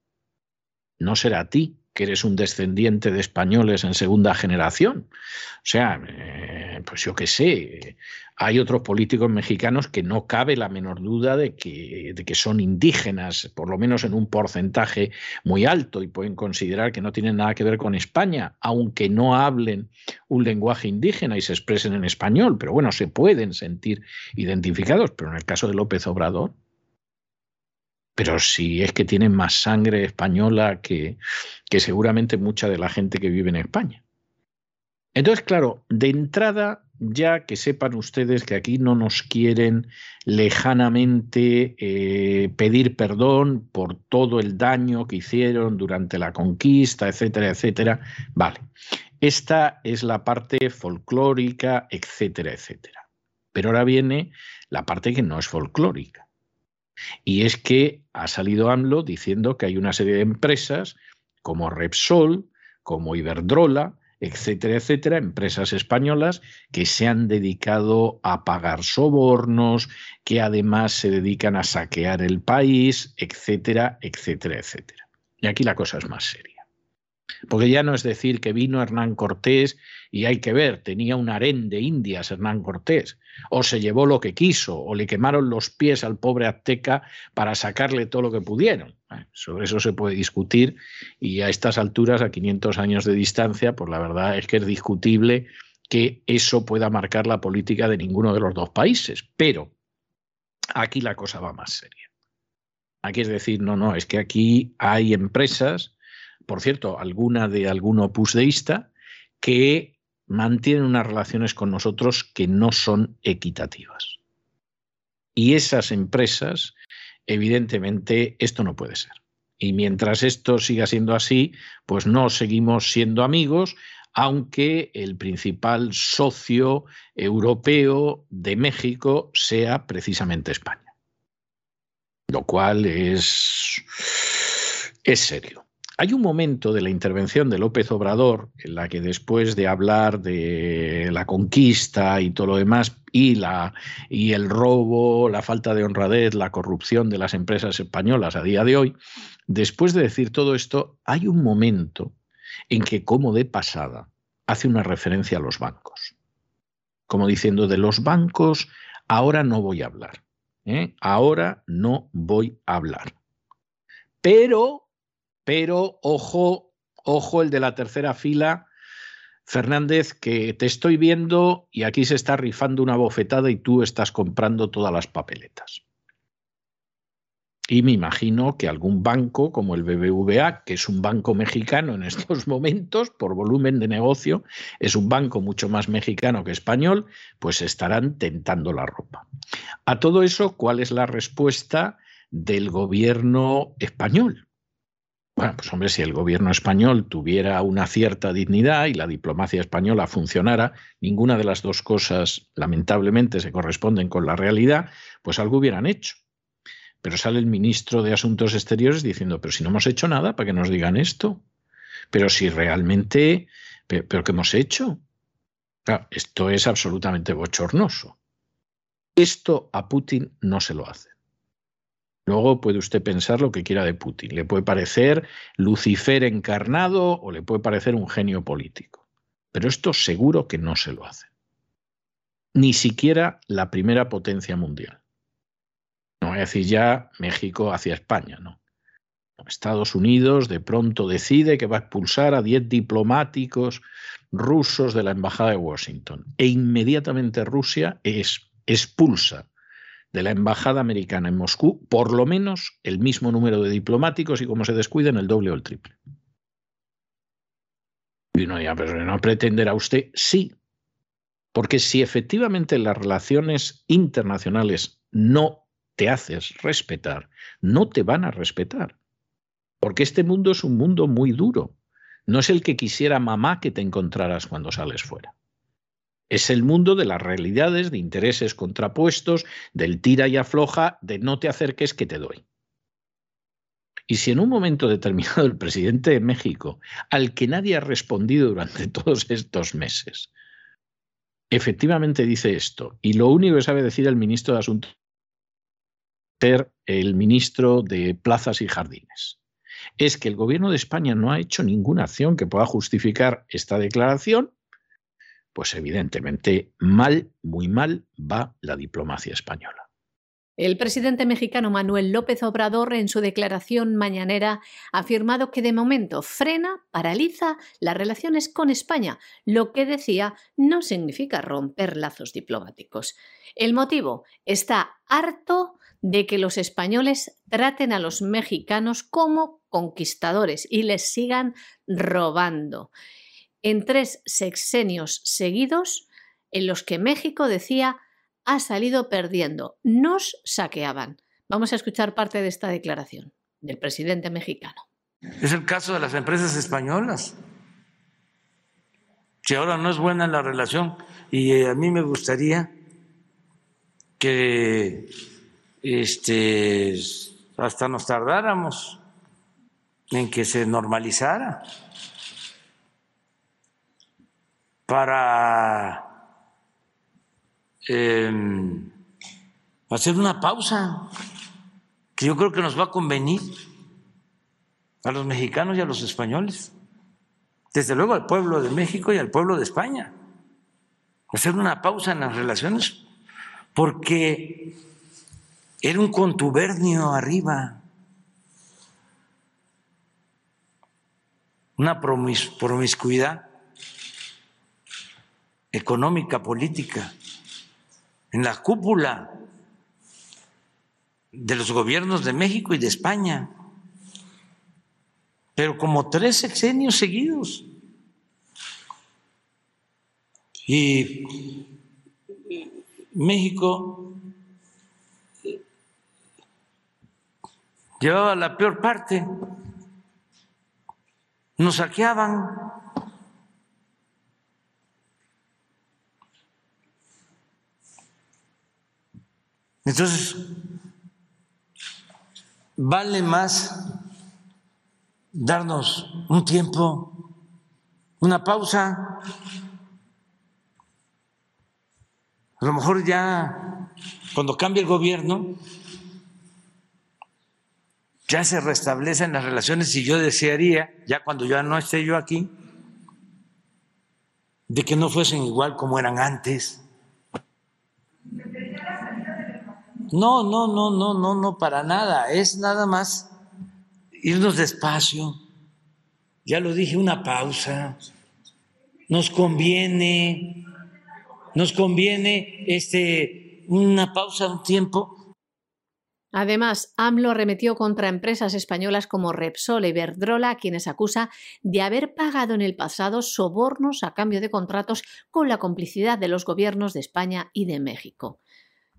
No 0.99 1.15
será 1.15 1.41
a 1.41 1.51
ti, 1.51 1.77
que 1.93 2.05
eres 2.05 2.25
un 2.25 2.37
descendiente 2.37 3.11
de 3.11 3.21
españoles 3.21 3.85
en 3.85 3.93
segunda 3.93 4.35
generación. 4.35 5.09
O 5.11 5.63
sea, 5.63 6.01
eh, 6.09 6.81
pues 6.87 7.03
yo 7.03 7.15
qué 7.15 7.27
sé, 7.27 7.99
hay 8.35 8.59
otros 8.59 8.81
políticos 8.81 9.29
mexicanos 9.29 9.89
que 9.89 10.03
no 10.03 10.27
cabe 10.27 10.57
la 10.57 10.71
menor 10.71 11.03
duda 11.03 11.37
de 11.37 11.55
que, 11.55 12.13
de 12.15 12.25
que 12.25 12.35
son 12.35 12.61
indígenas, 12.61 13.53
por 13.55 13.69
lo 13.69 13.77
menos 13.77 14.05
en 14.05 14.15
un 14.15 14.27
porcentaje 14.27 15.13
muy 15.45 15.67
alto, 15.67 16.03
y 16.03 16.07
pueden 16.07 16.37
considerar 16.37 16.93
que 16.93 17.03
no 17.03 17.13
tienen 17.13 17.37
nada 17.37 17.55
que 17.55 17.65
ver 17.65 17.77
con 17.77 17.95
España, 17.95 18.57
aunque 18.63 19.11
no 19.11 19.37
hablen 19.37 19.91
un 20.29 20.45
lenguaje 20.45 20.89
indígena 20.89 21.37
y 21.37 21.43
se 21.43 21.53
expresen 21.53 21.93
en 21.93 22.07
español, 22.07 22.57
pero 22.57 22.73
bueno, 22.73 22.91
se 22.91 23.07
pueden 23.07 23.53
sentir 23.53 24.01
identificados, 24.35 25.11
pero 25.11 25.31
en 25.31 25.37
el 25.37 25.45
caso 25.45 25.69
de 25.69 25.75
López 25.75 26.07
Obrador, 26.07 26.55
pero 28.15 28.39
si 28.39 28.83
es 28.83 28.93
que 28.93 29.05
tienen 29.05 29.35
más 29.35 29.55
sangre 29.55 30.05
española 30.05 30.81
que, 30.81 31.19
seguramente 31.71 32.37
mucha 32.37 32.69
de 32.69 32.79
la 32.79 32.89
gente 32.89 33.19
que 33.19 33.31
vive 33.31 33.51
en 33.51 33.57
España. 33.57 34.05
Entonces, 35.13 35.45
claro, 35.45 35.85
de 35.89 36.09
entrada, 36.09 36.85
ya 37.01 37.47
que 37.47 37.57
sepan 37.57 37.95
ustedes 37.95 38.45
que 38.45 38.55
aquí 38.55 38.79
no 38.79 38.95
nos 38.95 39.23
quieren 39.23 39.89
lejanamente 40.25 41.75
eh, 41.79 42.49
pedir 42.51 42.97
perdón 42.97 43.69
por 43.73 43.97
todo 44.09 44.39
el 44.39 44.57
daño 44.57 45.07
que 45.07 45.17
hicieron 45.17 45.77
durante 45.77 46.19
la 46.19 46.33
conquista, 46.33 47.09
etcétera, 47.09 47.51
etcétera. 47.51 48.01
Vale, 48.35 48.61
esta 49.21 49.81
es 49.83 50.05
la 50.05 50.25
parte 50.25 50.71
folclórica, 50.71 51.89
etcétera, 51.91 52.53
etcétera. 52.53 53.09
Pero 53.53 53.71
ahora 53.71 53.85
viene 53.85 54.33
la 54.71 54.85
parte 54.85 55.13
que 55.13 55.23
no 55.23 55.39
es 55.39 55.49
folclórica. 55.49 56.24
Y 57.25 57.43
es 57.43 57.57
que 57.57 58.03
ha 58.13 58.29
salido 58.29 58.71
AMLO 58.71 59.03
diciendo 59.03 59.57
que 59.57 59.67
hay 59.67 59.77
una 59.77 59.93
serie 59.93 60.15
de 60.15 60.21
empresas 60.21 60.97
como 61.43 61.71
Repsol, 61.71 62.49
como 62.83 63.17
Iberdrola, 63.17 63.99
etcétera, 64.21 64.77
etcétera, 64.77 65.19
empresas 65.19 65.73
españolas 65.73 66.41
que 66.73 66.87
se 66.87 67.07
han 67.07 67.29
dedicado 67.29 68.21
a 68.23 68.45
pagar 68.45 68.83
sobornos, 68.83 69.89
que 70.25 70.41
además 70.41 70.93
se 70.93 71.11
dedican 71.11 71.57
a 71.57 71.65
saquear 71.65 72.23
el 72.23 72.41
país, 72.41 73.15
etcétera, 73.19 73.99
etcétera, 74.01 74.59
etcétera. 74.59 75.09
Y 75.39 75.47
aquí 75.47 75.63
la 75.63 75.75
cosa 75.75 75.99
es 75.99 76.09
más 76.09 76.25
seria. 76.25 76.54
Porque 77.49 77.71
ya 77.71 77.83
no 77.83 77.95
es 77.95 78.03
decir 78.03 78.41
que 78.41 78.53
vino 78.53 78.83
Hernán 78.83 79.15
Cortés 79.15 79.79
y 80.11 80.27
hay 80.27 80.41
que 80.41 80.53
ver, 80.53 80.83
tenía 80.83 81.17
un 81.17 81.29
harén 81.29 81.69
de 81.69 81.81
Indias 81.81 82.31
Hernán 82.31 82.63
Cortés, 82.63 83.19
o 83.51 83.63
se 83.63 83.81
llevó 83.81 84.07
lo 84.07 84.21
que 84.21 84.35
quiso, 84.35 84.79
o 84.79 84.95
le 84.95 85.07
quemaron 85.07 85.51
los 85.51 85.71
pies 85.71 86.05
al 86.05 86.19
pobre 86.19 86.47
azteca 86.47 87.03
para 87.35 87.55
sacarle 87.55 88.07
todo 88.07 88.23
lo 88.23 88.31
que 88.31 88.41
pudieron. 88.41 88.95
Sobre 89.33 89.65
eso 89.65 89.81
se 89.81 89.93
puede 89.93 90.15
discutir 90.15 90.77
y 91.21 91.41
a 91.41 91.49
estas 91.49 91.79
alturas, 91.79 92.23
a 92.23 92.31
500 92.31 92.79
años 92.79 93.05
de 93.05 93.15
distancia, 93.15 93.75
pues 93.75 93.91
la 93.91 93.99
verdad 93.99 94.39
es 94.39 94.47
que 94.47 94.59
es 94.59 94.67
discutible 94.67 95.47
que 95.89 96.23
eso 96.27 96.65
pueda 96.65 96.91
marcar 96.91 97.27
la 97.27 97.41
política 97.41 97.89
de 97.89 97.97
ninguno 97.97 98.35
de 98.35 98.41
los 98.41 98.55
dos 98.55 98.71
países. 98.71 99.29
Pero 99.37 99.73
aquí 100.75 101.01
la 101.01 101.15
cosa 101.15 101.41
va 101.41 101.53
más 101.53 101.73
seria. 101.73 102.11
Aquí 103.03 103.21
es 103.21 103.29
decir, 103.29 103.61
no, 103.61 103.77
no, 103.77 103.95
es 103.95 104.07
que 104.07 104.19
aquí 104.19 104.75
hay 104.79 105.13
empresas 105.13 105.94
por 106.47 106.61
cierto, 106.61 106.99
alguna 106.99 107.49
de 107.49 107.69
algún 107.69 108.01
opus 108.01 108.33
deísta, 108.33 108.93
que 109.41 109.99
mantienen 110.27 110.85
unas 110.85 111.07
relaciones 111.07 111.55
con 111.55 111.71
nosotros 111.71 112.25
que 112.25 112.47
no 112.47 112.73
son 112.73 113.19
equitativas. 113.23 114.19
Y 115.35 115.55
esas 115.55 115.91
empresas, 115.93 116.75
evidentemente, 117.27 118.37
esto 118.39 118.63
no 118.63 118.77
puede 118.77 118.97
ser. 118.97 119.13
Y 119.59 119.73
mientras 119.73 120.23
esto 120.23 120.59
siga 120.59 120.87
siendo 120.87 121.15
así, 121.15 121.53
pues 121.87 122.07
no 122.07 122.31
seguimos 122.31 122.91
siendo 122.93 123.23
amigos, 123.23 123.77
aunque 124.13 124.91
el 124.95 125.17
principal 125.17 125.93
socio 125.93 126.85
europeo 127.15 128.27
de 128.31 128.57
México 128.57 129.31
sea 129.35 129.87
precisamente 129.87 130.53
España. 130.53 130.95
Lo 132.29 132.45
cual 132.45 132.87
es, 132.87 133.83
es 135.03 135.21
serio. 135.21 135.64
Hay 135.97 136.13
un 136.13 136.23
momento 136.23 136.73
de 136.73 136.83
la 136.83 136.91
intervención 136.91 137.51
de 137.51 137.59
López 137.59 137.93
Obrador 137.93 138.51
en 138.59 138.75
la 138.75 138.89
que 138.89 139.01
después 139.01 139.55
de 139.55 139.69
hablar 139.69 140.21
de 140.21 141.09
la 141.13 141.25
conquista 141.25 142.21
y 142.21 142.31
todo 142.31 142.49
lo 142.49 142.57
demás 142.57 142.97
y, 143.13 143.37
la, 143.37 143.75
y 144.09 144.33
el 144.33 144.51
robo, 144.51 145.29
la 145.29 145.41
falta 145.41 145.73
de 145.73 145.85
honradez, 145.85 146.35
la 146.35 146.51
corrupción 146.51 147.11
de 147.11 147.19
las 147.19 147.33
empresas 147.33 147.79
españolas 147.79 148.35
a 148.35 148.43
día 148.43 148.65
de 148.65 148.77
hoy, 148.77 148.97
después 149.47 149.95
de 149.95 150.03
decir 150.03 150.33
todo 150.33 150.57
esto, 150.57 150.99
hay 151.05 151.29
un 151.29 151.45
momento 151.45 152.13
en 152.69 152.83
que 152.83 153.05
como 153.05 153.33
de 153.33 153.45
pasada 153.45 154.09
hace 154.49 154.67
una 154.67 154.83
referencia 154.83 155.39
a 155.39 155.43
los 155.43 155.61
bancos, 155.61 156.17
como 157.07 157.29
diciendo 157.29 157.69
de 157.69 157.79
los 157.79 158.03
bancos 158.03 158.69
ahora 159.07 159.45
no 159.45 159.63
voy 159.63 159.83
a 159.83 159.87
hablar, 159.87 160.25
¿eh? 160.65 160.97
ahora 161.01 161.63
no 161.69 162.09
voy 162.13 162.59
a 162.67 162.75
hablar. 162.75 163.15
Pero 164.21 164.84
pero 165.45 165.99
ojo, 166.03 166.73
ojo 167.05 167.43
el 167.43 167.51
de 167.51 167.61
la 167.61 167.75
tercera 167.75 168.15
fila, 168.15 168.67
Fernández, 169.47 170.15
que 170.15 170.55
te 170.55 170.67
estoy 170.67 170.97
viendo 170.97 171.69
y 171.71 171.83
aquí 171.83 172.05
se 172.05 172.15
está 172.15 172.37
rifando 172.37 172.83
una 172.83 172.97
bofetada 172.97 173.51
y 173.51 173.57
tú 173.57 173.83
estás 173.83 174.11
comprando 174.11 174.71
todas 174.71 174.93
las 174.93 175.07
papeletas. 175.07 175.85
Y 177.67 177.83
me 177.83 177.93
imagino 177.93 178.59
que 178.59 178.69
algún 178.69 179.03
banco 179.03 179.51
como 179.51 179.75
el 179.75 179.85
BBVA, 179.85 180.65
que 180.65 180.75
es 180.75 180.87
un 180.87 181.01
banco 181.01 181.35
mexicano 181.35 181.95
en 181.95 182.03
estos 182.03 182.47
momentos, 182.49 183.11
por 183.11 183.35
volumen 183.35 183.79
de 183.79 183.89
negocio, 183.89 184.45
es 184.81 184.97
un 184.97 185.09
banco 185.09 185.41
mucho 185.41 185.69
más 185.69 185.89
mexicano 185.89 186.45
que 186.45 186.53
español, 186.53 187.07
pues 187.39 187.63
estarán 187.63 188.19
tentando 188.19 188.73
la 188.73 188.85
ropa. 188.85 189.27
A 189.87 189.99
todo 189.99 190.23
eso, 190.23 190.57
¿cuál 190.57 190.81
es 190.81 190.91
la 190.91 191.07
respuesta 191.07 191.97
del 192.31 192.69
gobierno 192.69 193.75
español? 193.79 194.47
Bueno, 195.37 195.55
pues 195.57 195.73
hombre, 195.73 195.89
si 195.89 196.01
el 196.03 196.13
gobierno 196.13 196.53
español 196.53 197.07
tuviera 197.09 197.61
una 197.63 197.89
cierta 197.89 198.33
dignidad 198.33 198.87
y 198.87 198.95
la 198.95 199.09
diplomacia 199.09 199.61
española 199.61 200.07
funcionara, 200.07 200.75
ninguna 201.01 201.37
de 201.37 201.43
las 201.43 201.61
dos 201.63 201.83
cosas 201.83 202.51
lamentablemente 202.55 203.41
se 203.41 203.51
corresponden 203.51 204.09
con 204.09 204.27
la 204.27 204.37
realidad, 204.37 204.91
pues 205.23 205.41
algo 205.41 205.59
hubieran 205.59 205.87
hecho. 205.87 206.17
Pero 207.03 207.17
sale 207.17 207.41
el 207.41 207.47
ministro 207.47 208.03
de 208.03 208.13
Asuntos 208.13 208.55
Exteriores 208.55 209.03
diciendo, 209.03 209.41
pero 209.41 209.51
si 209.51 209.65
no 209.65 209.71
hemos 209.71 209.89
hecho 209.89 210.07
nada, 210.07 210.37
¿para 210.37 210.47
que 210.47 210.53
nos 210.53 210.71
digan 210.71 210.97
esto? 210.97 211.43
Pero 212.11 212.29
si 212.29 212.49
realmente, 212.49 213.49
pero, 213.89 214.23
¿qué 214.23 214.31
hemos 214.31 214.55
hecho? 214.55 215.01
Claro, 215.83 216.07
esto 216.11 216.49
es 216.49 216.67
absolutamente 216.69 217.33
bochornoso. 217.33 218.19
Esto 219.17 219.69
a 219.73 219.89
Putin 219.89 220.37
no 220.41 220.61
se 220.61 220.75
lo 220.75 220.89
hace. 220.89 221.14
Luego 222.27 222.61
puede 222.61 222.79
usted 222.79 223.03
pensar 223.03 223.41
lo 223.41 223.53
que 223.53 223.63
quiera 223.63 223.85
de 223.85 223.95
Putin. 223.95 224.35
Le 224.35 224.45
puede 224.45 224.63
parecer 224.63 225.29
Lucifer 225.57 226.25
encarnado 226.25 227.21
o 227.21 227.31
le 227.31 227.43
puede 227.43 227.61
parecer 227.61 227.95
un 227.95 228.09
genio 228.09 228.45
político. 228.45 229.09
Pero 229.53 229.69
esto 229.69 229.93
seguro 229.93 230.49
que 230.49 230.59
no 230.59 230.75
se 230.75 230.93
lo 230.93 231.05
hace. 231.05 231.27
Ni 232.55 232.73
siquiera 232.73 233.41
la 233.47 233.71
primera 233.71 234.09
potencia 234.09 234.57
mundial. 234.57 235.01
No 236.23 236.29
voy 236.29 236.39
a 236.39 236.41
decir 236.41 236.65
ya 236.65 237.11
México 237.19 237.73
hacia 237.73 237.95
España, 237.95 238.39
no. 238.41 238.61
Estados 239.47 239.95
Unidos 239.95 240.49
de 240.49 240.61
pronto 240.61 241.07
decide 241.07 241.59
que 241.59 241.67
va 241.67 241.77
a 241.77 241.81
expulsar 241.81 242.35
a 242.35 242.43
10 242.43 242.69
diplomáticos 242.69 243.83
rusos 244.33 244.95
de 244.95 245.03
la 245.03 245.11
Embajada 245.11 245.51
de 245.51 245.57
Washington. 245.57 246.25
E 246.39 246.47
inmediatamente 246.47 247.45
Rusia 247.45 248.01
es, 248.03 248.51
expulsa 248.67 249.51
de 250.15 250.23
la 250.23 250.31
embajada 250.31 250.81
americana 250.81 251.29
en 251.29 251.37
Moscú 251.37 251.85
por 251.89 252.13
lo 252.13 252.25
menos 252.25 252.79
el 252.85 253.01
mismo 253.01 253.33
número 253.33 253.61
de 253.61 253.69
diplomáticos 253.69 254.41
y 254.41 254.47
como 254.47 254.65
se 254.65 254.73
descuiden 254.73 255.17
el 255.17 255.27
doble 255.27 255.51
o 255.51 255.55
el 255.55 255.65
triple. 255.65 255.97
Y 258.33 258.45
uno 258.45 258.61
ya, 258.61 258.77
pero 258.77 259.05
no 259.05 259.19
pretenderá 259.19 259.75
usted, 259.75 260.11
sí, 260.15 260.55
porque 261.53 261.81
si 261.81 262.01
efectivamente 262.01 262.79
las 262.79 262.97
relaciones 262.97 263.85
internacionales 263.89 265.03
no 265.11 265.67
te 265.97 266.09
haces 266.09 266.55
respetar, 266.63 267.29
no 267.61 267.89
te 267.89 268.05
van 268.05 268.25
a 268.25 268.31
respetar. 268.31 268.97
Porque 269.81 270.05
este 270.05 270.23
mundo 270.23 270.53
es 270.53 270.63
un 270.63 270.77
mundo 270.77 271.09
muy 271.09 271.33
duro. 271.33 271.77
No 272.25 272.39
es 272.39 272.51
el 272.51 272.63
que 272.63 272.77
quisiera 272.77 273.19
mamá 273.19 273.59
que 273.59 273.73
te 273.73 273.81
encontraras 273.81 274.47
cuando 274.47 274.71
sales 274.71 275.03
fuera. 275.03 275.35
Es 276.29 276.51
el 276.51 276.63
mundo 276.63 276.95
de 276.95 277.05
las 277.05 277.21
realidades, 277.21 277.91
de 277.91 277.99
intereses 277.99 278.55
contrapuestos, 278.55 279.45
del 279.73 280.01
tira 280.01 280.27
y 280.29 280.37
afloja, 280.37 280.99
de 281.03 281.19
no 281.19 281.39
te 281.39 281.49
acerques 281.49 281.95
que 281.95 282.07
te 282.07 282.19
doy. 282.19 282.47
Y 284.07 284.17
si 284.17 284.31
en 284.31 284.41
un 284.41 284.49
momento 284.49 284.89
determinado 284.89 285.47
el 285.47 285.57
presidente 285.57 286.11
de 286.11 286.21
México, 286.21 286.81
al 287.11 287.35
que 287.35 287.49
nadie 287.49 287.77
ha 287.77 287.81
respondido 287.81 288.49
durante 288.49 288.87
todos 288.89 289.31
estos 289.31 289.75
meses, 289.75 290.33
efectivamente 291.51 292.27
dice 292.27 292.55
esto, 292.55 292.99
y 293.01 293.15
lo 293.15 293.29
único 293.29 293.57
que 293.57 293.63
sabe 293.63 293.83
decir 293.83 294.07
el 294.07 294.17
ministro 294.17 294.55
de 294.55 294.61
Asuntos 294.61 294.97
ser 296.41 296.71
el 296.85 297.15
ministro 297.15 297.83
de 297.83 298.15
Plazas 298.15 298.61
y 298.61 298.69
Jardines, 298.69 299.41
es 299.97 300.19
que 300.19 300.29
el 300.29 300.37
gobierno 300.37 300.71
de 300.71 300.77
España 300.77 301.15
no 301.15 301.33
ha 301.33 301.41
hecho 301.41 301.63
ninguna 301.63 302.05
acción 302.05 302.37
que 302.37 302.47
pueda 302.47 302.67
justificar 302.67 303.47
esta 303.49 303.79
declaración 303.79 304.53
pues 305.55 305.75
evidentemente 305.75 306.73
mal, 306.79 307.31
muy 307.43 307.69
mal 307.69 308.05
va 308.19 308.55
la 308.61 308.77
diplomacia 308.77 309.33
española. 309.33 309.89
El 310.57 310.77
presidente 310.77 311.27
mexicano 311.27 311.69
Manuel 311.69 312.13
López 312.13 312.45
Obrador 312.45 312.95
en 312.95 313.09
su 313.09 313.21
declaración 313.21 313.97
mañanera 313.97 314.61
ha 314.93 314.99
afirmado 315.01 315.51
que 315.51 315.63
de 315.63 315.73
momento 315.73 316.23
frena, 316.23 316.85
paraliza 316.93 317.57
las 317.81 317.97
relaciones 317.97 318.49
con 318.49 318.71
España, 318.71 319.19
lo 319.45 319.73
que 319.73 319.85
decía 319.85 320.35
no 320.57 320.81
significa 320.81 321.41
romper 321.41 321.97
lazos 321.97 322.33
diplomáticos. 322.33 323.17
El 323.57 323.75
motivo 323.75 324.25
está 324.45 324.91
harto 325.09 325.81
de 326.03 326.27
que 326.27 326.39
los 326.39 326.57
españoles 326.57 327.43
traten 327.49 327.93
a 327.93 327.99
los 327.99 328.23
mexicanos 328.23 329.03
como 329.03 329.63
conquistadores 329.71 330.69
y 330.71 330.85
les 330.85 331.11
sigan 331.11 331.55
robando. 331.89 332.91
En 333.65 333.87
tres 333.87 334.21
sexenios 334.27 335.23
seguidos 335.25 336.07
en 336.51 336.67
los 336.67 336.83
que 336.83 336.99
México 336.99 337.49
decía 337.49 337.97
ha 338.45 338.61
salido 338.61 339.09
perdiendo. 339.09 339.79
Nos 339.83 340.37
saqueaban. 340.45 341.17
Vamos 341.49 341.73
a 341.73 341.77
escuchar 341.77 342.15
parte 342.15 342.43
de 342.43 342.49
esta 342.49 342.69
declaración 342.69 343.33
del 343.63 343.79
presidente 343.79 344.29
mexicano. 344.29 344.83
Es 345.41 345.55
el 345.55 345.65
caso 345.65 345.95
de 345.95 346.01
las 346.01 346.13
empresas 346.13 346.55
españolas. 346.57 347.37
Si 349.41 349.55
ahora 349.55 349.79
no 349.79 349.89
es 349.89 349.97
buena 349.97 350.27
la 350.27 350.43
relación 350.43 350.99
y 351.31 351.53
eh, 351.53 351.69
a 351.69 351.75
mí 351.75 351.91
me 351.91 352.03
gustaría 352.03 352.71
que 354.19 355.09
este, 355.83 356.99
hasta 357.57 357.89
nos 357.89 358.05
tardáramos 358.05 359.01
en 360.11 360.31
que 360.31 360.45
se 360.45 360.67
normalizara 360.67 361.63
para 364.87 366.05
Em, 367.87 368.91
hacer 369.91 370.17
una 370.17 370.41
pausa 370.41 371.11
que 372.17 372.27
yo 372.27 372.37
creo 372.37 372.51
que 372.51 372.63
nos 372.63 372.79
va 372.79 372.85
a 372.85 372.91
convenir 372.91 373.43
a 375.05 375.13
los 375.13 375.27
mexicanos 375.27 375.77
y 375.77 375.83
a 375.83 375.85
los 375.85 376.03
españoles, 376.03 376.73
desde 377.75 377.95
luego 377.95 378.15
al 378.15 378.25
pueblo 378.25 378.63
de 378.63 378.71
México 378.71 379.13
y 379.13 379.19
al 379.19 379.31
pueblo 379.31 379.57
de 379.57 379.65
España, 379.65 380.15
hacer 381.29 381.55
una 381.55 381.83
pausa 381.83 382.13
en 382.13 382.21
las 382.21 382.35
relaciones, 382.35 383.05
porque 383.75 384.79
era 385.83 386.01
un 386.01 386.11
contubernio 386.11 387.13
arriba, 387.13 387.83
una 391.77 392.01
promiscuidad 392.01 393.44
económica, 395.75 396.41
política 396.41 397.13
en 398.31 398.45
la 398.45 398.63
cúpula 398.63 399.33
de 401.33 401.57
los 401.57 401.73
gobiernos 401.73 402.25
de 402.25 402.33
México 402.33 402.75
y 402.75 402.79
de 402.79 402.87
España, 402.87 403.51
pero 405.57 405.77
como 405.77 406.11
tres 406.11 406.37
sexenios 406.37 406.97
seguidos. 406.97 407.65
Y 410.67 411.67
México 413.13 414.15
llevaba 418.01 418.37
la 418.37 418.57
peor 418.57 418.81
parte, 418.81 419.27
nos 421.59 421.77
saqueaban 421.77 422.75
Entonces, 429.85 430.37
vale 432.77 433.23
más 433.23 433.93
darnos 435.31 436.11
un 436.29 436.45
tiempo, 436.45 437.13
una 438.21 438.43
pausa. 438.43 439.21
A 442.61 442.65
lo 442.65 442.73
mejor 442.73 443.05
ya 443.05 443.91
cuando 444.35 444.57
cambie 444.57 444.83
el 444.83 444.89
gobierno, 444.89 445.57
ya 448.27 448.43
se 448.43 448.61
restablecen 448.61 449.33
las 449.33 449.45
relaciones 449.45 449.95
y 449.97 450.03
yo 450.03 450.19
desearía, 450.19 450.91
ya 451.07 451.23
cuando 451.23 451.45
ya 451.45 451.63
no 451.63 451.77
esté 451.77 452.05
yo 452.05 452.17
aquí, 452.17 452.51
de 454.67 454.83
que 454.83 454.97
no 454.97 455.11
fuesen 455.11 455.43
igual 455.43 455.77
como 455.77 455.99
eran 455.99 456.19
antes. 456.19 456.84
No, 460.15 460.45
no, 460.45 460.69
no, 460.69 460.93
no, 460.93 461.13
no, 461.13 461.35
no, 461.35 461.59
para 461.59 461.83
nada. 461.83 462.31
Es 462.31 462.57
nada 462.59 462.87
más 462.87 463.33
irnos 464.13 464.57
despacio. 464.57 465.35
Ya 466.45 466.61
lo 466.61 466.73
dije, 466.73 466.97
una 466.97 467.25
pausa. 467.25 467.99
Nos 469.09 469.31
conviene, 469.31 470.65
nos 471.57 471.73
conviene 471.73 472.65
este, 472.69 473.65
una 473.67 474.13
pausa, 474.13 474.47
un 474.47 474.63
tiempo. 474.63 475.35
Además, 476.31 476.95
AMLO 476.97 477.31
arremetió 477.31 477.75
contra 477.75 478.09
empresas 478.09 478.55
españolas 478.55 479.09
como 479.09 479.33
Repsol 479.33 479.85
y 479.85 479.89
Iberdrola, 479.89 480.51
a 480.51 480.57
quienes 480.59 480.87
acusa 480.87 481.29
de 481.63 481.83
haber 481.83 482.15
pagado 482.15 482.55
en 482.55 482.63
el 482.63 482.77
pasado 482.77 483.21
sobornos 483.21 484.05
a 484.05 484.15
cambio 484.15 484.41
de 484.41 484.51
contratos 484.51 485.03
con 485.33 485.49
la 485.49 485.59
complicidad 485.59 486.19
de 486.19 486.29
los 486.29 486.45
gobiernos 486.45 486.93
de 486.93 487.01
España 487.01 487.51
y 487.53 487.65
de 487.65 487.81
México. 487.81 488.39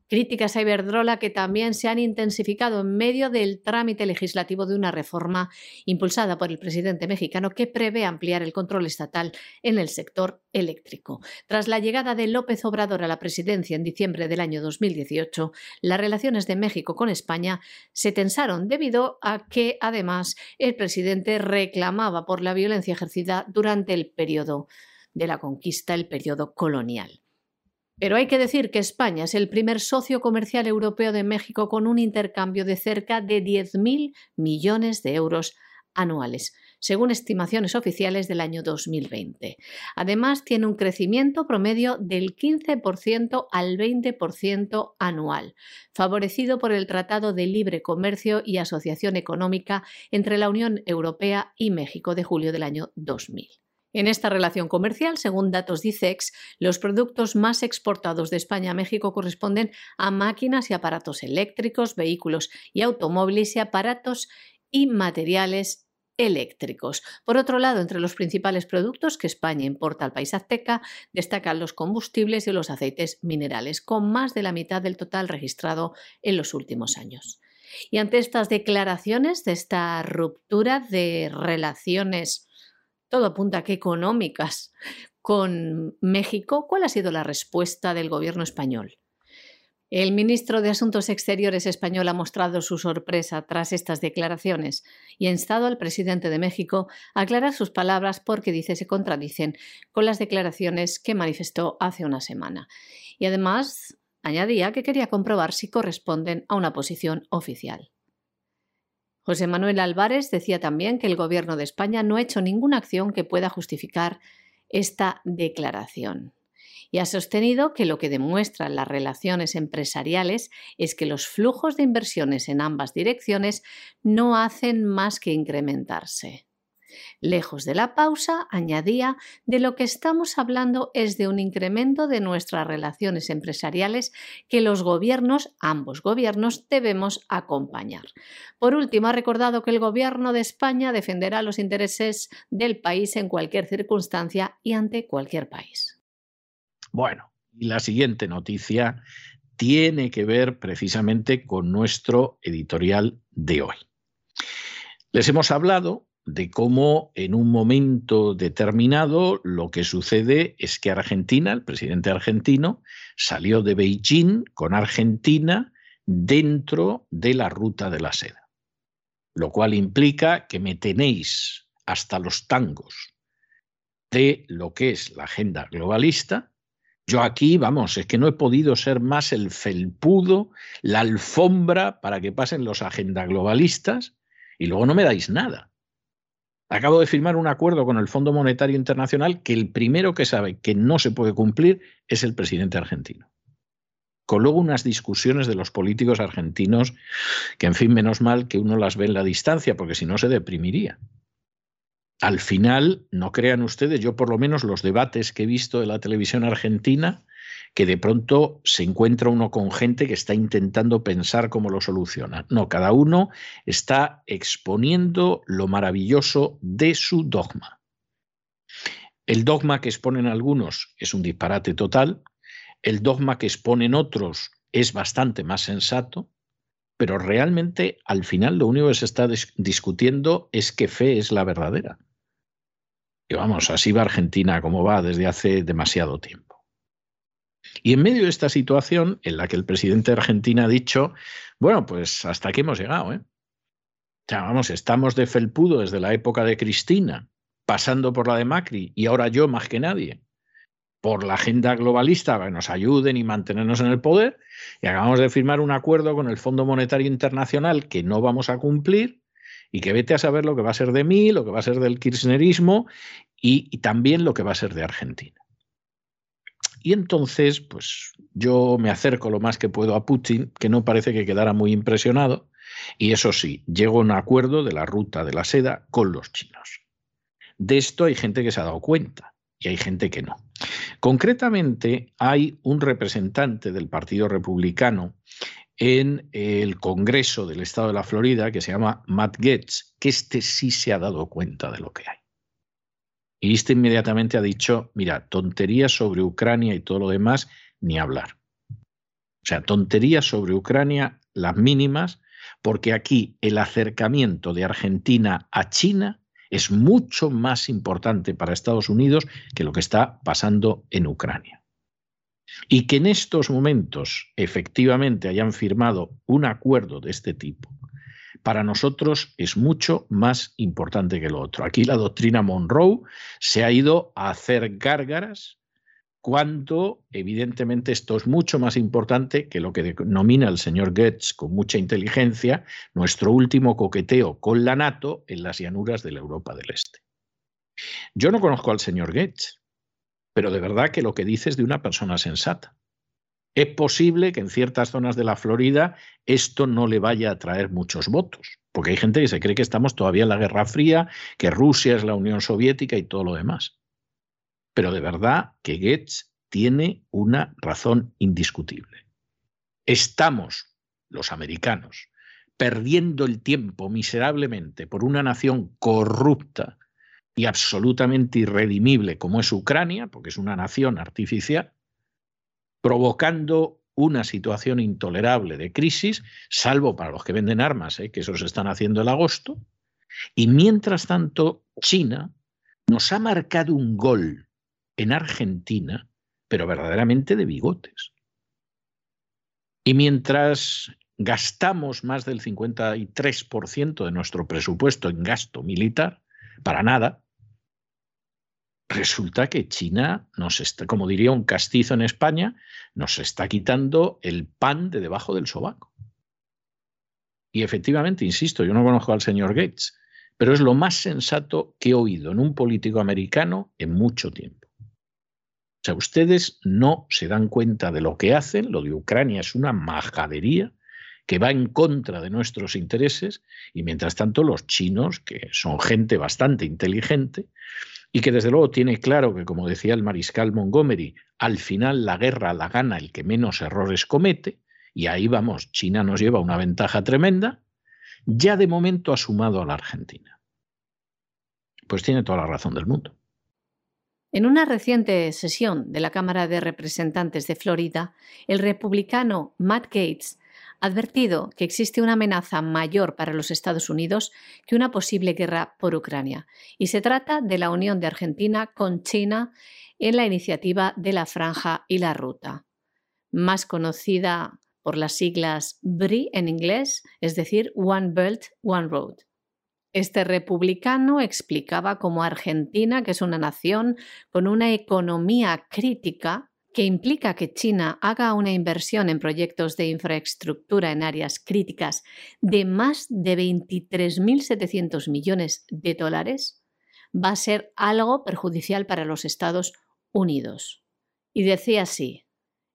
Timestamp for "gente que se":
278.15-278.59, 348.97-349.39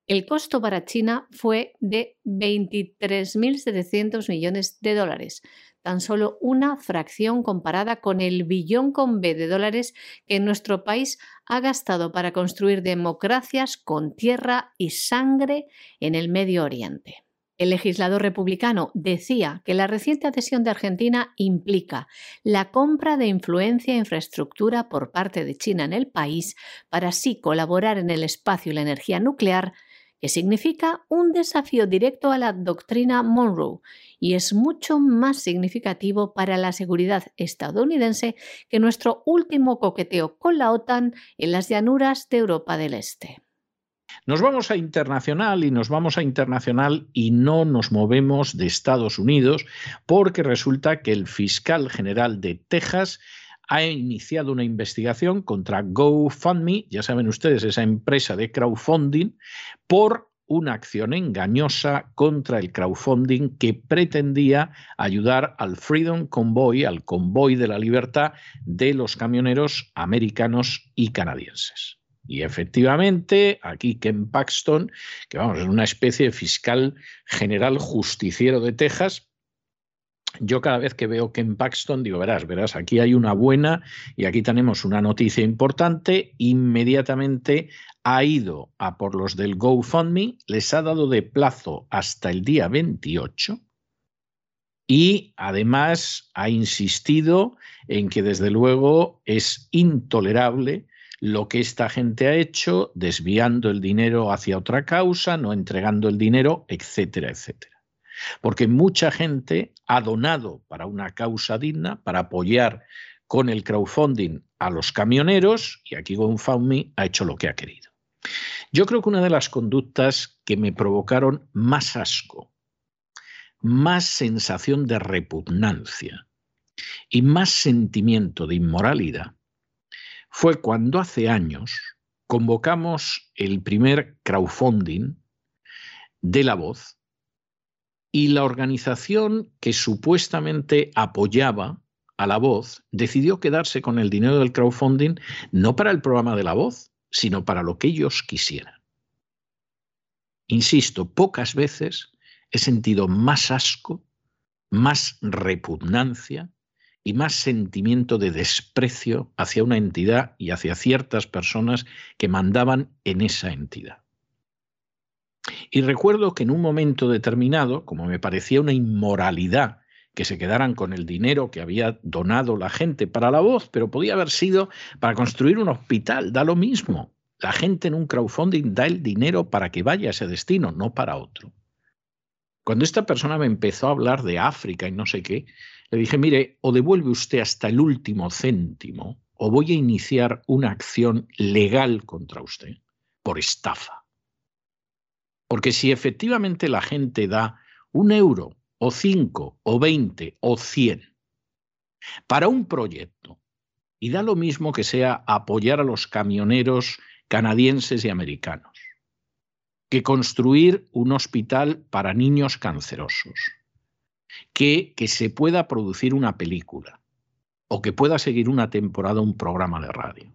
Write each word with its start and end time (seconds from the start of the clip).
el 0.07 0.27
costo 0.27 0.61
para 0.61 0.85
China 0.87 1.29
fue 1.31 1.75
de 1.79 2.17
23.700 2.25 4.29
millones 4.29 4.81
de 4.81 4.95
dólares, 4.95 5.43
tan 5.83 6.01
solo 6.01 6.39
una 6.41 6.77
fracción 6.77 7.43
comparada 7.43 7.97
con 7.97 8.21
el 8.21 8.45
billón 8.45 8.93
con 8.93 9.21
B 9.21 9.35
de 9.35 9.49
dólares 9.49 9.95
que 10.27 10.41
nuestro 10.41 10.85
país 10.85 11.19
ha 11.47 11.61
gastado 11.61 12.13
para 12.13 12.33
construir 12.33 12.83
democracias 12.83 13.77
con 13.77 14.15
tierra 14.15 14.73
y 14.79 14.91
sangre 14.91 15.67
en 16.01 16.15
el 16.15 16.29
Medio 16.29 16.65
Oriente. 16.65 17.25
El 17.61 17.69
legislador 17.69 18.23
republicano 18.23 18.91
decía 18.95 19.61
que 19.67 19.75
la 19.75 19.87
reciente 19.87 20.27
adhesión 20.27 20.65
de 20.65 20.71
Argentina 20.71 21.35
implica 21.37 22.09
la 22.43 22.71
compra 22.71 23.19
de 23.19 23.27
influencia 23.27 23.93
e 23.93 23.99
infraestructura 23.99 24.89
por 24.89 25.11
parte 25.11 25.45
de 25.45 25.55
China 25.57 25.85
en 25.85 25.93
el 25.93 26.09
país 26.09 26.57
para 26.89 27.09
así 27.09 27.39
colaborar 27.39 27.99
en 27.99 28.09
el 28.09 28.25
espacio 28.25 28.73
y 28.73 28.75
la 28.75 28.81
energía 28.81 29.21
nuclear 29.21 29.75
que 30.21 30.29
significa 30.29 31.03
un 31.09 31.33
desafío 31.33 31.87
directo 31.87 32.31
a 32.31 32.39
la 32.39 32.53
doctrina 32.53 33.23
Monroe 33.23 33.81
y 34.19 34.35
es 34.35 34.53
mucho 34.53 34.99
más 35.01 35.39
significativo 35.39 36.35
para 36.35 36.57
la 36.59 36.73
seguridad 36.73 37.25
estadounidense 37.37 38.37
que 38.69 38.79
nuestro 38.79 39.23
último 39.27 39.79
coqueteo 39.79 40.37
con 40.37 40.59
la 40.59 40.71
OTAN 40.73 41.15
en 41.39 41.53
las 41.53 41.69
llanuras 41.69 42.29
de 42.29 42.39
Europa 42.39 42.77
del 42.77 42.95
Este. 42.95 43.43
Nos 44.27 44.43
vamos 44.43 44.71
a 44.71 44.77
internacional 44.77 45.65
y 45.65 45.71
nos 45.71 45.89
vamos 45.89 46.19
a 46.19 46.23
internacional 46.23 47.09
y 47.13 47.31
no 47.31 47.65
nos 47.65 47.93
movemos 47.93 48.57
de 48.57 48.67
Estados 48.67 49.19
Unidos 49.19 49.67
porque 50.05 50.43
resulta 50.43 51.01
que 51.01 51.13
el 51.13 51.27
fiscal 51.27 51.89
general 51.89 52.41
de 52.41 52.57
Texas 52.57 53.21
ha 53.71 53.85
iniciado 53.85 54.51
una 54.51 54.65
investigación 54.65 55.43
contra 55.43 55.83
GoFundMe, 55.83 56.87
ya 56.91 57.05
saben 57.05 57.29
ustedes, 57.29 57.63
esa 57.63 57.83
empresa 57.83 58.35
de 58.35 58.51
crowdfunding, 58.51 59.39
por 59.87 60.29
una 60.47 60.73
acción 60.73 61.15
engañosa 61.15 62.11
contra 62.17 62.59
el 62.59 62.73
crowdfunding 62.73 63.57
que 63.59 63.73
pretendía 63.75 64.73
ayudar 64.99 65.55
al 65.59 65.77
Freedom 65.77 66.27
Convoy, 66.27 66.85
al 66.85 67.05
convoy 67.05 67.55
de 67.55 67.69
la 67.69 67.79
libertad 67.79 68.33
de 68.65 68.93
los 68.93 69.17
camioneros 69.17 69.93
americanos 69.95 70.91
y 70.97 71.13
canadienses. 71.13 71.99
Y 72.27 72.43
efectivamente, 72.43 73.61
aquí 73.63 74.01
Ken 74.01 74.29
Paxton, 74.29 74.91
que 75.29 75.39
vamos, 75.39 75.59
es 75.59 75.67
una 75.67 75.85
especie 75.85 76.27
de 76.27 76.33
fiscal 76.33 76.97
general 77.27 77.79
justiciero 77.79 78.61
de 78.61 78.73
Texas, 78.73 79.30
yo 80.39 80.61
cada 80.61 80.79
vez 80.79 80.95
que 80.95 81.07
veo 81.07 81.33
Ken 81.33 81.57
Paxton 81.57 82.03
digo, 82.03 82.19
verás, 82.19 82.47
verás, 82.47 82.77
aquí 82.77 83.01
hay 83.01 83.15
una 83.15 83.33
buena 83.33 83.83
y 84.17 84.27
aquí 84.27 84.43
tenemos 84.43 84.85
una 84.85 85.03
noticia 85.03 85.43
importante, 85.43 86.35
inmediatamente 86.39 87.71
ha 88.05 88.25
ido 88.25 88.73
a 88.79 88.97
por 88.97 89.15
los 89.15 89.37
del 89.37 89.57
GoFundMe, 89.57 90.39
les 90.47 90.73
ha 90.73 90.83
dado 90.83 91.09
de 91.09 91.23
plazo 91.23 91.87
hasta 91.91 92.31
el 92.31 92.43
día 92.43 92.69
28 92.69 93.61
y 94.87 95.35
además 95.37 96.31
ha 96.35 96.49
insistido 96.49 97.57
en 97.89 98.09
que 98.09 98.23
desde 98.23 98.51
luego 98.51 99.23
es 99.25 99.69
intolerable 99.71 100.87
lo 101.21 101.49
que 101.49 101.61
esta 101.61 101.89
gente 101.91 102.27
ha 102.27 102.35
hecho, 102.35 102.91
desviando 102.95 103.69
el 103.71 103.81
dinero 103.81 104.33
hacia 104.33 104.57
otra 104.57 104.87
causa, 104.87 105.37
no 105.37 105.53
entregando 105.53 106.09
el 106.09 106.17
dinero, 106.17 106.65
etcétera, 106.67 107.31
etcétera. 107.31 107.70
Porque 108.41 108.69
mucha 108.69 109.11
gente 109.11 109.73
ha 109.87 110.01
donado 110.01 110.63
para 110.69 110.87
una 110.87 111.11
causa 111.11 111.59
digna, 111.59 112.03
para 112.03 112.21
apoyar 112.21 112.85
con 113.27 113.49
el 113.49 113.65
crowdfunding 113.65 114.41
a 114.59 114.71
los 114.71 114.93
camioneros, 114.93 115.83
y 115.85 115.95
aquí 115.95 116.15
GoFundMe 116.15 116.93
ha 116.97 117.07
hecho 117.07 117.25
lo 117.25 117.37
que 117.37 117.49
ha 117.49 117.55
querido. 117.55 117.91
Yo 118.73 118.87
creo 118.87 119.03
que 119.03 119.09
una 119.09 119.23
de 119.23 119.31
las 119.31 119.49
conductas 119.49 120.41
que 120.45 120.57
me 120.57 120.73
provocaron 120.73 121.49
más 121.53 121.97
asco, 121.97 122.53
más 123.61 124.05
sensación 124.05 124.87
de 124.87 124.99
repugnancia 124.99 126.29
y 127.09 127.23
más 127.23 127.51
sentimiento 127.51 128.47
de 128.47 128.57
inmoralidad 128.57 129.35
fue 130.31 130.61
cuando 130.61 130.99
hace 130.99 131.29
años 131.29 131.97
convocamos 132.27 133.33
el 133.35 133.63
primer 133.63 134.19
crowdfunding 134.23 135.17
de 136.21 136.45
la 136.45 136.55
voz 136.55 137.00
y 138.13 138.29
la 138.29 138.45
organización 138.45 139.51
que 139.61 139.73
supuestamente 139.73 140.91
apoyaba 140.95 141.81
a 142.17 142.27
la 142.27 142.37
voz 142.37 142.85
decidió 142.91 143.41
quedarse 143.41 143.81
con 143.81 143.99
el 143.99 144.11
dinero 144.11 144.39
del 144.39 144.53
crowdfunding 144.53 145.15
no 145.53 145.77
para 145.77 145.91
el 145.91 146.03
programa 146.03 146.37
de 146.37 146.43
la 146.43 146.53
voz, 146.53 146.93
sino 147.11 147.45
para 147.45 147.63
lo 147.63 147.79
que 147.79 147.89
ellos 147.89 148.23
quisieran. 148.23 148.75
Insisto, 150.47 151.09
pocas 151.09 151.55
veces 151.55 152.11
he 152.51 152.59
sentido 152.59 153.09
más 153.09 153.51
asco, 153.51 154.05
más 154.71 155.19
repugnancia 155.23 156.51
y 157.05 157.15
más 157.15 157.35
sentimiento 157.35 158.19
de 158.19 158.33
desprecio 158.33 159.33
hacia 159.37 159.65
una 159.65 159.77
entidad 159.77 160.35
y 160.39 160.51
hacia 160.51 160.75
ciertas 160.75 161.27
personas 161.27 161.87
que 162.19 162.29
mandaban 162.29 162.91
en 163.05 163.21
esa 163.21 163.53
entidad. 163.53 164.03
Y 165.71 165.83
recuerdo 165.83 166.35
que 166.35 166.43
en 166.43 166.51
un 166.51 166.61
momento 166.61 167.09
determinado, 167.09 167.85
como 167.85 168.07
me 168.07 168.19
parecía 168.19 168.61
una 168.61 168.73
inmoralidad 168.73 169.79
que 170.15 170.25
se 170.25 170.37
quedaran 170.37 170.75
con 170.75 170.93
el 170.93 171.07
dinero 171.07 171.51
que 171.53 171.61
había 171.61 172.01
donado 172.03 172.57
la 172.57 172.69
gente 172.69 173.07
para 173.07 173.31
la 173.31 173.41
voz, 173.41 173.69
pero 173.69 173.91
podía 173.91 174.15
haber 174.15 174.31
sido 174.31 174.69
para 174.99 175.15
construir 175.15 175.59
un 175.59 175.69
hospital, 175.69 176.33
da 176.33 176.43
lo 176.43 176.57
mismo. 176.57 177.15
La 177.39 177.53
gente 177.53 177.89
en 177.89 177.95
un 177.95 178.07
crowdfunding 178.07 178.75
da 178.75 178.87
el 178.87 179.03
dinero 179.03 179.49
para 179.49 179.71
que 179.71 179.85
vaya 179.85 180.09
a 180.09 180.11
ese 180.11 180.27
destino, 180.27 180.73
no 180.73 180.93
para 180.93 181.17
otro. 181.17 181.53
Cuando 182.65 182.85
esta 182.85 183.07
persona 183.07 183.39
me 183.39 183.47
empezó 183.47 183.87
a 183.87 183.93
hablar 183.93 184.23
de 184.23 184.39
África 184.39 184.89
y 184.89 184.93
no 184.93 185.07
sé 185.07 185.23
qué, 185.23 185.47
le 185.91 185.99
dije, 185.99 186.19
mire, 186.19 186.59
o 186.61 186.73
devuelve 186.73 187.11
usted 187.11 187.39
hasta 187.39 187.69
el 187.69 187.81
último 187.81 188.31
céntimo, 188.31 189.21
o 189.35 189.51
voy 189.51 189.73
a 189.73 189.75
iniciar 189.75 190.43
una 190.47 190.71
acción 190.71 191.29
legal 191.39 192.05
contra 192.05 192.43
usted 192.43 192.77
por 193.23 193.39
estafa. 193.39 194.00
Porque 195.51 195.73
si 195.73 195.91
efectivamente 195.91 196.69
la 196.69 196.81
gente 196.81 197.27
da 197.27 197.61
un 197.91 198.13
euro 198.13 198.57
o 198.79 198.93
cinco 198.93 199.59
o 199.65 199.81
veinte 199.81 200.39
o 200.39 200.57
cien 200.57 201.13
para 202.29 202.47
un 202.47 202.67
proyecto 202.67 203.41
y 203.99 204.11
da 204.11 204.23
lo 204.23 204.37
mismo 204.37 204.71
que 204.71 204.85
sea 204.85 205.25
apoyar 205.27 205.81
a 205.81 205.85
los 205.85 206.07
camioneros 206.07 207.01
canadienses 207.27 208.05
y 208.05 208.11
americanos, 208.11 208.79
que 209.89 210.05
construir 210.05 210.89
un 210.93 211.11
hospital 211.11 211.85
para 211.91 212.15
niños 212.15 212.57
cancerosos, 212.57 213.35
que, 214.53 214.95
que 214.95 215.09
se 215.09 215.31
pueda 215.31 215.67
producir 215.67 216.15
una 216.15 216.39
película 216.39 217.01
o 217.67 217.83
que 217.83 217.93
pueda 217.93 218.21
seguir 218.21 218.49
una 218.49 218.71
temporada 218.71 219.21
un 219.21 219.37
programa 219.37 219.81
de 219.81 219.89
radio. 219.89 220.33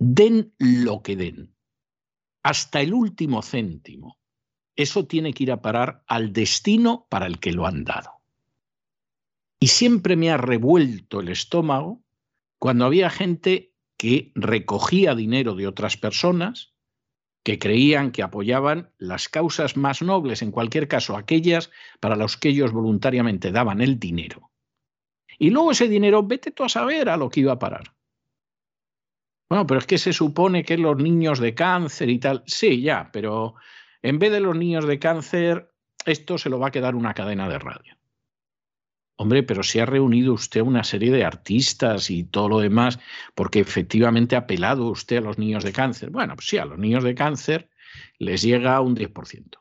Den 0.00 0.52
lo 0.58 1.00
que 1.00 1.14
den 1.14 1.54
hasta 2.42 2.80
el 2.80 2.92
último 2.92 3.40
céntimo, 3.42 4.18
eso 4.76 5.06
tiene 5.06 5.32
que 5.32 5.44
ir 5.44 5.52
a 5.52 5.62
parar 5.62 6.02
al 6.06 6.32
destino 6.32 7.06
para 7.08 7.26
el 7.26 7.38
que 7.38 7.52
lo 7.52 7.66
han 7.66 7.84
dado. 7.84 8.22
Y 9.60 9.68
siempre 9.68 10.16
me 10.16 10.30
ha 10.30 10.36
revuelto 10.36 11.20
el 11.20 11.28
estómago 11.28 12.02
cuando 12.58 12.84
había 12.84 13.10
gente 13.10 13.72
que 13.96 14.32
recogía 14.34 15.14
dinero 15.14 15.54
de 15.54 15.66
otras 15.66 15.96
personas, 15.96 16.72
que 17.44 17.58
creían 17.58 18.12
que 18.12 18.22
apoyaban 18.22 18.90
las 18.98 19.28
causas 19.28 19.76
más 19.76 20.02
nobles, 20.02 20.42
en 20.42 20.50
cualquier 20.50 20.88
caso 20.88 21.16
aquellas 21.16 21.70
para 22.00 22.16
las 22.16 22.36
que 22.36 22.50
ellos 22.50 22.72
voluntariamente 22.72 23.52
daban 23.52 23.80
el 23.80 23.98
dinero. 23.98 24.50
Y 25.38 25.50
luego 25.50 25.72
ese 25.72 25.88
dinero, 25.88 26.22
vete 26.22 26.50
tú 26.52 26.64
a 26.64 26.68
saber 26.68 27.08
a 27.08 27.16
lo 27.16 27.28
que 27.28 27.40
iba 27.40 27.52
a 27.52 27.58
parar. 27.58 27.94
Bueno, 29.48 29.66
pero 29.66 29.80
es 29.80 29.86
que 29.86 29.98
se 29.98 30.12
supone 30.12 30.64
que 30.64 30.78
los 30.78 30.96
niños 30.96 31.38
de 31.38 31.54
cáncer 31.54 32.08
y 32.08 32.18
tal. 32.18 32.42
Sí, 32.46 32.80
ya, 32.80 33.10
pero 33.12 33.54
en 34.02 34.18
vez 34.18 34.32
de 34.32 34.40
los 34.40 34.56
niños 34.56 34.86
de 34.86 34.98
cáncer, 34.98 35.72
esto 36.04 36.38
se 36.38 36.50
lo 36.50 36.58
va 36.58 36.68
a 36.68 36.72
quedar 36.72 36.94
una 36.94 37.14
cadena 37.14 37.48
de 37.48 37.58
radio. 37.58 37.96
Hombre, 39.16 39.42
pero 39.42 39.62
si 39.62 39.78
ha 39.78 39.86
reunido 39.86 40.32
usted 40.32 40.62
una 40.62 40.82
serie 40.82 41.12
de 41.12 41.24
artistas 41.24 42.10
y 42.10 42.24
todo 42.24 42.48
lo 42.48 42.58
demás, 42.58 42.98
porque 43.34 43.60
efectivamente 43.60 44.34
ha 44.34 44.40
apelado 44.40 44.86
usted 44.86 45.18
a 45.18 45.20
los 45.20 45.38
niños 45.38 45.62
de 45.62 45.72
cáncer. 45.72 46.10
Bueno, 46.10 46.34
pues 46.34 46.48
sí, 46.48 46.58
a 46.58 46.64
los 46.64 46.78
niños 46.78 47.04
de 47.04 47.14
cáncer 47.14 47.70
les 48.18 48.42
llega 48.42 48.80
un 48.80 48.96
10%. 48.96 49.58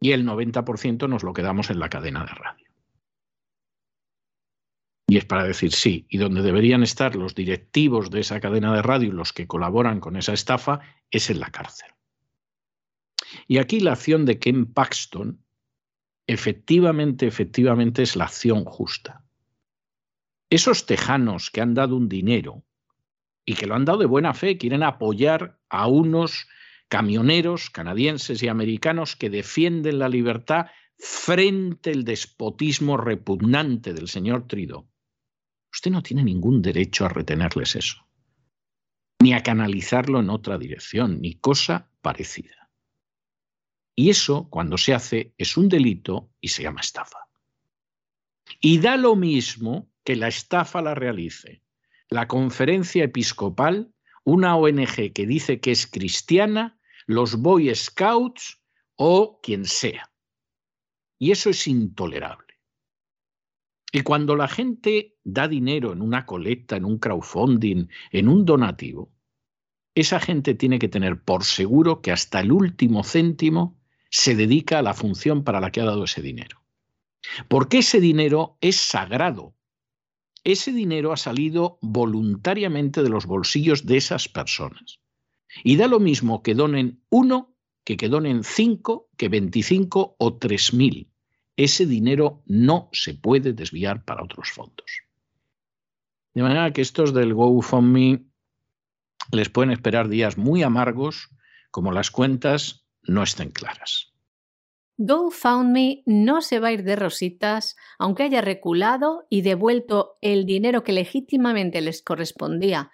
Y 0.00 0.12
el 0.12 0.26
90% 0.26 1.08
nos 1.08 1.22
lo 1.22 1.32
quedamos 1.32 1.70
en 1.70 1.78
la 1.78 1.88
cadena 1.88 2.24
de 2.24 2.34
radio. 2.34 2.66
Y 5.06 5.18
es 5.18 5.26
para 5.26 5.44
decir 5.44 5.72
sí, 5.72 6.06
y 6.08 6.16
donde 6.18 6.42
deberían 6.42 6.82
estar 6.82 7.14
los 7.14 7.34
directivos 7.34 8.10
de 8.10 8.20
esa 8.20 8.40
cadena 8.40 8.74
de 8.74 8.82
radio 8.82 9.10
y 9.10 9.12
los 9.12 9.32
que 9.32 9.46
colaboran 9.46 10.00
con 10.00 10.16
esa 10.16 10.32
estafa 10.32 10.80
es 11.10 11.28
en 11.30 11.38
la 11.38 11.50
cárcel. 11.50 11.90
Y 13.46 13.58
aquí 13.58 13.80
la 13.80 13.92
acción 13.92 14.24
de 14.24 14.38
Ken 14.38 14.66
Paxton 14.66 15.42
efectivamente, 16.26 17.26
efectivamente 17.26 18.02
es 18.02 18.16
la 18.16 18.24
acción 18.24 18.64
justa. 18.64 19.24
Esos 20.50 20.86
tejanos 20.86 21.50
que 21.50 21.60
han 21.60 21.74
dado 21.74 21.96
un 21.96 22.08
dinero 22.08 22.64
y 23.44 23.54
que 23.54 23.66
lo 23.66 23.74
han 23.74 23.84
dado 23.84 23.98
de 23.98 24.06
buena 24.06 24.34
fe, 24.34 24.58
quieren 24.58 24.82
apoyar 24.82 25.58
a 25.68 25.86
unos 25.88 26.46
camioneros 26.88 27.70
canadienses 27.70 28.42
y 28.42 28.48
americanos 28.48 29.16
que 29.16 29.30
defienden 29.30 29.98
la 29.98 30.08
libertad 30.08 30.66
frente 30.98 31.90
al 31.90 32.04
despotismo 32.04 32.96
repugnante 32.96 33.92
del 33.94 34.08
señor 34.08 34.46
Trudeau. 34.46 34.86
Usted 35.72 35.90
no 35.90 36.02
tiene 36.02 36.22
ningún 36.22 36.60
derecho 36.60 37.06
a 37.06 37.08
retenerles 37.08 37.76
eso, 37.76 38.06
ni 39.20 39.32
a 39.32 39.42
canalizarlo 39.42 40.20
en 40.20 40.30
otra 40.30 40.58
dirección, 40.58 41.20
ni 41.20 41.34
cosa 41.34 41.90
parecida. 42.02 42.61
Y 43.94 44.10
eso, 44.10 44.48
cuando 44.50 44.78
se 44.78 44.94
hace, 44.94 45.34
es 45.36 45.56
un 45.56 45.68
delito 45.68 46.30
y 46.40 46.48
se 46.48 46.62
llama 46.62 46.80
estafa. 46.80 47.18
Y 48.60 48.78
da 48.78 48.96
lo 48.96 49.16
mismo 49.16 49.90
que 50.04 50.16
la 50.16 50.28
estafa 50.28 50.82
la 50.82 50.94
realice 50.94 51.62
la 52.12 52.28
conferencia 52.28 53.04
episcopal, 53.04 53.90
una 54.24 54.54
ONG 54.56 55.12
que 55.14 55.26
dice 55.26 55.60
que 55.60 55.70
es 55.70 55.86
cristiana, 55.86 56.78
los 57.06 57.36
Boy 57.40 57.74
Scouts 57.74 58.62
o 58.96 59.40
quien 59.42 59.64
sea. 59.64 60.12
Y 61.18 61.30
eso 61.30 61.50
es 61.50 61.66
intolerable. 61.66 62.54
Y 63.92 64.02
cuando 64.02 64.36
la 64.36 64.46
gente 64.46 65.16
da 65.24 65.48
dinero 65.48 65.92
en 65.92 66.02
una 66.02 66.26
colecta, 66.26 66.76
en 66.76 66.84
un 66.84 66.98
crowdfunding, 66.98 67.88
en 68.10 68.28
un 68.28 68.44
donativo, 68.44 69.10
esa 69.94 70.20
gente 70.20 70.54
tiene 70.54 70.78
que 70.78 70.88
tener 70.88 71.22
por 71.22 71.44
seguro 71.44 72.02
que 72.02 72.12
hasta 72.12 72.40
el 72.40 72.52
último 72.52 73.04
céntimo 73.04 73.78
se 74.12 74.36
dedica 74.36 74.78
a 74.78 74.82
la 74.82 74.92
función 74.92 75.42
para 75.42 75.58
la 75.58 75.72
que 75.72 75.80
ha 75.80 75.86
dado 75.86 76.04
ese 76.04 76.20
dinero. 76.20 76.62
Porque 77.48 77.78
ese 77.78 77.98
dinero 77.98 78.58
es 78.60 78.76
sagrado. 78.76 79.54
Ese 80.44 80.70
dinero 80.70 81.12
ha 81.12 81.16
salido 81.16 81.78
voluntariamente 81.80 83.02
de 83.02 83.08
los 83.08 83.24
bolsillos 83.24 83.86
de 83.86 83.96
esas 83.96 84.28
personas. 84.28 85.00
Y 85.64 85.76
da 85.76 85.86
lo 85.88 85.98
mismo 85.98 86.42
que 86.42 86.54
donen 86.54 87.02
uno, 87.08 87.56
que 87.84 87.96
que 87.96 88.10
donen 88.10 88.44
cinco, 88.44 89.08
que 89.16 89.30
veinticinco 89.30 90.14
o 90.18 90.36
tres 90.36 90.74
mil. 90.74 91.10
Ese 91.56 91.86
dinero 91.86 92.42
no 92.44 92.90
se 92.92 93.14
puede 93.14 93.54
desviar 93.54 94.04
para 94.04 94.24
otros 94.24 94.50
fondos. 94.50 94.90
De 96.34 96.42
manera 96.42 96.70
que 96.72 96.82
estos 96.82 97.14
del 97.14 97.32
GoFundMe 97.32 98.26
les 99.30 99.48
pueden 99.48 99.70
esperar 99.70 100.08
días 100.08 100.36
muy 100.36 100.62
amargos, 100.62 101.30
como 101.70 101.92
las 101.92 102.10
cuentas 102.10 102.81
no 103.02 103.22
estén 103.22 103.50
claras. 103.50 104.12
GoFundMe 104.98 106.02
no 106.06 106.42
se 106.42 106.60
va 106.60 106.68
a 106.68 106.72
ir 106.72 106.84
de 106.84 106.96
rositas, 106.96 107.76
aunque 107.98 108.24
haya 108.24 108.40
reculado 108.40 109.26
y 109.28 109.42
devuelto 109.42 110.18
el 110.20 110.44
dinero 110.44 110.84
que 110.84 110.92
legítimamente 110.92 111.80
les 111.80 112.02
correspondía 112.02 112.90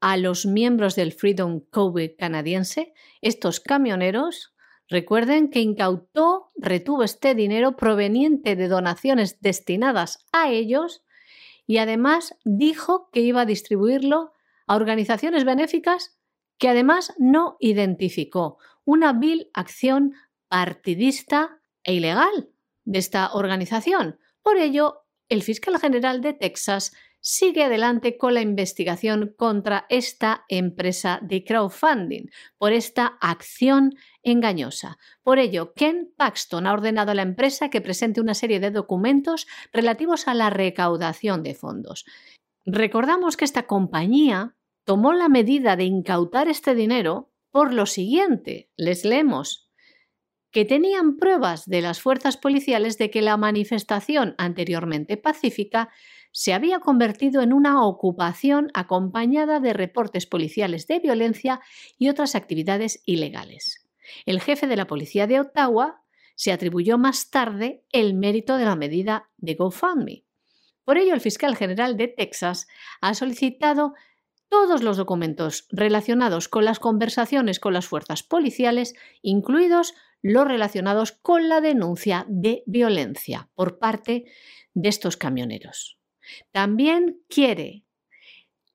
a 0.00 0.16
los 0.16 0.46
miembros 0.46 0.96
del 0.96 1.12
Freedom 1.12 1.60
COVID 1.70 2.12
canadiense, 2.18 2.94
estos 3.20 3.60
camioneros, 3.60 4.54
recuerden 4.88 5.50
que 5.50 5.60
incautó, 5.60 6.48
retuvo 6.56 7.04
este 7.04 7.34
dinero 7.34 7.76
proveniente 7.76 8.56
de 8.56 8.68
donaciones 8.68 9.40
destinadas 9.40 10.26
a 10.32 10.50
ellos 10.50 11.04
y 11.66 11.78
además 11.78 12.34
dijo 12.44 13.10
que 13.12 13.20
iba 13.20 13.42
a 13.42 13.46
distribuirlo 13.46 14.32
a 14.66 14.74
organizaciones 14.74 15.44
benéficas 15.44 16.18
que 16.58 16.68
además 16.68 17.14
no 17.18 17.56
identificó 17.60 18.58
una 18.90 19.12
vil 19.12 19.50
acción 19.54 20.14
partidista 20.48 21.60
e 21.84 21.94
ilegal 21.94 22.48
de 22.84 22.98
esta 22.98 23.32
organización. 23.34 24.18
Por 24.42 24.56
ello, 24.56 25.06
el 25.28 25.44
fiscal 25.44 25.78
general 25.78 26.20
de 26.20 26.32
Texas 26.32 26.92
sigue 27.20 27.62
adelante 27.62 28.18
con 28.18 28.34
la 28.34 28.40
investigación 28.40 29.32
contra 29.38 29.86
esta 29.90 30.44
empresa 30.48 31.20
de 31.22 31.44
crowdfunding 31.44 32.30
por 32.58 32.72
esta 32.72 33.16
acción 33.20 33.94
engañosa. 34.24 34.98
Por 35.22 35.38
ello, 35.38 35.72
Ken 35.74 36.12
Paxton 36.16 36.66
ha 36.66 36.72
ordenado 36.72 37.12
a 37.12 37.14
la 37.14 37.22
empresa 37.22 37.70
que 37.70 37.80
presente 37.80 38.20
una 38.20 38.34
serie 38.34 38.58
de 38.58 38.72
documentos 38.72 39.46
relativos 39.72 40.26
a 40.26 40.34
la 40.34 40.50
recaudación 40.50 41.44
de 41.44 41.54
fondos. 41.54 42.06
Recordamos 42.66 43.36
que 43.36 43.44
esta 43.44 43.68
compañía 43.68 44.56
tomó 44.84 45.12
la 45.12 45.28
medida 45.28 45.76
de 45.76 45.84
incautar 45.84 46.48
este 46.48 46.74
dinero 46.74 47.29
por 47.50 47.72
lo 47.72 47.86
siguiente, 47.86 48.70
les 48.76 49.04
leemos, 49.04 49.70
que 50.50 50.64
tenían 50.64 51.16
pruebas 51.16 51.66
de 51.66 51.80
las 51.80 52.00
fuerzas 52.00 52.36
policiales 52.36 52.98
de 52.98 53.10
que 53.10 53.22
la 53.22 53.36
manifestación 53.36 54.34
anteriormente 54.38 55.16
pacífica 55.16 55.90
se 56.32 56.52
había 56.52 56.80
convertido 56.80 57.42
en 57.42 57.52
una 57.52 57.84
ocupación 57.84 58.70
acompañada 58.74 59.60
de 59.60 59.72
reportes 59.72 60.26
policiales 60.26 60.86
de 60.86 61.00
violencia 61.00 61.60
y 61.98 62.08
otras 62.08 62.34
actividades 62.34 63.02
ilegales. 63.04 63.86
El 64.26 64.40
jefe 64.40 64.66
de 64.66 64.76
la 64.76 64.86
policía 64.86 65.26
de 65.26 65.40
Ottawa 65.40 66.02
se 66.34 66.52
atribuyó 66.52 66.98
más 66.98 67.30
tarde 67.30 67.84
el 67.92 68.14
mérito 68.14 68.56
de 68.56 68.64
la 68.64 68.76
medida 68.76 69.28
de 69.36 69.54
GoFundMe. 69.54 70.24
Por 70.84 70.98
ello, 70.98 71.14
el 71.14 71.20
fiscal 71.20 71.56
general 71.56 71.96
de 71.96 72.08
Texas 72.08 72.66
ha 73.00 73.14
solicitado 73.14 73.94
todos 74.50 74.82
los 74.82 74.98
documentos 74.98 75.66
relacionados 75.70 76.48
con 76.48 76.66
las 76.66 76.78
conversaciones 76.78 77.60
con 77.60 77.72
las 77.72 77.86
fuerzas 77.86 78.22
policiales, 78.22 78.94
incluidos 79.22 79.94
los 80.20 80.46
relacionados 80.46 81.12
con 81.12 81.48
la 81.48 81.62
denuncia 81.62 82.26
de 82.28 82.62
violencia 82.66 83.48
por 83.54 83.78
parte 83.78 84.24
de 84.74 84.88
estos 84.88 85.16
camioneros. 85.16 85.98
También 86.52 87.22
quiere 87.28 87.84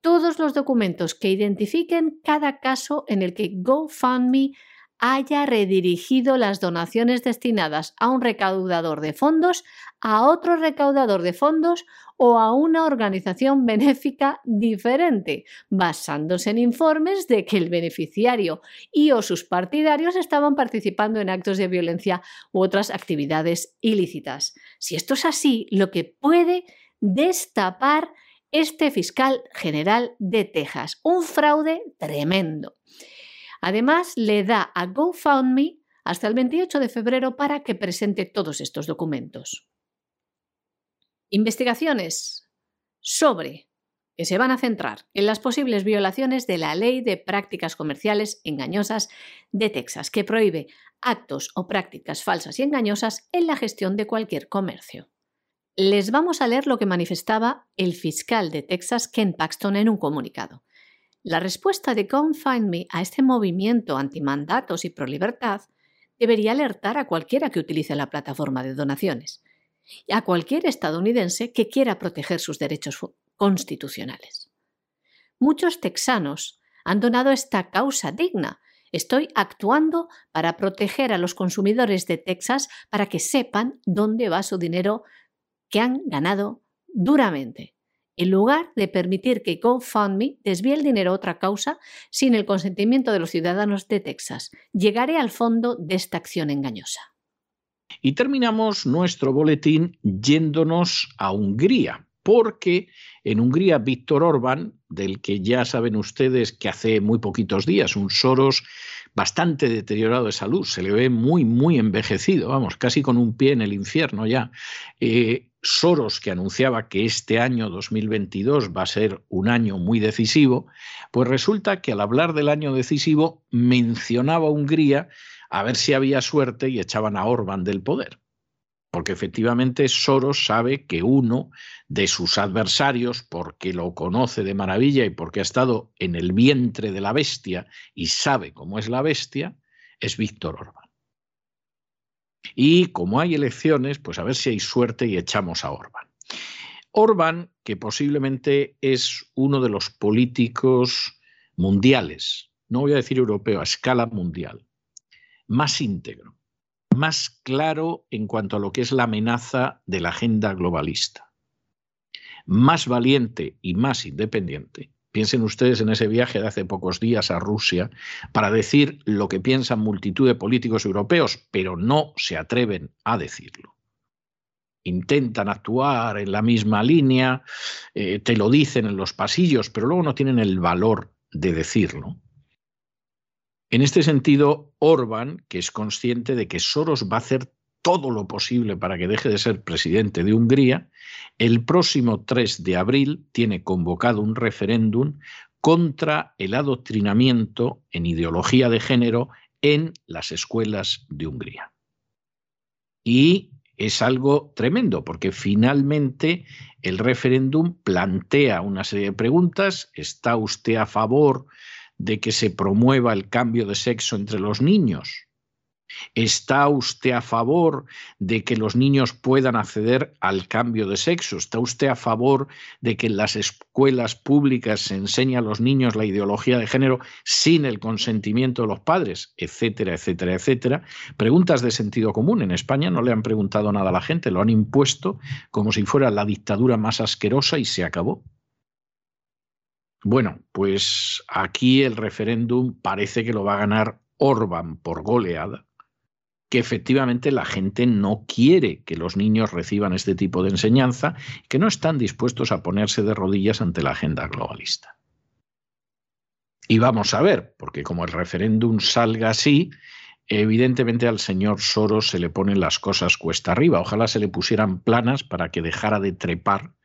todos 0.00 0.38
los 0.38 0.54
documentos 0.54 1.14
que 1.14 1.30
identifiquen 1.30 2.20
cada 2.24 2.58
caso 2.60 3.04
en 3.06 3.22
el 3.22 3.34
que 3.34 3.50
GoFundMe 3.54 4.52
haya 4.98 5.44
redirigido 5.44 6.38
las 6.38 6.60
donaciones 6.60 7.22
destinadas 7.22 7.94
a 8.00 8.08
un 8.08 8.22
recaudador 8.22 9.00
de 9.00 9.12
fondos 9.12 9.64
a 10.00 10.26
otro 10.26 10.56
recaudador 10.56 11.22
de 11.22 11.32
fondos 11.32 11.84
o 12.16 12.38
a 12.38 12.54
una 12.54 12.84
organización 12.84 13.66
benéfica 13.66 14.40
diferente, 14.44 15.44
basándose 15.68 16.50
en 16.50 16.58
informes 16.58 17.26
de 17.28 17.44
que 17.44 17.56
el 17.56 17.68
beneficiario 17.68 18.60
y 18.92 19.10
o 19.10 19.22
sus 19.22 19.44
partidarios 19.44 20.16
estaban 20.16 20.54
participando 20.54 21.20
en 21.20 21.30
actos 21.30 21.58
de 21.58 21.68
violencia 21.68 22.22
u 22.52 22.62
otras 22.62 22.90
actividades 22.90 23.76
ilícitas. 23.80 24.54
Si 24.78 24.96
esto 24.96 25.14
es 25.14 25.24
así, 25.24 25.66
lo 25.70 25.90
que 25.90 26.04
puede 26.04 26.64
destapar 27.00 28.10
este 28.50 28.90
fiscal 28.90 29.42
general 29.52 30.12
de 30.18 30.44
Texas, 30.44 31.00
un 31.02 31.22
fraude 31.22 31.82
tremendo. 31.98 32.76
Además, 33.60 34.12
le 34.16 34.44
da 34.44 34.62
a 34.74 34.86
GoFundMe 34.86 35.78
hasta 36.04 36.28
el 36.28 36.34
28 36.34 36.78
de 36.78 36.88
febrero 36.88 37.36
para 37.36 37.62
que 37.62 37.74
presente 37.74 38.24
todos 38.24 38.60
estos 38.60 38.86
documentos. 38.86 39.68
Investigaciones 41.30 42.48
sobre 43.00 43.68
que 44.16 44.24
se 44.24 44.38
van 44.38 44.50
a 44.50 44.58
centrar 44.58 45.06
en 45.12 45.26
las 45.26 45.40
posibles 45.40 45.82
violaciones 45.82 46.46
de 46.46 46.56
la 46.56 46.74
Ley 46.74 47.02
de 47.02 47.16
Prácticas 47.16 47.74
Comerciales 47.74 48.40
Engañosas 48.44 49.08
de 49.50 49.68
Texas, 49.68 50.10
que 50.10 50.24
prohíbe 50.24 50.68
actos 51.00 51.50
o 51.54 51.66
prácticas 51.66 52.22
falsas 52.22 52.58
y 52.58 52.62
engañosas 52.62 53.28
en 53.32 53.46
la 53.46 53.56
gestión 53.56 53.96
de 53.96 54.06
cualquier 54.06 54.48
comercio. 54.48 55.10
Les 55.74 56.10
vamos 56.10 56.40
a 56.40 56.46
leer 56.46 56.66
lo 56.66 56.78
que 56.78 56.86
manifestaba 56.86 57.66
el 57.76 57.94
fiscal 57.94 58.50
de 58.50 58.62
Texas, 58.62 59.08
Ken 59.08 59.34
Paxton, 59.34 59.76
en 59.76 59.88
un 59.88 59.98
comunicado. 59.98 60.64
La 61.22 61.40
respuesta 61.40 61.94
de 61.94 62.08
Me 62.62 62.86
a 62.90 63.02
este 63.02 63.22
movimiento 63.22 63.98
antimandatos 63.98 64.84
y 64.84 64.90
pro 64.90 65.06
libertad 65.06 65.62
debería 66.18 66.52
alertar 66.52 66.96
a 66.96 67.06
cualquiera 67.06 67.50
que 67.50 67.58
utilice 67.58 67.94
la 67.96 68.08
plataforma 68.08 68.62
de 68.62 68.74
donaciones 68.74 69.42
a 70.10 70.22
cualquier 70.22 70.66
estadounidense 70.66 71.52
que 71.52 71.68
quiera 71.68 71.98
proteger 71.98 72.40
sus 72.40 72.58
derechos 72.58 72.98
constitucionales. 73.36 74.50
Muchos 75.38 75.80
texanos 75.80 76.60
han 76.84 77.00
donado 77.00 77.30
esta 77.30 77.70
causa 77.70 78.12
digna. 78.12 78.60
Estoy 78.92 79.28
actuando 79.34 80.08
para 80.32 80.56
proteger 80.56 81.12
a 81.12 81.18
los 81.18 81.34
consumidores 81.34 82.06
de 82.06 82.16
Texas 82.16 82.68
para 82.90 83.06
que 83.06 83.18
sepan 83.18 83.80
dónde 83.84 84.28
va 84.28 84.42
su 84.42 84.58
dinero 84.58 85.04
que 85.68 85.80
han 85.80 86.02
ganado 86.06 86.62
duramente, 86.86 87.74
en 88.16 88.30
lugar 88.30 88.72
de 88.76 88.88
permitir 88.88 89.42
que 89.42 89.56
GoFundMe 89.56 90.38
desvíe 90.44 90.74
el 90.74 90.82
dinero 90.82 91.10
a 91.10 91.14
otra 91.14 91.38
causa 91.38 91.78
sin 92.10 92.34
el 92.34 92.46
consentimiento 92.46 93.12
de 93.12 93.18
los 93.18 93.30
ciudadanos 93.30 93.88
de 93.88 94.00
Texas. 94.00 94.50
Llegaré 94.72 95.18
al 95.18 95.30
fondo 95.30 95.76
de 95.76 95.96
esta 95.96 96.16
acción 96.16 96.48
engañosa. 96.50 97.15
Y 98.02 98.12
terminamos 98.12 98.86
nuestro 98.86 99.32
boletín 99.32 99.98
yéndonos 100.02 101.08
a 101.18 101.32
Hungría, 101.32 102.06
porque 102.22 102.88
en 103.24 103.40
Hungría 103.40 103.78
Víctor 103.78 104.22
Orbán, 104.22 104.74
del 104.88 105.20
que 105.20 105.40
ya 105.40 105.64
saben 105.64 105.96
ustedes 105.96 106.52
que 106.52 106.68
hace 106.68 107.00
muy 107.00 107.18
poquitos 107.18 107.66
días 107.66 107.96
un 107.96 108.10
Soros 108.10 108.64
bastante 109.14 109.68
deteriorado 109.68 110.26
de 110.26 110.32
salud, 110.32 110.64
se 110.64 110.82
le 110.82 110.92
ve 110.92 111.08
muy, 111.08 111.44
muy 111.44 111.78
envejecido, 111.78 112.50
vamos, 112.50 112.76
casi 112.76 113.02
con 113.02 113.16
un 113.16 113.36
pie 113.36 113.52
en 113.52 113.62
el 113.62 113.72
infierno 113.72 114.26
ya. 114.26 114.50
Eh, 115.00 115.48
Soros, 115.62 116.20
que 116.20 116.30
anunciaba 116.30 116.88
que 116.88 117.04
este 117.04 117.40
año 117.40 117.70
2022 117.70 118.70
va 118.70 118.82
a 118.82 118.86
ser 118.86 119.22
un 119.28 119.48
año 119.48 119.78
muy 119.78 119.98
decisivo, 119.98 120.66
pues 121.10 121.28
resulta 121.28 121.80
que 121.80 121.92
al 121.92 122.00
hablar 122.00 122.34
del 122.34 122.48
año 122.48 122.72
decisivo 122.72 123.42
mencionaba 123.50 124.50
Hungría 124.50 125.08
a 125.50 125.62
ver 125.62 125.76
si 125.76 125.92
había 125.92 126.20
suerte 126.20 126.68
y 126.68 126.80
echaban 126.80 127.16
a 127.16 127.24
Orbán 127.24 127.64
del 127.64 127.82
poder 127.82 128.20
porque 128.96 129.12
efectivamente 129.12 129.88
Soros 129.90 130.46
sabe 130.46 130.86
que 130.86 131.02
uno 131.02 131.50
de 131.86 132.06
sus 132.06 132.38
adversarios, 132.38 133.22
porque 133.22 133.74
lo 133.74 133.94
conoce 133.94 134.42
de 134.42 134.54
maravilla 134.54 135.04
y 135.04 135.10
porque 135.10 135.40
ha 135.40 135.42
estado 135.42 135.92
en 135.98 136.14
el 136.14 136.32
vientre 136.32 136.92
de 136.92 137.02
la 137.02 137.12
bestia 137.12 137.66
y 137.94 138.06
sabe 138.06 138.54
cómo 138.54 138.78
es 138.78 138.88
la 138.88 139.02
bestia, 139.02 139.54
es 140.00 140.16
Víctor 140.16 140.56
Orbán. 140.58 140.88
Y 142.54 142.86
como 142.86 143.20
hay 143.20 143.34
elecciones, 143.34 143.98
pues 143.98 144.18
a 144.18 144.24
ver 144.24 144.34
si 144.34 144.48
hay 144.48 144.60
suerte 144.60 145.06
y 145.06 145.18
echamos 145.18 145.66
a 145.66 145.72
Orbán. 145.72 146.08
Orbán, 146.90 147.50
que 147.64 147.76
posiblemente 147.76 148.78
es 148.80 149.30
uno 149.34 149.60
de 149.60 149.68
los 149.68 149.90
políticos 149.90 151.20
mundiales, 151.54 152.50
no 152.68 152.80
voy 152.80 152.92
a 152.92 152.96
decir 152.96 153.18
europeo, 153.18 153.60
a 153.60 153.64
escala 153.64 154.06
mundial, 154.06 154.65
más 155.46 155.80
íntegro, 155.80 156.36
más 156.94 157.40
claro 157.42 158.06
en 158.10 158.26
cuanto 158.26 158.56
a 158.56 158.60
lo 158.60 158.72
que 158.72 158.80
es 158.80 158.92
la 158.92 159.04
amenaza 159.04 159.82
de 159.86 160.00
la 160.00 160.10
agenda 160.10 160.54
globalista, 160.54 161.32
más 162.46 162.88
valiente 162.88 163.58
y 163.60 163.74
más 163.74 164.06
independiente. 164.06 164.90
Piensen 165.12 165.42
ustedes 165.42 165.80
en 165.80 165.88
ese 165.88 166.08
viaje 166.08 166.40
de 166.40 166.46
hace 166.46 166.64
pocos 166.66 167.00
días 167.00 167.30
a 167.30 167.38
Rusia 167.38 167.90
para 168.32 168.50
decir 168.50 168.98
lo 169.06 169.28
que 169.28 169.40
piensan 169.40 169.78
multitud 169.78 170.26
de 170.26 170.34
políticos 170.34 170.84
europeos, 170.84 171.46
pero 171.50 171.76
no 171.76 172.12
se 172.16 172.36
atreven 172.36 172.90
a 173.02 173.16
decirlo. 173.16 173.76
Intentan 174.84 175.48
actuar 175.48 176.18
en 176.18 176.32
la 176.32 176.42
misma 176.42 176.82
línea, 176.82 177.42
eh, 177.94 178.18
te 178.18 178.36
lo 178.36 178.50
dicen 178.50 178.86
en 178.86 178.96
los 178.96 179.14
pasillos, 179.14 179.70
pero 179.70 179.86
luego 179.86 180.02
no 180.02 180.14
tienen 180.14 180.38
el 180.38 180.60
valor 180.60 181.14
de 181.32 181.52
decirlo. 181.54 182.20
En 183.70 183.82
este 183.82 184.02
sentido, 184.02 184.72
Orban, 184.78 185.44
que 185.48 185.58
es 185.58 185.70
consciente 185.70 186.34
de 186.34 186.46
que 186.46 186.60
Soros 186.60 187.08
va 187.10 187.16
a 187.16 187.18
hacer 187.18 187.52
todo 187.82 188.10
lo 188.10 188.26
posible 188.26 188.76
para 188.76 188.98
que 188.98 189.08
deje 189.08 189.28
de 189.28 189.38
ser 189.38 189.62
presidente 189.62 190.24
de 190.24 190.34
Hungría, 190.34 190.90
el 191.38 191.64
próximo 191.64 192.24
3 192.24 192.64
de 192.64 192.76
abril 192.76 193.26
tiene 193.32 193.62
convocado 193.62 194.20
un 194.20 194.34
referéndum 194.34 195.18
contra 195.60 196.34
el 196.38 196.54
adoctrinamiento 196.54 197.82
en 197.90 198.06
ideología 198.06 198.68
de 198.68 198.80
género 198.80 199.28
en 199.62 199.94
las 200.06 200.30
escuelas 200.32 201.06
de 201.08 201.26
Hungría. 201.26 201.72
Y 203.02 203.50
es 203.76 204.00
algo 204.00 204.52
tremendo, 204.56 205.04
porque 205.04 205.32
finalmente 205.32 206.46
el 206.82 206.98
referéndum 206.98 207.74
plantea 207.82 208.62
una 208.62 208.84
serie 208.84 209.06
de 209.06 209.12
preguntas. 209.12 209.90
¿Está 209.94 210.36
usted 210.36 210.76
a 210.76 210.86
favor 210.86 211.46
de 211.98 212.20
que 212.20 212.32
se 212.32 212.50
promueva 212.50 213.12
el 213.12 213.28
cambio 213.28 213.66
de 213.66 213.74
sexo 213.74 214.16
entre 214.16 214.38
los 214.38 214.60
niños? 214.60 215.26
¿Está 216.14 216.68
usted 216.68 217.12
a 217.12 217.20
favor 217.20 217.86
de 218.18 218.44
que 218.44 218.56
los 218.56 218.76
niños 218.76 219.12
puedan 219.12 219.56
acceder 219.56 220.14
al 220.20 220.48
cambio 220.48 220.88
de 220.88 220.96
sexo? 220.96 221.36
¿Está 221.36 221.58
usted 221.58 221.88
a 221.88 221.96
favor 221.96 222.48
de 222.80 222.96
que 222.96 223.06
en 223.06 223.16
las 223.16 223.36
escuelas 223.36 224.14
públicas 224.14 224.80
se 224.80 224.96
enseñe 224.96 225.36
a 225.36 225.40
los 225.40 225.60
niños 225.60 225.96
la 225.96 226.04
ideología 226.04 226.58
de 226.58 226.66
género 226.66 226.98
sin 227.24 227.64
el 227.64 227.78
consentimiento 227.78 228.62
de 228.62 228.68
los 228.68 228.80
padres? 228.80 229.34
Etcétera, 229.36 229.94
etcétera, 229.94 230.34
etcétera. 230.34 230.82
Preguntas 231.16 231.62
de 231.62 231.70
sentido 231.70 232.12
común. 232.12 232.42
En 232.42 232.50
España 232.50 232.90
no 232.90 233.02
le 233.02 233.12
han 233.12 233.22
preguntado 233.22 233.72
nada 233.72 233.90
a 233.90 233.92
la 233.92 234.02
gente, 234.02 234.30
lo 234.30 234.40
han 234.40 234.50
impuesto 234.50 235.18
como 235.50 235.72
si 235.72 235.84
fuera 235.84 236.10
la 236.10 236.24
dictadura 236.24 236.76
más 236.76 237.00
asquerosa 237.00 237.58
y 237.58 237.64
se 237.64 237.84
acabó. 237.84 238.22
Bueno, 240.08 240.38
pues 240.52 241.24
aquí 241.26 241.82
el 241.82 241.96
referéndum 241.96 242.80
parece 242.80 243.24
que 243.24 243.32
lo 243.32 243.42
va 243.42 243.54
a 243.54 243.58
ganar 243.58 243.98
Orban 244.18 244.76
por 244.76 245.02
goleada, 245.02 245.66
que 246.48 246.60
efectivamente 246.60 247.32
la 247.32 247.44
gente 247.44 247.86
no 247.86 248.24
quiere 248.28 248.84
que 248.84 248.94
los 248.94 249.16
niños 249.16 249.50
reciban 249.50 249.92
este 249.92 250.14
tipo 250.14 250.44
de 250.44 250.50
enseñanza, 250.50 251.16
que 251.48 251.58
no 251.58 251.66
están 251.66 251.98
dispuestos 251.98 252.52
a 252.52 252.62
ponerse 252.62 253.02
de 253.02 253.14
rodillas 253.14 253.60
ante 253.60 253.82
la 253.82 253.90
agenda 253.90 254.28
globalista. 254.28 254.96
Y 256.68 256.78
vamos 256.78 257.12
a 257.12 257.20
ver, 257.20 257.56
porque 257.58 257.82
como 257.82 258.04
el 258.04 258.12
referéndum 258.12 258.78
salga 258.78 259.30
así, 259.30 259.70
evidentemente 260.28 261.08
al 261.08 261.18
señor 261.18 261.60
Soros 261.60 262.10
se 262.10 262.20
le 262.20 262.30
ponen 262.30 262.60
las 262.60 262.78
cosas 262.78 263.16
cuesta 263.16 263.50
arriba. 263.50 263.80
Ojalá 263.80 264.06
se 264.06 264.20
le 264.20 264.28
pusieran 264.28 264.78
planas 264.78 265.24
para 265.24 265.50
que 265.50 265.62
dejara 265.62 265.98
de 265.98 266.12
trepar 266.12 266.76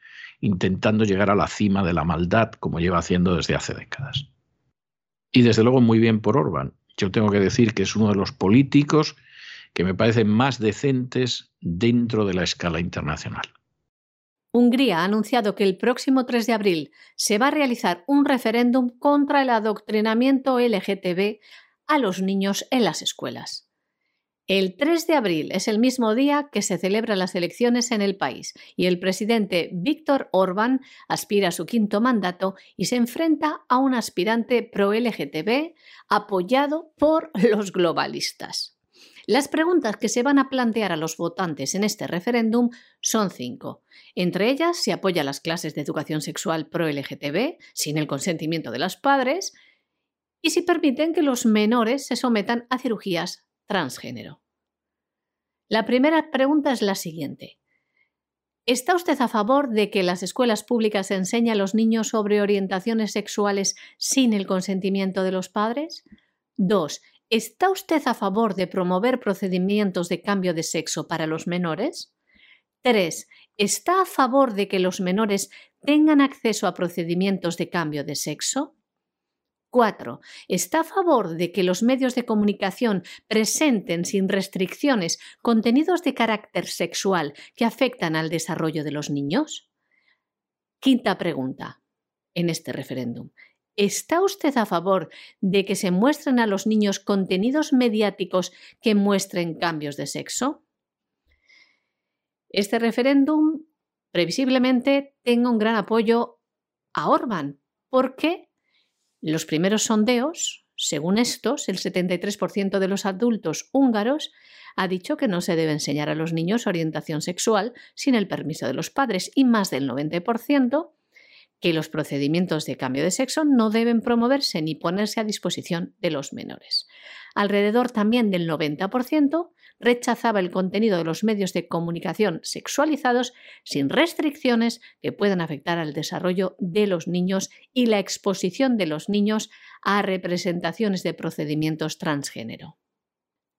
intentando 0.41 1.05
llegar 1.05 1.29
a 1.29 1.35
la 1.35 1.47
cima 1.47 1.83
de 1.83 1.93
la 1.93 2.03
maldad, 2.03 2.51
como 2.51 2.79
lleva 2.79 2.97
haciendo 2.97 3.35
desde 3.35 3.55
hace 3.55 3.73
décadas. 3.73 4.27
Y 5.31 5.43
desde 5.43 5.63
luego 5.63 5.79
muy 5.79 5.99
bien 5.99 6.19
por 6.19 6.35
Orban. 6.35 6.73
Yo 6.97 7.11
tengo 7.11 7.29
que 7.29 7.39
decir 7.39 7.73
que 7.73 7.83
es 7.83 7.95
uno 7.95 8.09
de 8.09 8.15
los 8.15 8.31
políticos 8.31 9.15
que 9.73 9.83
me 9.83 9.95
parecen 9.95 10.27
más 10.27 10.59
decentes 10.59 11.53
dentro 11.61 12.25
de 12.25 12.33
la 12.33 12.43
escala 12.43 12.79
internacional. 12.79 13.45
Hungría 14.53 14.99
ha 14.99 15.05
anunciado 15.05 15.55
que 15.55 15.63
el 15.63 15.77
próximo 15.77 16.25
3 16.25 16.45
de 16.45 16.53
abril 16.53 16.91
se 17.15 17.37
va 17.37 17.47
a 17.47 17.51
realizar 17.51 18.03
un 18.05 18.25
referéndum 18.25 18.89
contra 18.89 19.41
el 19.41 19.49
adoctrinamiento 19.49 20.59
LGTB 20.59 21.39
a 21.87 21.97
los 21.97 22.21
niños 22.21 22.67
en 22.69 22.83
las 22.83 23.01
escuelas. 23.01 23.70
El 24.53 24.75
3 24.75 25.07
de 25.07 25.15
abril 25.15 25.49
es 25.53 25.69
el 25.69 25.79
mismo 25.79 26.13
día 26.13 26.49
que 26.51 26.61
se 26.61 26.77
celebran 26.77 27.19
las 27.19 27.35
elecciones 27.35 27.89
en 27.91 28.01
el 28.01 28.17
país 28.17 28.53
y 28.75 28.87
el 28.87 28.99
presidente 28.99 29.69
Víctor 29.71 30.27
Orbán 30.33 30.81
aspira 31.07 31.47
a 31.47 31.51
su 31.53 31.65
quinto 31.65 32.01
mandato 32.01 32.55
y 32.75 32.87
se 32.87 32.97
enfrenta 32.97 33.61
a 33.69 33.77
un 33.77 33.93
aspirante 33.93 34.61
pro-LGTB 34.61 35.73
apoyado 36.09 36.91
por 36.97 37.31
los 37.49 37.71
globalistas. 37.71 38.77
Las 39.25 39.47
preguntas 39.47 39.95
que 39.95 40.09
se 40.09 40.21
van 40.21 40.37
a 40.37 40.49
plantear 40.49 40.91
a 40.91 40.97
los 40.97 41.15
votantes 41.15 41.73
en 41.73 41.85
este 41.85 42.05
referéndum 42.05 42.71
son 42.99 43.29
cinco. 43.29 43.83
Entre 44.15 44.49
ellas, 44.49 44.75
si 44.75 44.91
apoya 44.91 45.23
las 45.23 45.39
clases 45.39 45.75
de 45.75 45.81
educación 45.81 46.19
sexual 46.19 46.67
pro-LGTB 46.67 47.57
sin 47.73 47.97
el 47.97 48.05
consentimiento 48.05 48.71
de 48.71 48.79
los 48.79 48.97
padres 48.97 49.53
y 50.41 50.49
si 50.49 50.61
permiten 50.61 51.13
que 51.13 51.21
los 51.21 51.45
menores 51.45 52.05
se 52.05 52.17
sometan 52.17 52.67
a 52.69 52.79
cirugías 52.79 53.45
transgénero. 53.65 54.40
La 55.71 55.85
primera 55.85 56.31
pregunta 56.31 56.73
es 56.73 56.81
la 56.81 56.95
siguiente. 56.95 57.57
¿Está 58.65 58.93
usted 58.93 59.21
a 59.21 59.29
favor 59.29 59.69
de 59.69 59.89
que 59.89 60.03
las 60.03 60.21
escuelas 60.21 60.65
públicas 60.65 61.11
enseñen 61.11 61.53
a 61.53 61.55
los 61.55 61.73
niños 61.75 62.09
sobre 62.09 62.41
orientaciones 62.41 63.13
sexuales 63.13 63.77
sin 63.97 64.33
el 64.33 64.45
consentimiento 64.45 65.23
de 65.23 65.31
los 65.31 65.47
padres? 65.47 66.03
2. 66.57 67.01
¿Está 67.29 67.69
usted 67.69 68.01
a 68.05 68.13
favor 68.13 68.55
de 68.55 68.67
promover 68.67 69.21
procedimientos 69.21 70.09
de 70.09 70.21
cambio 70.21 70.53
de 70.53 70.63
sexo 70.63 71.07
para 71.07 71.25
los 71.25 71.47
menores? 71.47 72.13
3. 72.81 73.29
¿Está 73.55 74.01
a 74.01 74.05
favor 74.05 74.55
de 74.55 74.67
que 74.67 74.79
los 74.79 74.99
menores 74.99 75.51
tengan 75.79 76.19
acceso 76.19 76.67
a 76.67 76.73
procedimientos 76.73 77.55
de 77.55 77.69
cambio 77.69 78.03
de 78.03 78.17
sexo? 78.17 78.75
4. 79.71 80.19
¿Está 80.47 80.81
a 80.81 80.83
favor 80.83 81.35
de 81.35 81.51
que 81.51 81.63
los 81.63 81.81
medios 81.81 82.13
de 82.13 82.25
comunicación 82.25 83.03
presenten 83.27 84.05
sin 84.05 84.29
restricciones 84.29 85.19
contenidos 85.41 86.03
de 86.03 86.13
carácter 86.13 86.67
sexual 86.67 87.33
que 87.55 87.65
afectan 87.65 88.15
al 88.15 88.29
desarrollo 88.29 88.83
de 88.83 88.91
los 88.91 89.09
niños? 89.09 89.71
Quinta 90.79 91.17
pregunta 91.17 91.81
en 92.35 92.49
este 92.49 92.73
referéndum. 92.73 93.31
¿Está 93.77 94.21
usted 94.21 94.55
a 94.57 94.65
favor 94.65 95.09
de 95.39 95.65
que 95.65 95.75
se 95.75 95.91
muestren 95.91 96.39
a 96.39 96.47
los 96.47 96.67
niños 96.67 96.99
contenidos 96.99 97.71
mediáticos 97.71 98.51
que 98.81 98.95
muestren 98.95 99.57
cambios 99.57 99.95
de 99.95 100.07
sexo? 100.07 100.63
Este 102.49 102.79
referéndum 102.79 103.63
previsiblemente 104.11 105.15
tenga 105.23 105.49
un 105.49 105.57
gran 105.57 105.75
apoyo 105.75 106.41
a 106.93 107.09
Orban, 107.09 107.61
porque 107.89 108.50
los 109.21 109.45
primeros 109.45 109.83
sondeos, 109.83 110.65
según 110.75 111.17
estos, 111.17 111.69
el 111.69 111.77
73% 111.77 112.79
de 112.79 112.87
los 112.87 113.05
adultos 113.05 113.69
húngaros 113.71 114.31
ha 114.75 114.87
dicho 114.87 115.17
que 115.17 115.27
no 115.27 115.41
se 115.41 115.55
debe 115.55 115.73
enseñar 115.73 116.09
a 116.09 116.15
los 116.15 116.33
niños 116.33 116.65
orientación 116.65 117.21
sexual 117.21 117.73
sin 117.93 118.15
el 118.15 118.27
permiso 118.27 118.67
de 118.67 118.73
los 118.73 118.89
padres 118.89 119.31
y 119.35 119.45
más 119.45 119.69
del 119.69 119.87
90% 119.87 120.91
que 121.59 121.73
los 121.73 121.89
procedimientos 121.89 122.65
de 122.65 122.77
cambio 122.77 123.03
de 123.03 123.11
sexo 123.11 123.43
no 123.45 123.69
deben 123.69 124.01
promoverse 124.01 124.61
ni 124.61 124.73
ponerse 124.75 125.19
a 125.19 125.23
disposición 125.23 125.93
de 125.99 126.09
los 126.09 126.33
menores. 126.33 126.87
Alrededor 127.35 127.91
también 127.91 128.31
del 128.31 128.49
90% 128.49 129.51
rechazaba 129.79 130.39
el 130.39 130.51
contenido 130.51 130.97
de 130.97 131.03
los 131.03 131.23
medios 131.23 131.53
de 131.53 131.67
comunicación 131.67 132.39
sexualizados 132.43 133.33
sin 133.63 133.89
restricciones 133.89 134.79
que 135.01 135.11
puedan 135.11 135.41
afectar 135.41 135.79
al 135.79 135.93
desarrollo 135.93 136.55
de 136.59 136.87
los 136.87 137.07
niños 137.07 137.49
y 137.73 137.87
la 137.87 137.99
exposición 137.99 138.77
de 138.77 138.85
los 138.85 139.09
niños 139.09 139.49
a 139.81 140.01
representaciones 140.01 141.03
de 141.03 141.13
procedimientos 141.13 141.97
transgénero. 141.97 142.77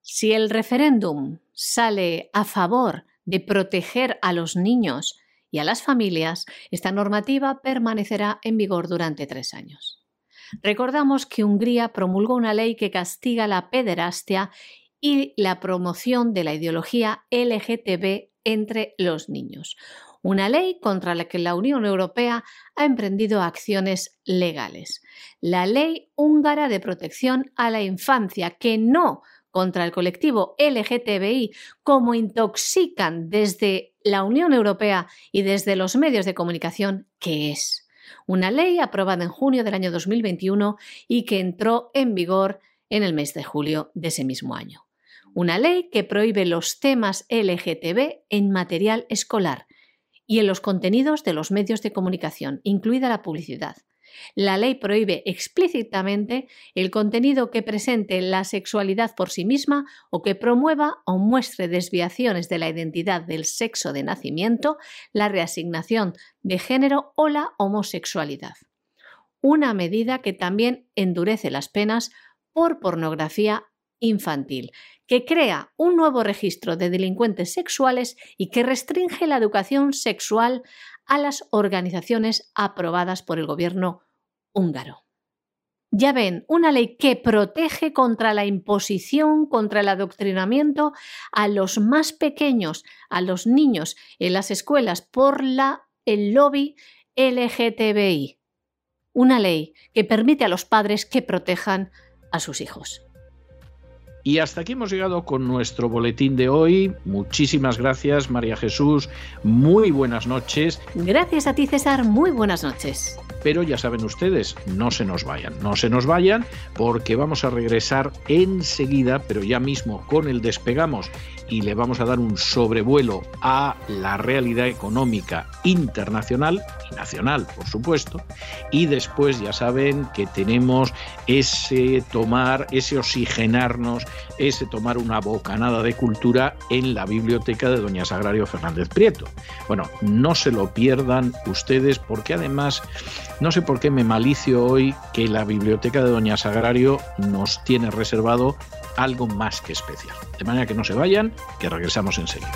Si 0.01 0.33
el 0.33 0.49
referéndum 0.49 1.39
sale 1.53 2.29
a 2.33 2.43
favor 2.45 3.05
de 3.25 3.39
proteger 3.39 4.19
a 4.21 4.33
los 4.33 4.55
niños 4.55 5.19
y 5.49 5.59
a 5.59 5.63
las 5.63 5.81
familias, 5.81 6.45
esta 6.71 6.91
normativa 6.91 7.61
permanecerá 7.61 8.39
en 8.43 8.57
vigor 8.57 8.87
durante 8.87 9.27
tres 9.27 9.53
años. 9.53 10.02
Recordamos 10.61 11.25
que 11.25 11.43
Hungría 11.43 11.93
promulgó 11.93 12.35
una 12.35 12.53
ley 12.53 12.75
que 12.75 12.91
castiga 12.91 13.47
la 13.47 13.69
pederastia 13.69 14.51
y 14.99 15.33
la 15.35 15.59
promoción 15.59 16.33
de 16.33 16.43
la 16.43 16.53
ideología 16.53 17.25
LGTB 17.29 18.29
entre 18.43 18.95
los 18.97 19.29
niños. 19.29 19.75
Una 20.21 20.47
ley 20.47 20.79
contra 20.81 21.15
la 21.15 21.25
que 21.25 21.37
la 21.37 21.53
Unión 21.53 21.85
Europea 21.85 22.45
ha 22.75 22.85
emprendido 22.85 23.41
acciones 23.41 24.17
legales. 24.23 25.01
La 25.41 25.65
Ley 25.65 26.11
húngara 26.15 26.69
de 26.69 26.79
protección 26.79 27.51
a 27.57 27.69
la 27.69 27.81
infancia, 27.81 28.51
que 28.51 28.77
no 28.77 29.21
contra 29.51 29.83
el 29.83 29.91
colectivo 29.91 30.55
LGTBI, 30.57 31.51
como 31.83 32.15
intoxican 32.15 33.29
desde 33.29 33.95
la 34.03 34.23
Unión 34.23 34.53
Europea 34.53 35.07
y 35.33 35.41
desde 35.41 35.75
los 35.75 35.97
medios 35.97 36.25
de 36.25 36.33
comunicación, 36.33 37.09
que 37.19 37.51
es 37.51 37.82
una 38.25 38.51
ley 38.51 38.79
aprobada 38.79 39.23
en 39.23 39.29
junio 39.29 39.63
del 39.63 39.73
año 39.73 39.91
2021 39.91 40.77
y 41.07 41.23
que 41.23 41.39
entró 41.39 41.91
en 41.93 42.15
vigor 42.15 42.59
en 42.89 43.03
el 43.03 43.13
mes 43.13 43.33
de 43.33 43.43
julio 43.43 43.91
de 43.93 44.09
ese 44.09 44.23
mismo 44.23 44.55
año 44.55 44.85
una 45.33 45.57
ley 45.57 45.89
que 45.91 46.03
prohíbe 46.03 46.45
los 46.45 46.79
temas 46.79 47.25
LGTB 47.29 48.21
en 48.29 48.51
material 48.51 49.05
escolar 49.09 49.65
y 50.25 50.39
en 50.39 50.47
los 50.47 50.61
contenidos 50.61 51.23
de 51.23 51.33
los 51.33 51.51
medios 51.51 51.81
de 51.81 51.91
comunicación, 51.91 52.61
incluida 52.63 53.09
la 53.09 53.21
publicidad. 53.21 53.77
La 54.35 54.57
ley 54.57 54.75
prohíbe 54.75 55.23
explícitamente 55.25 56.47
el 56.75 56.91
contenido 56.91 57.51
que 57.51 57.63
presente 57.63 58.21
la 58.21 58.43
sexualidad 58.43 59.15
por 59.15 59.29
sí 59.29 59.45
misma 59.45 59.85
o 60.09 60.21
que 60.21 60.35
promueva 60.35 61.01
o 61.05 61.17
muestre 61.17 61.67
desviaciones 61.67 62.49
de 62.49 62.57
la 62.57 62.69
identidad 62.69 63.21
del 63.21 63.45
sexo 63.45 63.93
de 63.93 64.03
nacimiento, 64.03 64.77
la 65.11 65.29
reasignación 65.29 66.13
de 66.41 66.59
género 66.59 67.13
o 67.15 67.29
la 67.29 67.51
homosexualidad. 67.57 68.53
Una 69.41 69.73
medida 69.73 70.21
que 70.21 70.33
también 70.33 70.87
endurece 70.95 71.51
las 71.51 71.67
penas 71.69 72.11
por 72.53 72.79
pornografía 72.79 73.65
infantil, 73.99 74.71
que 75.07 75.25
crea 75.25 75.73
un 75.77 75.95
nuevo 75.95 76.23
registro 76.23 76.75
de 76.75 76.89
delincuentes 76.89 77.53
sexuales 77.53 78.15
y 78.37 78.49
que 78.49 78.63
restringe 78.63 79.27
la 79.27 79.37
educación 79.37 79.93
sexual 79.93 80.63
a 81.05 81.17
las 81.17 81.45
organizaciones 81.51 82.51
aprobadas 82.55 83.23
por 83.23 83.39
el 83.39 83.45
gobierno 83.45 84.02
húngaro. 84.53 85.03
Ya 85.95 86.11
ven, 86.11 86.43
una 86.47 86.71
ley 86.71 86.97
que 86.97 87.15
protege 87.15 87.93
contra 87.93 88.33
la 88.33 88.45
imposición, 88.45 89.45
contra 89.45 89.81
el 89.81 89.89
adoctrinamiento 89.89 90.93
a 91.31 91.47
los 91.47 91.77
más 91.77 92.13
pequeños, 92.13 92.83
a 93.09 93.21
los 93.21 93.45
niños 93.45 93.95
en 94.17 94.33
las 94.33 94.49
escuelas 94.49 95.03
por 95.03 95.43
la, 95.43 95.83
el 96.05 96.33
lobby 96.33 96.75
LGTBI. 97.15 98.39
Una 99.13 99.39
ley 99.39 99.75
que 99.93 100.03
permite 100.03 100.43
a 100.43 100.47
los 100.47 100.65
padres 100.65 101.05
que 101.05 101.21
protejan 101.21 101.91
a 102.31 102.39
sus 102.39 102.59
hijos. 102.61 103.03
Y 104.25 104.37
hasta 104.37 104.61
aquí 104.61 104.71
hemos 104.71 104.89
llegado 104.89 105.25
con 105.25 105.47
nuestro 105.47 105.89
boletín 105.89 106.37
de 106.37 106.47
hoy. 106.47 106.93
Muchísimas 107.03 107.77
gracias, 107.77 108.31
María 108.31 108.55
Jesús. 108.55 109.09
Muy 109.43 109.91
buenas 109.91 110.27
noches. 110.27 110.81
Gracias 110.95 111.45
a 111.45 111.53
ti, 111.53 111.67
César. 111.67 112.05
Muy 112.05 112.31
buenas 112.31 112.63
noches. 112.63 113.19
Pero 113.43 113.63
ya 113.63 113.77
saben 113.77 114.05
ustedes, 114.05 114.55
no 114.65 114.91
se 114.91 115.03
nos 115.03 115.25
vayan, 115.25 115.53
no 115.61 115.75
se 115.75 115.89
nos 115.89 116.05
vayan 116.05 116.45
porque 116.75 117.17
vamos 117.17 117.43
a 117.43 117.49
regresar 117.49 118.13
enseguida, 118.29 119.19
pero 119.27 119.43
ya 119.43 119.59
mismo 119.59 120.07
con 120.07 120.29
el 120.29 120.41
despegamos 120.41 121.11
y 121.53 121.61
le 121.61 121.75
vamos 121.75 121.99
a 121.99 122.05
dar 122.05 122.17
un 122.17 122.35
sobrevuelo 122.35 123.21
a 123.39 123.75
la 123.87 124.17
realidad 124.17 124.65
económica 124.65 125.45
internacional 125.63 126.63
y 126.91 126.95
nacional, 126.95 127.45
por 127.55 127.67
supuesto. 127.67 128.19
Y 128.71 128.87
después 128.87 129.39
ya 129.39 129.53
saben 129.53 130.07
que 130.15 130.25
tenemos 130.25 130.91
ese 131.27 132.03
tomar, 132.11 132.65
ese 132.71 132.97
oxigenarnos, 132.97 134.03
ese 134.39 134.65
tomar 134.65 134.97
una 134.97 135.19
bocanada 135.19 135.83
de 135.83 135.93
cultura 135.93 136.55
en 136.71 136.95
la 136.95 137.05
biblioteca 137.05 137.69
de 137.69 137.77
Doña 137.77 138.03
Sagrario 138.03 138.47
Fernández 138.47 138.89
Prieto. 138.89 139.25
Bueno, 139.67 139.83
no 140.01 140.33
se 140.33 140.51
lo 140.51 140.73
pierdan 140.73 141.33
ustedes 141.45 141.99
porque 141.99 142.33
además 142.33 142.81
no 143.41 143.51
sé 143.51 143.61
por 143.61 143.79
qué 143.79 143.91
me 143.91 144.03
malicio 144.03 144.65
hoy 144.65 144.95
que 145.13 145.27
la 145.27 145.43
biblioteca 145.43 146.03
de 146.03 146.09
Doña 146.09 146.35
Sagrario 146.35 146.99
nos 147.19 147.63
tiene 147.63 147.91
reservado 147.91 148.55
algo 148.97 149.27
más 149.27 149.61
que 149.61 149.73
especial. 149.73 150.15
De 150.37 150.45
manera 150.45 150.65
que 150.65 150.73
no 150.73 150.83
se 150.83 150.93
vayan, 150.93 151.33
que 151.59 151.69
regresamos 151.69 152.17
enseguida. 152.17 152.51